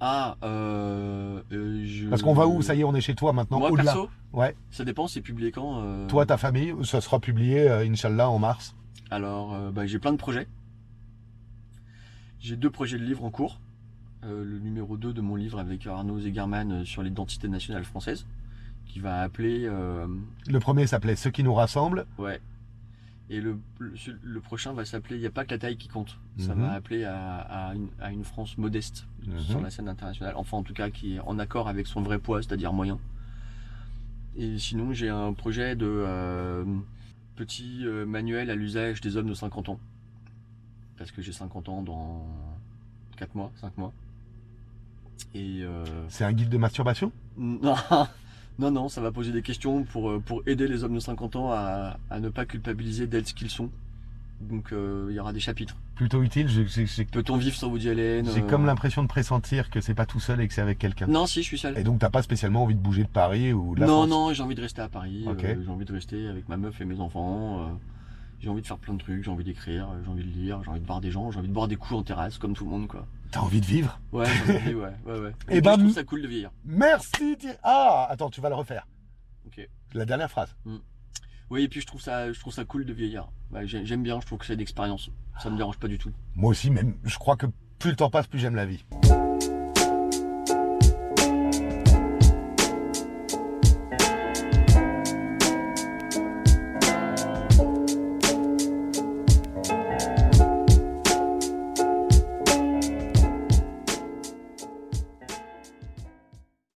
Ah, 0.00 0.36
euh, 0.42 1.40
euh, 1.52 1.82
je... 1.86 2.08
Parce 2.08 2.22
qu'on 2.22 2.34
va 2.34 2.46
où? 2.46 2.60
Ça 2.60 2.74
y 2.74 2.80
est, 2.80 2.84
on 2.84 2.94
est 2.94 3.00
chez 3.00 3.14
toi 3.14 3.32
maintenant. 3.32 3.58
Moi 3.60 3.70
Au-delà. 3.70 3.92
perso, 3.92 4.10
Ouais. 4.32 4.54
ça 4.70 4.84
dépend, 4.84 5.06
c'est 5.06 5.22
publié 5.22 5.50
quand. 5.52 5.80
euh, 5.82 6.06
Toi, 6.08 6.26
ta 6.26 6.36
famille, 6.36 6.74
ça 6.82 7.00
sera 7.00 7.20
publié, 7.20 7.70
Inch'Allah, 7.70 8.28
en 8.28 8.38
mars. 8.38 8.74
Alors, 9.10 9.56
bah, 9.72 9.86
j'ai 9.86 9.98
plein 9.98 10.12
de 10.12 10.16
projets. 10.18 10.46
J'ai 12.40 12.56
deux 12.56 12.70
projets 12.70 12.98
de 12.98 13.04
livres 13.04 13.24
en 13.24 13.30
cours. 13.30 13.60
Euh, 14.24 14.42
le 14.44 14.58
numéro 14.58 14.96
2 14.96 15.12
de 15.12 15.20
mon 15.20 15.36
livre 15.36 15.58
avec 15.58 15.86
Arnaud 15.86 16.18
Zegerman 16.20 16.72
euh, 16.72 16.84
sur 16.84 17.02
l'identité 17.02 17.46
nationale 17.48 17.84
française, 17.84 18.26
qui 18.86 18.98
va 19.00 19.20
appeler. 19.20 19.66
euh, 19.66 20.06
Le 20.46 20.60
premier 20.60 20.86
s'appelait 20.86 21.16
Ce 21.16 21.28
qui 21.28 21.42
nous 21.42 21.54
rassemble. 21.54 22.06
ouais. 22.18 22.40
Et 23.30 23.40
le, 23.40 23.58
le, 23.78 23.94
le 24.22 24.40
prochain 24.40 24.74
va 24.74 24.84
s'appeler 24.84 25.16
Il 25.16 25.20
n'y 25.20 25.26
a 25.26 25.30
pas 25.30 25.46
que 25.46 25.50
la 25.52 25.58
taille 25.58 25.78
qui 25.78 25.88
compte. 25.88 26.18
Ça 26.38 26.54
Mhm. 26.54 26.60
va 26.60 26.72
appeler 26.72 27.04
à, 27.04 27.38
à 27.38 27.74
une, 27.74 27.88
à 27.98 28.12
une 28.12 28.22
France 28.24 28.58
modeste 28.58 29.06
Mhm. 29.26 29.38
sur 29.40 29.60
la 29.62 29.70
scène 29.70 29.88
internationale. 29.88 30.34
Enfin, 30.36 30.58
en 30.58 30.62
tout 30.62 30.74
cas, 30.74 30.90
qui 30.90 31.14
est 31.16 31.20
en 31.20 31.38
accord 31.38 31.66
avec 31.68 31.86
son 31.86 32.02
vrai 32.02 32.18
poids, 32.18 32.42
c'est-à-dire 32.42 32.72
moyen. 32.74 32.98
Et 34.36 34.58
sinon, 34.58 34.92
j'ai 34.92 35.08
un 35.08 35.32
projet 35.32 35.74
de 35.74 35.86
euh, 35.88 36.64
petit 37.36 37.86
euh, 37.86 38.04
manuel 38.04 38.50
à 38.50 38.54
l'usage 38.54 39.00
des 39.00 39.16
hommes 39.16 39.28
de 39.28 39.34
50 39.34 39.68
ans. 39.70 39.80
Parce 40.98 41.10
que 41.10 41.22
j'ai 41.22 41.32
50 41.32 41.68
ans 41.70 41.82
dans 41.82 42.26
4 43.16 43.34
mois, 43.34 43.50
5 43.56 43.76
mois. 43.78 43.92
Et 45.34 45.60
euh, 45.62 45.84
C'est 46.08 46.24
un 46.24 46.32
guide 46.32 46.48
de 46.48 46.58
masturbation? 46.58 47.10
Non, 47.36 47.74
non, 48.58 48.70
non, 48.70 48.88
ça 48.88 49.00
va 49.00 49.10
poser 49.10 49.32
des 49.32 49.42
questions 49.42 49.84
pour, 49.84 50.10
euh, 50.10 50.20
pour 50.24 50.42
aider 50.46 50.68
les 50.68 50.84
hommes 50.84 50.94
de 50.94 51.00
50 51.00 51.36
ans 51.36 51.50
à, 51.52 51.96
à 52.10 52.20
ne 52.20 52.28
pas 52.28 52.44
culpabiliser 52.44 53.06
d'être 53.06 53.28
ce 53.28 53.34
qu'ils 53.34 53.50
sont 53.50 53.70
Donc 54.40 54.72
euh, 54.72 55.06
il 55.10 55.14
y 55.16 55.18
aura 55.20 55.32
des 55.32 55.40
chapitres. 55.40 55.76
Plutôt 55.96 56.22
utile. 56.22 56.48
Peut-on 57.12 57.36
vivre 57.36 57.56
sans 57.56 57.68
Woody 57.68 57.88
Allen 57.88 58.26
j'ai 58.34 58.42
euh, 58.42 58.46
comme 58.46 58.66
l'impression 58.66 59.02
de 59.02 59.08
pressentir 59.08 59.70
que 59.70 59.80
c'est 59.80 59.94
pas 59.94 60.06
tout 60.06 60.20
seul 60.20 60.40
et 60.40 60.48
que 60.48 60.54
c'est 60.54 60.60
avec 60.60 60.78
quelqu'un. 60.78 61.06
Non, 61.06 61.26
si, 61.26 61.42
je 61.42 61.46
suis 61.46 61.58
seul. 61.58 61.78
Et 61.78 61.84
donc 61.84 62.00
t'as 62.00 62.10
pas 62.10 62.22
spécialement 62.22 62.62
envie 62.64 62.74
de 62.74 62.80
bouger 62.80 63.02
de 63.04 63.08
Paris 63.08 63.52
ou 63.52 63.74
de 63.74 63.80
la 63.80 63.86
non, 63.86 63.92
France? 63.98 64.10
non, 64.10 64.32
j'ai 64.32 64.42
envie 64.42 64.56
de 64.56 64.60
rester 64.60 64.82
à 64.82 64.88
Paris. 64.88 65.24
Euh, 65.26 65.56
j'ai 65.64 65.70
envie 65.70 65.84
de 65.84 65.92
rester 65.92 66.28
avec 66.28 66.48
ma 66.48 66.56
meuf 66.56 66.80
et 66.80 66.84
mes 66.84 67.00
enfants. 67.00 67.78
J'ai 68.44 68.50
envie 68.50 68.62
de 68.62 68.66
faire 68.66 68.78
plein 68.78 68.94
de 68.94 68.98
trucs. 68.98 69.24
J'ai 69.24 69.30
envie 69.30 69.42
d'écrire. 69.44 69.88
euh, 69.90 70.00
J'ai 70.04 70.10
envie 70.10 70.24
de 70.24 70.30
lire. 70.30 70.62
J'ai 70.62 70.70
envie 70.70 70.80
de 70.80 70.86
voir 70.86 71.00
des 71.00 71.10
gens. 71.10 71.30
J'ai 71.30 71.38
envie 71.38 71.48
de 71.48 71.52
boire 71.52 71.66
des 71.68 71.76
coups 71.76 71.94
en 71.98 72.02
terrasse, 72.02 72.38
comme 72.38 72.54
tout 72.54 72.64
le 72.64 72.70
monde, 72.70 72.86
quoi. 72.86 73.06
T'as 73.32 73.40
envie 73.40 73.60
de 73.60 73.66
vivre? 73.66 73.98
Ouais, 74.12 74.26
j'ai 74.46 74.56
envie, 74.56 74.74
ouais, 74.74 74.92
ouais, 75.06 75.18
ouais. 75.18 75.32
Eh 75.48 75.56
Et 75.56 75.60
ben, 75.60 75.72
ben, 75.72 75.76
je 75.78 75.80
trouve 75.84 75.94
ça 75.94 76.04
cool 76.04 76.22
de 76.22 76.28
vieillir. 76.28 76.50
Merci 76.64 77.36
Thierry. 77.36 77.56
Ah, 77.64 78.06
attends, 78.10 78.30
tu 78.30 78.40
vas 78.40 78.48
le 78.50 78.54
refaire. 78.54 78.86
Ok. 79.46 79.68
La 79.94 80.04
dernière 80.04 80.30
phrase. 80.30 80.54
Oui, 81.50 81.62
et 81.64 81.68
puis 81.68 81.80
je 81.80 81.86
trouve 81.86 82.00
ça, 82.00 82.32
je 82.32 82.38
trouve 82.38 82.52
ça 82.52 82.64
cool 82.64 82.84
de 82.84 82.92
vieillir. 82.92 83.28
Ouais, 83.50 83.66
j'ai- 83.66 83.84
J'aime 83.86 84.02
bien. 84.02 84.20
Je 84.20 84.26
trouve 84.26 84.38
que 84.38 84.46
c'est 84.46 84.56
d'expérience. 84.56 85.10
Ça 85.42 85.50
me 85.50 85.56
dérange 85.56 85.78
pas 85.78 85.88
du 85.88 85.98
tout. 85.98 86.12
Moi 86.36 86.50
aussi, 86.50 86.70
même, 86.70 86.94
je 87.04 87.18
crois 87.18 87.36
que 87.36 87.46
plus 87.78 87.90
le 87.90 87.96
temps 87.96 88.10
passe, 88.10 88.26
plus 88.26 88.38
j'aime 88.38 88.54
la 88.54 88.66
vie. 88.66 88.84